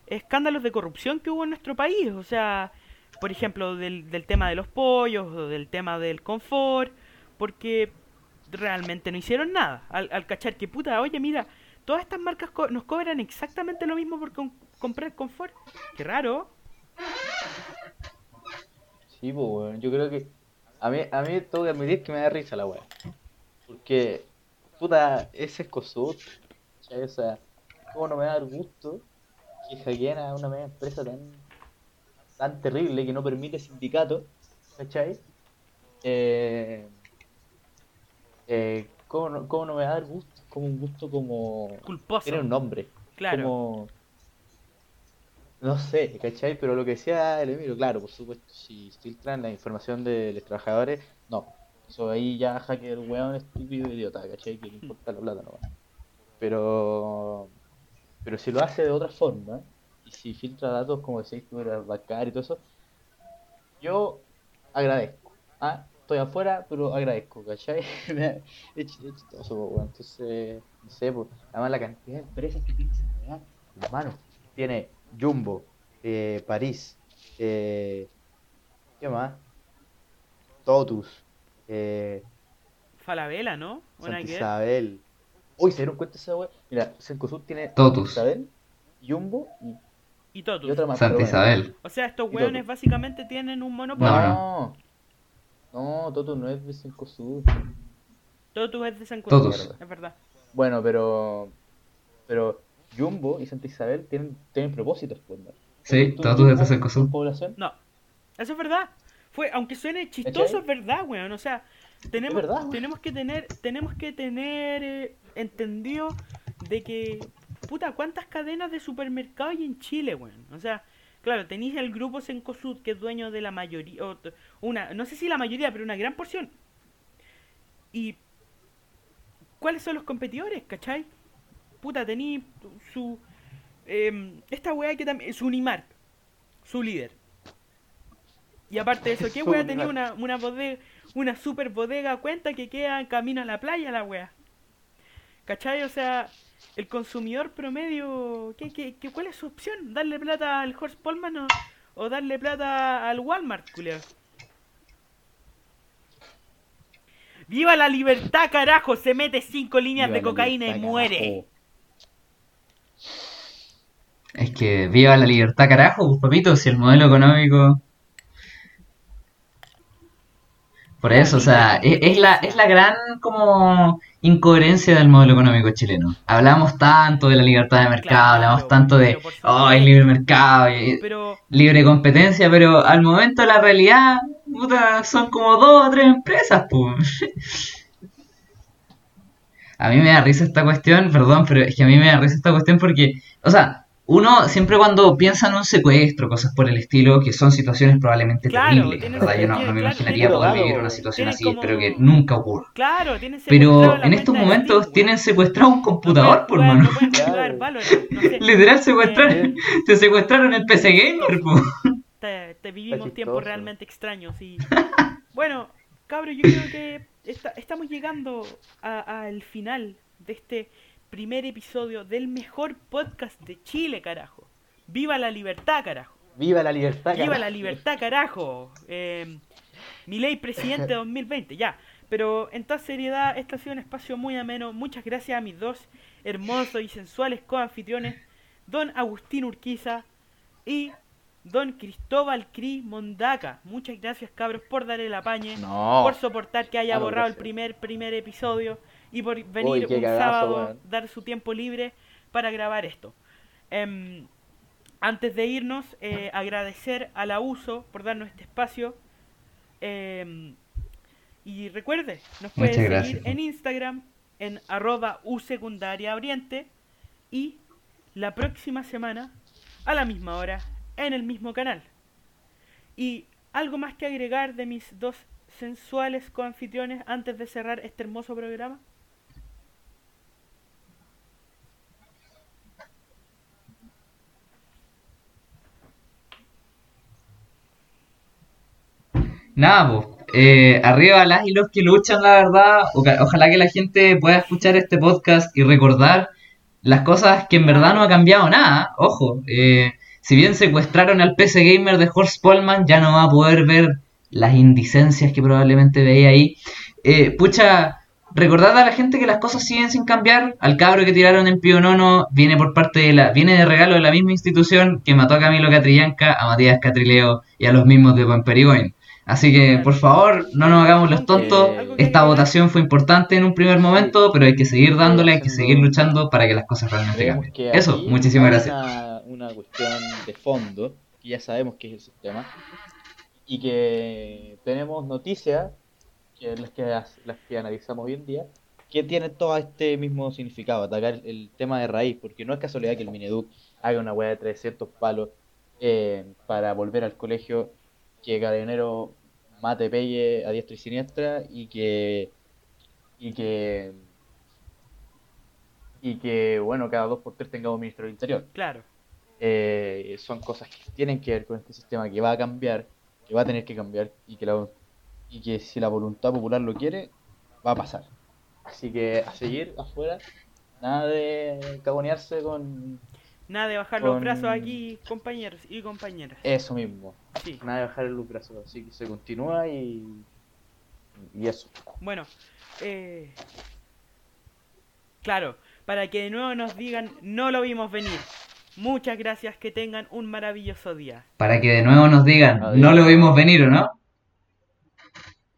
escándalos 0.07 0.63
de 0.63 0.71
corrupción 0.71 1.19
que 1.19 1.29
hubo 1.29 1.43
en 1.43 1.49
nuestro 1.49 1.75
país. 1.75 2.11
O 2.11 2.23
sea, 2.23 2.71
por 3.19 3.31
ejemplo, 3.31 3.75
del, 3.75 4.09
del 4.09 4.25
tema 4.25 4.47
de 4.49 4.55
los 4.55 4.67
pollos 4.67 5.27
o 5.27 5.47
del 5.47 5.67
tema 5.67 5.99
del 5.99 6.21
confort, 6.21 6.93
porque 7.37 7.91
realmente 8.51 9.11
no 9.11 9.17
hicieron 9.17 9.51
nada. 9.51 9.83
Al, 9.89 10.07
al 10.11 10.25
cachar 10.25 10.55
que 10.55 10.67
puta, 10.67 11.01
oye, 11.01 11.19
mira, 11.19 11.47
todas 11.83 12.01
estas 12.01 12.19
marcas 12.19 12.49
co- 12.51 12.69
nos 12.69 12.83
cobran 12.83 13.19
exactamente 13.19 13.85
lo 13.85 13.95
mismo 13.95 14.19
por 14.19 14.31
comprar 14.79 15.15
confort. 15.15 15.53
Qué 15.95 16.03
raro. 16.03 16.47
Sí, 19.19 19.33
pues, 19.33 19.47
weón. 19.47 19.81
Yo 19.81 19.91
creo 19.91 20.09
que. 20.09 20.27
A 20.79 20.89
mí, 20.89 20.99
a 21.11 21.21
mí 21.23 21.41
tengo 21.41 21.63
que 21.63 21.71
admitir 21.71 22.03
que 22.03 22.11
me 22.11 22.19
da 22.19 22.29
risa 22.29 22.55
la 22.55 22.65
weá. 22.65 22.83
Porque, 23.65 24.25
puta, 24.79 25.29
ese 25.33 25.63
es. 25.63 25.69
¿cachai? 25.69 27.03
O 27.03 27.07
sea, 27.07 27.39
¿cómo 27.93 28.07
no 28.07 28.17
me 28.17 28.25
va 28.25 28.31
a 28.31 28.39
dar 28.39 28.45
gusto 28.45 29.01
que 29.69 29.77
hackeen 29.77 30.17
a 30.19 30.35
una 30.35 30.49
media 30.49 30.65
empresa 30.65 31.03
tan, 31.03 31.19
tan 32.37 32.61
terrible 32.61 33.05
que 33.05 33.13
no 33.13 33.23
permite 33.23 33.59
sindicatos? 33.59 34.23
¿Cachai? 34.77 35.19
Eh, 36.03 36.87
eh, 38.47 38.87
¿cómo, 39.07 39.29
no, 39.29 39.47
¿Cómo 39.47 39.65
no 39.65 39.75
me 39.75 39.83
va 39.83 39.89
a 39.89 39.93
dar 39.95 40.05
gusto? 40.05 40.41
Como 40.49 40.67
un 40.67 40.79
gusto 40.79 41.09
como. 41.09 41.69
Culposo. 41.83 42.23
Tiene 42.23 42.39
un 42.39 42.49
nombre. 42.49 42.87
Claro. 43.15 43.43
Como... 43.43 43.87
No 45.59 45.77
sé, 45.79 46.19
¿cachai? 46.19 46.57
Pero 46.59 46.75
lo 46.75 46.85
que 46.85 46.91
decía 46.91 47.41
el 47.41 47.49
Emilio, 47.49 47.75
claro, 47.75 47.99
por 48.01 48.11
supuesto, 48.11 48.53
si 48.53 48.91
filtran 48.91 49.41
la 49.41 49.49
información 49.49 50.03
de 50.03 50.31
los 50.33 50.43
trabajadores, 50.43 51.03
no. 51.27 51.59
Eso 51.87 52.09
ahí 52.11 52.37
ya 52.37 52.59
hacker, 52.59 52.99
weón, 52.99 53.35
estúpido, 53.35 53.91
idiota, 53.91 54.27
¿cachai? 54.29 54.59
Que 54.59 54.69
le 54.69 54.75
importa 54.75 55.11
la 55.13 55.19
plata 55.21 55.41
nomás. 55.41 55.63
Pero... 56.39 57.53
Pero 58.23 58.37
si 58.39 58.51
lo 58.51 58.61
hace 58.61 58.83
de 58.83 58.91
otra 58.91 59.09
forma, 59.09 59.65
y 60.03 60.11
si 60.11 60.33
filtra 60.35 60.69
datos 60.71 61.01
como 61.01 61.23
decís 61.23 61.47
tú, 61.49 61.59
era 61.59 61.79
bancario 61.79 62.29
y 62.29 62.33
todo 62.33 62.41
eso, 62.41 62.65
yo 63.79 64.27
agradezco. 64.73 65.41
Ah, 65.59 65.91
estoy 66.01 66.17
afuera, 66.19 66.65
pero 66.69 66.93
agradezco, 66.93 67.45
¿cachai? 67.45 67.81
Me 68.15 68.43
es 68.75 68.99
ch- 68.99 69.05
es 69.09 69.15
chistoso, 69.15 69.55
weón. 69.67 69.87
Entonces, 69.87 70.63
no 70.81 70.89
sé, 70.89 71.11
pues, 71.11 71.29
además 71.51 71.71
la 71.71 71.79
cantidad 71.79 72.17
de 72.17 72.23
empresas 72.27 72.63
que 72.63 72.73
tiene 72.73 72.91
esa 72.91 73.07
hermano, 73.75 74.23
tiene 74.53 74.96
Jumbo, 75.19 75.63
eh, 76.03 76.43
París, 76.47 76.97
eh, 77.37 78.07
¿qué 78.99 79.09
más? 79.09 79.33
Totus, 80.63 81.07
eh, 81.67 82.23
Falabella, 82.97 83.55
¿no? 83.57 83.81
¿O 83.99 84.09
nada 84.09 84.19
Santa? 84.19 84.31
Isabel. 84.33 85.01
Uy, 85.57 85.71
¿se 85.71 85.77
dieron 85.77 85.95
cuenta 85.95 86.13
de 86.13 86.19
esa 86.19 86.35
weá? 86.35 86.49
Mira, 86.69 86.93
Cencosud 86.99 87.41
tiene 87.41 87.69
Totus. 87.69 88.13
Santa 88.13 88.31
Isabel, 88.31 88.49
Jumbo 89.01 89.47
y, 89.61 89.71
Y 90.33 90.39
y 90.39 90.43
Totus. 90.43 90.69
otra 90.71 90.85
más. 90.85 90.99
Santa 90.99 91.13
bueno. 91.15 91.27
Isabel. 91.27 91.75
O 91.83 91.89
sea, 91.89 92.05
estos 92.05 92.29
Y 92.31 92.37
Totus. 92.37 92.65
básicamente 92.65 93.25
tienen 93.25 93.63
un 93.63 93.73
monopolio. 93.75 94.11
No, 94.11 94.73
No, 95.73 96.03
no, 96.03 96.13
Totus 96.13 96.37
no 96.37 96.49
es 96.49 96.65
de 96.65 96.73
Cencosud. 96.73 97.43
Totus 98.53 98.87
es 98.87 98.99
de 98.99 99.21
Totus. 99.21 99.67
Cruz, 99.67 99.75
es 99.79 99.87
verdad. 99.87 100.15
Bueno, 100.53 100.81
pero. 100.83 101.49
Pero 102.27 102.61
Jumbo 102.97 103.39
y 103.39 103.45
Santa 103.45 103.67
Isabel 103.67 104.05
tienen, 104.07 104.37
tienen 104.53 104.71
propósitos, 104.73 105.19
pues, 105.27 105.39
¿no? 105.39 105.51
Sí, 105.83 106.13
¿Tú- 106.15 106.21
todos 106.21 106.35
Jumbo 106.35 106.49
desde 106.49 106.59
con 106.59 106.67
Cencosud. 106.89 107.09
población? 107.09 107.53
No, 107.57 107.73
eso 108.37 108.51
es 108.53 108.57
verdad. 108.57 108.89
Fue, 109.31 109.49
aunque 109.51 109.75
suene 109.75 110.09
chistoso, 110.09 110.59
es 110.59 110.65
verdad, 110.65 111.05
weón. 111.07 111.31
O 111.31 111.37
sea, 111.37 111.63
tenemos, 112.11 112.35
verdad, 112.35 112.55
weón. 112.57 112.69
tenemos 112.71 112.99
que 112.99 113.11
tener, 113.11 113.47
tenemos 113.61 113.93
que 113.93 114.11
tener 114.11 114.83
eh, 114.83 115.15
entendido 115.35 116.09
de 116.69 116.81
que, 116.83 117.19
puta, 117.69 117.91
¿cuántas 117.93 118.25
cadenas 118.25 118.71
de 118.71 118.79
supermercado 118.79 119.51
hay 119.51 119.63
en 119.63 119.79
Chile, 119.79 120.15
weón? 120.15 120.45
O 120.51 120.59
sea, 120.59 120.83
claro, 121.21 121.45
tenéis 121.45 121.75
el 121.75 121.91
grupo 121.91 122.19
Sencosud, 122.19 122.81
que 122.81 122.91
es 122.91 122.99
dueño 122.99 123.29
de 123.31 123.41
la 123.41 123.51
mayoría, 123.51 124.03
o 124.05 124.17
una, 124.61 124.93
no 124.93 125.05
sé 125.05 125.15
si 125.15 125.27
la 125.27 125.37
mayoría, 125.37 125.71
pero 125.71 125.83
una 125.83 125.95
gran 125.95 126.15
porción. 126.15 126.49
Y, 127.93 128.15
¿cuáles 129.59 129.83
son 129.83 129.95
los 129.95 130.03
competidores, 130.03 130.63
cachai? 130.67 131.05
Puta, 131.81 132.05
tenéis 132.05 132.43
su, 132.93 133.19
em, 133.85 134.41
esta 134.49 134.73
weá 134.73 134.95
que 134.95 135.05
también, 135.05 135.33
su 135.33 135.45
Unimark, 135.47 135.85
su 136.63 136.81
líder. 136.83 137.11
Y 138.69 138.77
aparte 138.79 139.09
de 139.09 139.15
eso, 139.15 139.27
¿qué 139.33 139.43
weá 139.43 139.65
tenía 139.65 139.87
una, 139.87 140.13
una 140.13 140.37
bodega, 140.37 140.81
una 141.13 141.35
super 141.35 141.69
bodega 141.69 142.17
cuenta 142.17 142.53
que 142.53 142.67
queda 142.69 142.99
en 142.99 143.05
camino 143.07 143.41
a 143.41 143.45
la 143.45 143.59
playa 143.59 143.91
la 143.91 144.03
weá? 144.03 144.31
¿Cachai? 145.45 145.83
O 145.83 145.89
sea, 145.89 146.29
el 146.75 146.87
consumidor 146.87 147.51
promedio, 147.51 148.53
¿qué, 148.57 148.71
qué, 148.73 148.95
qué, 148.99 149.11
cuál 149.11 149.27
es 149.27 149.35
su 149.37 149.47
opción? 149.47 149.93
¿Darle 149.93 150.19
plata 150.19 150.59
al 150.61 150.75
Horst 150.77 150.99
Polman 150.99 151.37
o, 151.37 151.47
o 151.95 152.09
darle 152.09 152.37
plata 152.37 153.09
al 153.09 153.19
Walmart, 153.19 153.71
culeo? 153.71 153.99
¡Viva 157.47 157.77
la 157.77 157.87
libertad, 157.87 158.49
carajo! 158.51 158.97
Se 158.97 159.13
mete 159.13 159.41
cinco 159.41 159.79
líneas 159.79 160.09
Viva 160.09 160.17
de 160.17 160.21
cocaína 160.21 160.67
y 160.67 160.79
muere. 160.79 161.17
carajo. 161.17 161.56
Es 164.33 164.51
que 164.51 164.87
viva 164.87 165.17
la 165.17 165.25
libertad, 165.25 165.69
carajo, 165.69 166.07
pues 166.07 166.21
papito, 166.21 166.55
si 166.55 166.69
el 166.69 166.77
modelo 166.77 167.05
económico. 167.07 167.81
Por 171.01 171.13
eso, 171.13 171.37
o 171.37 171.39
sea, 171.39 171.77
es, 171.77 171.99
es 172.01 172.17
la, 172.17 172.35
es 172.35 172.55
la 172.55 172.67
gran 172.67 172.95
como 173.21 173.99
incoherencia 174.21 174.95
del 174.95 175.09
modelo 175.09 175.33
económico 175.33 175.71
chileno. 175.71 176.15
Hablamos 176.25 176.77
tanto 176.77 177.29
de 177.29 177.35
la 177.35 177.43
libertad 177.43 177.83
de 177.83 177.89
mercado, 177.89 178.09
Claro, 178.09 178.33
hablamos 178.35 178.67
tanto 178.67 178.97
de, 178.97 179.17
oh, 179.43 179.69
el 179.71 179.85
libre 179.85 180.05
mercado, 180.05 180.67
Pero, 181.01 181.37
libre 181.49 181.83
competencia, 181.83 182.49
pero 182.49 182.85
al 182.85 183.01
momento 183.01 183.45
la 183.45 183.61
realidad, 183.61 184.17
puta, 184.51 185.03
son 185.03 185.29
como 185.29 185.57
dos 185.57 185.87
o 185.87 185.91
tres 185.91 186.05
empresas, 186.05 186.65
pues. 186.69 187.23
A 189.79 189.89
mí 189.89 189.97
me 189.97 190.09
da 190.09 190.21
risa 190.21 190.43
esta 190.43 190.63
cuestión, 190.63 191.11
perdón, 191.11 191.45
pero 191.47 191.61
es 191.61 191.75
que 191.75 191.83
a 191.83 191.85
mí 191.85 191.97
me 191.97 192.07
da 192.07 192.19
risa 192.19 192.33
esta 192.33 192.51
cuestión 192.51 192.79
porque, 192.79 193.21
o 193.43 193.51
sea, 193.51 193.85
uno 194.07 194.47
siempre 194.47 194.77
cuando 194.77 195.15
piensa 195.17 195.49
en 195.49 195.55
un 195.55 195.65
secuestro, 195.65 196.29
cosas 196.29 196.53
por 196.55 196.69
el 196.69 196.77
estilo, 196.77 197.19
que 197.19 197.33
son 197.33 197.51
situaciones 197.51 197.97
probablemente 197.99 198.49
Claro, 198.49 198.89
terribles, 198.89 199.11
¿verdad? 199.11 199.39
Yo 199.39 199.47
no, 199.47 199.53
no 199.53 199.59
me 199.59 199.65
claro, 199.65 199.79
imaginaría 199.79 200.29
poder 200.29 200.53
vivir 200.53 200.79
una 200.79 200.89
situación 200.89 201.27
así, 201.27 201.43
como- 201.43 201.59
espero 201.61 201.77
que 201.79 201.95
nunca 201.97 202.35
ocurra. 202.37 202.67
Claro, 202.73 203.13
Pero 203.47 204.03
en 204.03 204.13
estos 204.13 204.33
momentos 204.35 204.83
Steam, 204.83 204.93
tienen 204.93 205.09
weón. 205.15 205.19
secuestrado 205.19 205.69
un 205.69 205.77
No 205.77 205.83
computador, 205.83 206.47
por 206.47 206.57
pueden 206.57 206.71
jugar- 206.71 206.77
mano. 206.77 206.89
no 206.89 206.99
pueden 206.99 207.57
Claro. 207.57 207.73
No 207.73 207.81
sé. 207.81 208.07
Literal 208.41 208.79
secuestraron, 208.83 209.45
Eh, 209.45 209.55
te 209.85 209.95
secuestraron 209.97 210.53
el 210.53 210.65
PC 210.65 210.91
Gamer, 210.93 211.39
po. 211.41 211.61
te, 212.19 212.55
te 212.61 212.71
vivimos 212.71 213.13
tiempos 213.13 213.43
realmente 213.43 213.83
extraños 213.83 214.41
y 214.41 214.57
bueno 215.33 215.67
cabro 216.07 216.31
yo 216.31 216.41
creo 216.41 216.63
que 216.71 217.05
esta- 217.25 217.49
estamos 217.57 217.89
llegando 217.89 218.47
a- 218.81 219.21
al 219.25 219.43
final 219.43 219.95
de 220.25 220.33
este 220.33 220.69
primer 221.09 221.45
episodio 221.45 222.03
del 222.03 222.27
mejor 222.27 222.75
podcast 222.75 223.39
de 223.41 223.61
Chile 223.63 224.01
carajo 224.01 224.47
viva 224.87 225.17
la 225.17 225.31
libertad 225.31 225.83
carajo 225.83 226.15
¡Viva 226.35 226.61
la 226.61 226.71
libertad! 226.71 227.13
viva 227.15 227.25
carajo! 227.25 227.39
la 227.39 227.49
libertad 227.49 227.99
carajo 227.99 228.71
eh, 228.87 229.37
mi 230.05 230.19
ley 230.19 230.35
presidente 230.35 230.93
2020 230.93 231.57
ya 231.57 231.77
pero 232.09 232.49
en 232.51 232.63
toda 232.63 232.79
seriedad 232.79 233.37
este 233.37 233.55
ha 233.55 233.57
sido 233.57 233.73
un 233.73 233.79
espacio 233.79 234.17
muy 234.17 234.35
ameno 234.37 234.73
muchas 234.73 235.03
gracias 235.03 235.37
a 235.37 235.41
mis 235.41 235.59
dos 235.59 235.87
hermosos 236.23 236.81
y 236.81 236.87
sensuales 236.87 237.41
coanfitriones 237.45 238.15
don 238.65 238.91
Agustín 238.95 239.45
Urquiza 239.45 240.03
y 240.65 240.91
don 241.45 241.71
Cristóbal 241.73 242.47
Cri 242.51 242.81
Mondaca. 242.81 243.61
Muchas 243.63 244.01
gracias, 244.01 244.29
cabros, 244.35 244.61
por 244.69 244.85
dar 244.85 244.99
el 244.99 245.13
apañe, 245.13 245.55
No. 245.55 246.01
por 246.03 246.13
soportar 246.15 246.69
que 246.69 246.77
haya 246.77 246.99
borrado 246.99 247.27
el 247.29 247.35
primer, 247.37 247.75
primer 247.75 248.13
episodio 248.13 248.77
y 249.11 249.21
por 249.21 249.41
venir 249.43 249.87
un 249.87 250.01
cagazo, 250.01 250.19
sábado, 250.19 250.77
dar 250.89 251.07
su 251.07 251.21
tiempo 251.21 251.53
libre 251.53 251.93
para 252.31 252.51
grabar 252.51 252.85
esto. 252.85 253.13
Em, 253.69 254.27
antes 254.99 255.35
de 255.35 255.45
irnos, 255.45 255.85
eh, 256.01 256.29
agradecer 256.33 257.09
a 257.13 257.25
la 257.25 257.39
USO 257.39 257.85
por 257.91 258.03
darnos 258.03 258.27
este 258.29 258.43
espacio. 258.43 258.95
Em, 259.81 260.55
y 261.45 261.69
recuerde, 261.69 262.19
nos 262.41 262.51
puede 262.51 262.73
seguir 262.73 262.89
gracias. 262.89 263.25
en 263.25 263.39
Instagram 263.39 264.03
en 264.39 264.61
arroba 264.67 265.19
usecundaria 265.23 266.15
oriente 266.15 266.67
y 267.31 267.57
la 268.13 268.35
próxima 268.35 268.83
semana 268.83 269.31
a 269.85 269.93
la 269.93 270.05
misma 270.05 270.37
hora 270.37 270.59
en 270.97 271.13
el 271.13 271.23
mismo 271.23 271.53
canal. 271.53 271.83
Y 272.95 273.25
algo 273.53 273.77
más 273.77 273.93
que 273.95 274.05
agregar 274.05 274.55
de 274.55 274.65
mis 274.65 274.99
dos 274.99 275.15
sensuales 275.59 276.29
coanfitriones 276.29 277.03
antes 277.07 277.37
de 277.37 277.47
cerrar 277.47 277.79
este 277.79 278.03
hermoso 278.03 278.35
programa. 278.35 278.79
Nada, 289.57 289.91
pues. 289.91 290.07
eh, 290.35 290.79
arriba 290.83 291.25
las 291.25 291.47
y 291.47 291.51
los 291.51 291.69
que 291.71 291.81
luchan, 291.81 292.21
la 292.21 292.35
verdad. 292.35 292.81
Ojalá 292.93 293.49
que 293.49 293.57
la 293.57 293.67
gente 293.67 294.15
pueda 294.17 294.37
escuchar 294.37 294.75
este 294.77 294.99
podcast 294.99 295.55
y 295.57 295.63
recordar 295.63 296.29
las 296.83 297.01
cosas 297.01 297.47
que 297.49 297.55
en 297.57 297.65
verdad 297.65 297.95
no 297.95 298.03
ha 298.03 298.07
cambiado 298.07 298.47
nada. 298.49 298.91
Ojo, 298.97 299.41
eh, 299.47 299.93
si 300.21 300.35
bien 300.35 300.53
secuestraron 300.53 301.21
al 301.21 301.33
PC 301.35 301.63
Gamer 301.63 301.97
de 301.97 302.07
Horst 302.13 302.39
Polman, 302.41 302.85
ya 302.85 302.99
no 302.99 303.13
va 303.13 303.23
a 303.23 303.29
poder 303.29 303.65
ver 303.65 303.99
las 304.29 304.53
indicencias 304.53 305.33
que 305.33 305.41
probablemente 305.41 306.03
veía 306.03 306.29
ahí. 306.29 306.57
Eh, 307.03 307.31
pucha, 307.31 308.01
recordad 308.35 308.77
a 308.77 308.85
la 308.85 308.91
gente 308.91 309.17
que 309.17 309.25
las 309.25 309.39
cosas 309.39 309.65
siguen 309.65 309.89
sin 309.89 310.05
cambiar. 310.05 310.55
Al 310.59 310.77
cabro 310.77 311.03
que 311.03 311.13
tiraron 311.13 311.47
en 311.47 311.59
Pío 311.59 311.81
Nono 311.81 312.27
viene 312.31 312.57
por 312.57 312.75
parte 312.75 312.99
de 312.99 313.13
la, 313.13 313.31
viene 313.31 313.57
de 313.57 313.65
regalo 313.65 313.95
de 313.95 314.01
la 314.01 314.11
misma 314.11 314.33
institución 314.33 315.01
que 315.03 315.15
mató 315.15 315.33
a 315.33 315.39
Camilo 315.39 315.71
Catrillanca, 315.71 316.33
a 316.33 316.45
Matías 316.45 316.77
Catrileo 316.79 317.41
y 317.57 317.65
a 317.65 317.73
los 317.73 317.85
mismos 317.87 318.15
de 318.15 318.23
Buen 318.23 318.43
Perigoyen. 318.43 318.93
Así 319.27 319.51
que, 319.51 319.79
por 319.83 319.93
favor, 319.93 320.47
no 320.53 320.69
nos 320.69 320.85
hagamos 320.85 321.11
los 321.11 321.25
tontos. 321.25 321.77
Algo 321.77 321.95
que 321.97 322.03
Esta 322.03 322.23
votación 322.23 322.69
fue 322.69 322.79
importante 322.79 323.35
en 323.35 323.43
un 323.43 323.53
primer 323.53 323.77
momento, 323.79 324.31
pero 324.31 324.45
hay 324.45 324.55
que 324.55 324.63
seguir 324.63 324.95
dándole, 324.95 325.33
hay 325.33 325.41
que 325.41 325.49
seguir 325.49 325.77
luchando 325.77 326.29
para 326.29 326.47
que 326.47 326.53
las 326.53 326.65
cosas 326.65 326.91
realmente 326.91 327.27
cambien. 327.27 327.53
Eso, 327.73 327.97
muchísimas 328.07 328.51
gracias. 328.51 328.73
Una, 328.73 329.21
una 329.25 329.53
cuestión 329.53 329.91
de 330.25 330.33
fondo, 330.33 330.95
que 331.21 331.27
ya 331.29 331.41
sabemos 331.41 331.75
que 331.77 331.87
es 331.87 331.93
el 331.93 331.99
sistema, 331.99 332.47
y 333.45 333.59
que 333.59 334.57
tenemos 334.63 335.05
noticias, 335.05 335.71
que 336.39 336.55
las 336.55 336.69
que, 336.69 336.83
las 336.83 337.37
que 337.49 337.57
analizamos 337.57 338.05
hoy 338.05 338.13
en 338.13 338.25
día, 338.25 338.45
que 338.89 339.03
tienen 339.03 339.33
todo 339.33 339.57
este 339.57 339.97
mismo 339.97 340.31
significado, 340.31 340.83
atacar 340.83 341.15
el, 341.15 341.25
el 341.25 341.49
tema 341.57 341.81
de 341.81 341.87
raíz, 341.87 342.17
porque 342.21 342.45
no 342.45 342.53
es 342.53 342.59
casualidad 342.59 342.95
que 342.95 343.03
el 343.03 343.11
Mineduc 343.11 343.49
haga 343.81 343.99
una 343.99 344.13
hueá 344.13 344.29
de 344.29 344.37
300 344.37 344.87
palos 344.99 345.29
eh, 345.79 346.25
para 346.45 346.73
volver 346.73 347.03
al 347.03 347.13
colegio, 347.17 347.71
que 348.23 348.39
Carabinero 348.39 349.13
mate, 349.61 349.89
pegue 349.89 350.45
a 350.45 350.51
diestra 350.51 350.75
y 350.75 350.77
siniestra, 350.77 351.43
y 351.49 351.67
que... 351.67 352.31
Y 353.19 353.33
que 353.33 353.93
y 356.01 356.19
que, 356.19 356.59
bueno, 356.59 356.89
cada 356.89 357.07
dos 357.07 357.19
por 357.19 357.35
tres 357.35 357.49
tengamos 357.49 357.79
ministro 357.79 358.05
del 358.05 358.13
Interior. 358.13 358.45
Claro, 358.53 358.83
Eh, 359.39 360.15
son 360.19 360.39
cosas 360.39 360.69
que 360.69 360.91
tienen 360.91 361.21
que 361.21 361.31
ver 361.31 361.45
con 361.45 361.57
este 361.57 361.73
sistema 361.73 362.09
que 362.09 362.21
va 362.21 362.31
a 362.31 362.37
cambiar, 362.37 362.87
que 363.27 363.33
va 363.33 363.41
a 363.41 363.45
tener 363.45 363.65
que 363.65 363.75
cambiar 363.75 364.11
y 364.25 364.35
que, 364.35 364.45
la, 364.45 364.67
y 365.29 365.41
que 365.41 365.59
si 365.59 365.79
la 365.79 365.87
voluntad 365.89 366.33
popular 366.33 366.61
lo 366.61 366.73
quiere, 366.73 367.11
va 367.65 367.71
a 367.71 367.75
pasar. 367.75 368.03
Así 368.63 368.91
que 368.91 369.23
a 369.25 369.31
seguir 369.33 369.75
afuera, 369.77 370.17
nada 370.81 371.07
de 371.07 371.81
cagonearse 371.83 372.41
con 372.41 372.99
nada 373.47 373.67
de 373.67 373.77
bajar 373.77 374.01
los 374.01 374.19
brazos 374.19 374.49
aquí, 374.49 374.99
compañeros 375.07 375.61
y 375.69 375.81
compañeras. 375.81 376.39
eso 376.43 376.73
mismo. 376.73 377.13
Sí. 377.43 377.59
Nada 377.63 377.79
de 377.79 377.85
bajar 377.87 378.05
los 378.05 378.27
brazos, 378.27 378.57
así 378.65 378.83
que 378.83 378.91
se 378.91 379.05
continúa 379.07 379.67
y, 379.67 380.03
y 381.33 381.47
eso. 381.47 381.69
Bueno, 382.01 382.25
eh, 382.81 383.31
claro, 385.23 385.57
para 385.85 386.09
que 386.09 386.23
de 386.23 386.29
nuevo 386.29 386.53
nos 386.55 386.75
digan, 386.75 387.09
no 387.21 387.51
lo 387.51 387.61
vimos 387.61 387.91
venir. 387.91 388.19
Muchas 388.75 389.17
gracias, 389.17 389.57
que 389.57 389.71
tengan 389.71 390.07
un 390.11 390.27
maravilloso 390.27 390.93
día. 390.93 391.25
Para 391.37 391.59
que 391.59 391.69
de 391.69 391.81
nuevo 391.81 392.07
nos 392.07 392.23
digan, 392.23 392.61
Adiós. 392.63 392.77
no 392.77 392.91
lo 392.93 393.05
vimos 393.07 393.35
venir 393.35 393.63
o 393.63 393.69
no. 393.71 393.96